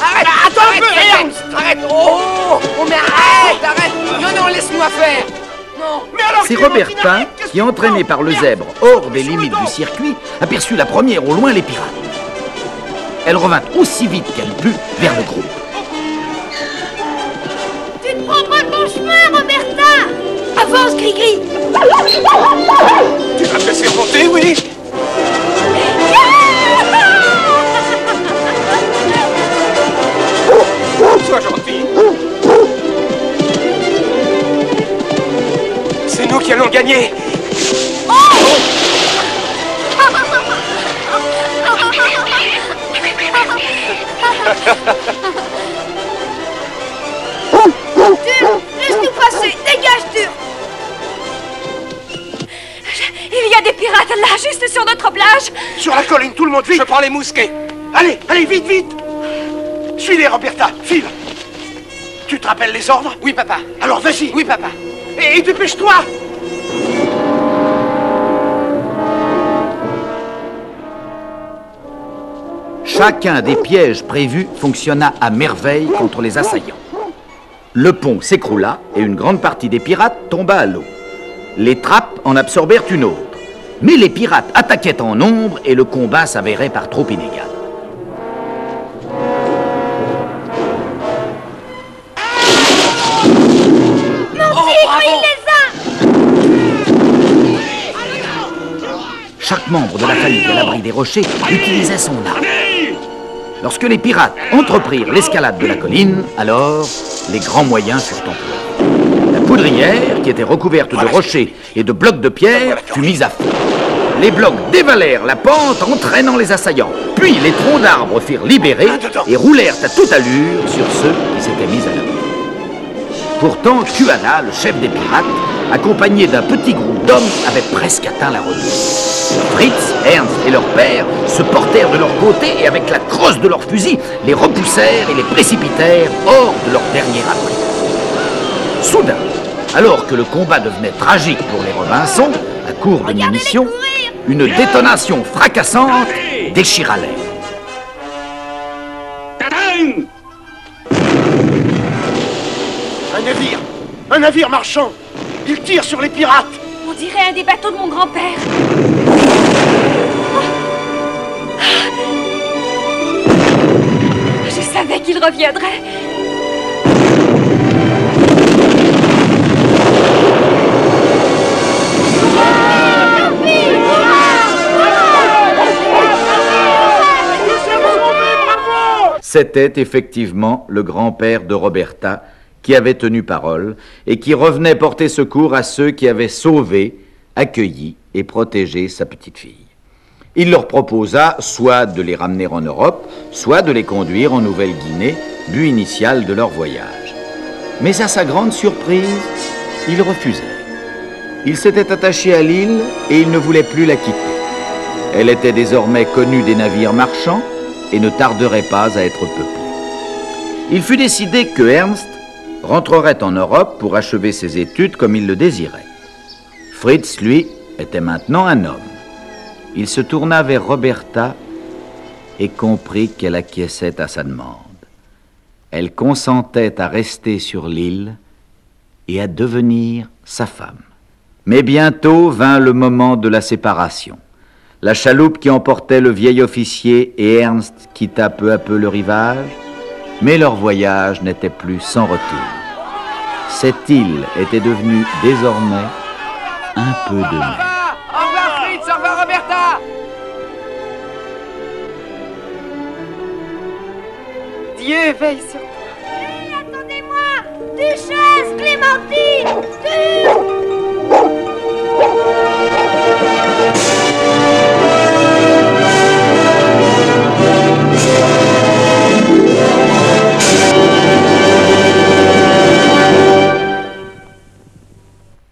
[0.00, 0.12] Maman.
[0.12, 1.44] Arrête Attends un peu, arrête.
[1.56, 5.24] Arrête Oh Oh, mais arrête Arrête Non, non, laisse-moi faire
[5.78, 9.66] Non Mais alors, C'est arrête, qu'est-ce qui, entraîné par le zèbre hors des limites du
[9.66, 11.86] circuit, aperçut la première au loin les pirates.
[13.26, 15.44] Elle revint aussi vite qu'elle put vers le groupe.
[18.02, 19.82] Tu ne prends pas le bon chemin, Roberta
[20.60, 21.38] Avance, Cricri
[23.38, 24.54] Tu vas me laisser monter, oui
[36.08, 37.12] C'est nous qui allons gagner.
[47.92, 49.54] Dur Laisse-nous passer.
[49.64, 50.30] Dégage, Dur.
[53.30, 55.52] Il y a des pirates là, juste sur notre plage.
[55.78, 56.80] Sur la colline, tout le monde, vite.
[56.80, 57.52] Je prends les mousquets.
[57.94, 58.90] Allez, allez, vite, vite.
[59.96, 61.04] Suis-les, Roberta, file
[62.30, 63.16] Tu te rappelles les ordres?
[63.22, 63.56] Oui, papa.
[63.80, 64.68] Alors vas-y Oui, papa.
[65.18, 65.94] Et, et dépêche-toi
[72.84, 76.76] Chacun des pièges prévus fonctionna à merveille contre les assaillants.
[77.72, 80.84] Le pont s'écroula et une grande partie des pirates tomba à l'eau.
[81.56, 83.38] Les trappes en absorbèrent une autre.
[83.82, 87.49] Mais les pirates attaquaient en nombre et le combat s'avérait par trop inégal.
[99.50, 102.44] Chaque membre de la famille à l'abri des rochers utilisait son arme.
[103.64, 106.86] Lorsque les pirates entreprirent l'escalade de la colline, alors
[107.32, 109.32] les grands moyens furent employés.
[109.32, 113.28] La poudrière, qui était recouverte de rochers et de blocs de pierre, fut mise à
[113.28, 113.42] feu.
[114.20, 116.92] Les blocs dévalèrent la pente, entraînant les assaillants.
[117.16, 118.86] Puis les troncs d'arbres firent libérer
[119.26, 122.20] et roulèrent à toute allure sur ceux qui s'étaient mis à l'abri.
[123.40, 125.24] Pourtant, Kuala, le chef des pirates,
[125.72, 129.09] accompagné d'un petit groupe d'hommes, avait presque atteint la redoute.
[129.52, 133.48] Fritz, Ernst et leur père se portèrent de leur côté et avec la crosse de
[133.48, 137.54] leur fusil, les repoussèrent et les précipitèrent hors de leur dernier abri.
[138.82, 139.16] Soudain,
[139.74, 142.30] alors que le combat devenait tragique pour les Robinson,
[142.68, 143.66] à court de munitions,
[144.28, 146.08] une détonation fracassante
[146.54, 147.10] déchira l'air.
[153.16, 153.58] Un navire
[154.10, 154.92] Un navire marchand.
[155.46, 156.59] Il tire sur les pirates
[156.90, 158.20] On dirait un des bateaux de mon grand-père.
[164.46, 165.66] Je savais qu'il reviendrait.
[179.20, 182.24] C'était effectivement le grand-père de Roberta
[182.70, 183.74] qui avait tenu parole
[184.06, 187.00] et qui revenait porter secours à ceux qui avaient sauvé,
[187.34, 189.66] accueilli et protégé sa petite fille.
[190.36, 195.16] Il leur proposa soit de les ramener en Europe, soit de les conduire en Nouvelle-Guinée,
[195.48, 197.12] but initial de leur voyage.
[197.80, 199.18] Mais à sa grande surprise,
[199.88, 200.44] ils refusaient.
[201.46, 204.14] Il s'était attaché à l'île et il ne voulait plus la quitter.
[205.12, 207.42] Elle était désormais connue des navires marchands
[207.92, 209.60] et ne tarderait pas à être peuplée.
[210.70, 212.06] Il fut décidé que Ernst
[212.62, 215.86] rentrerait en Europe pour achever ses études comme il le désirait.
[216.72, 217.46] Fritz, lui,
[217.78, 218.76] était maintenant un homme.
[219.76, 221.34] Il se tourna vers Roberta
[222.38, 224.56] et comprit qu'elle acquiesçait à sa demande.
[225.70, 228.16] Elle consentait à rester sur l'île
[229.08, 230.78] et à devenir sa femme.
[231.46, 234.18] Mais bientôt vint le moment de la séparation.
[234.82, 239.50] La chaloupe qui emportait le vieil officier et Ernst quitta peu à peu le rivage,
[240.22, 242.46] mais leur voyage n'était plus sans retour.
[243.48, 245.86] Cette île était devenue désormais
[246.76, 247.58] un peu de mer.
[248.12, 249.80] Au revoir Fritz, au revoir Roberta
[254.78, 255.68] Dieu veille sur toi.
[256.06, 257.30] Hé, attendez-moi
[257.76, 260.70] Duchesse Clémentine Duc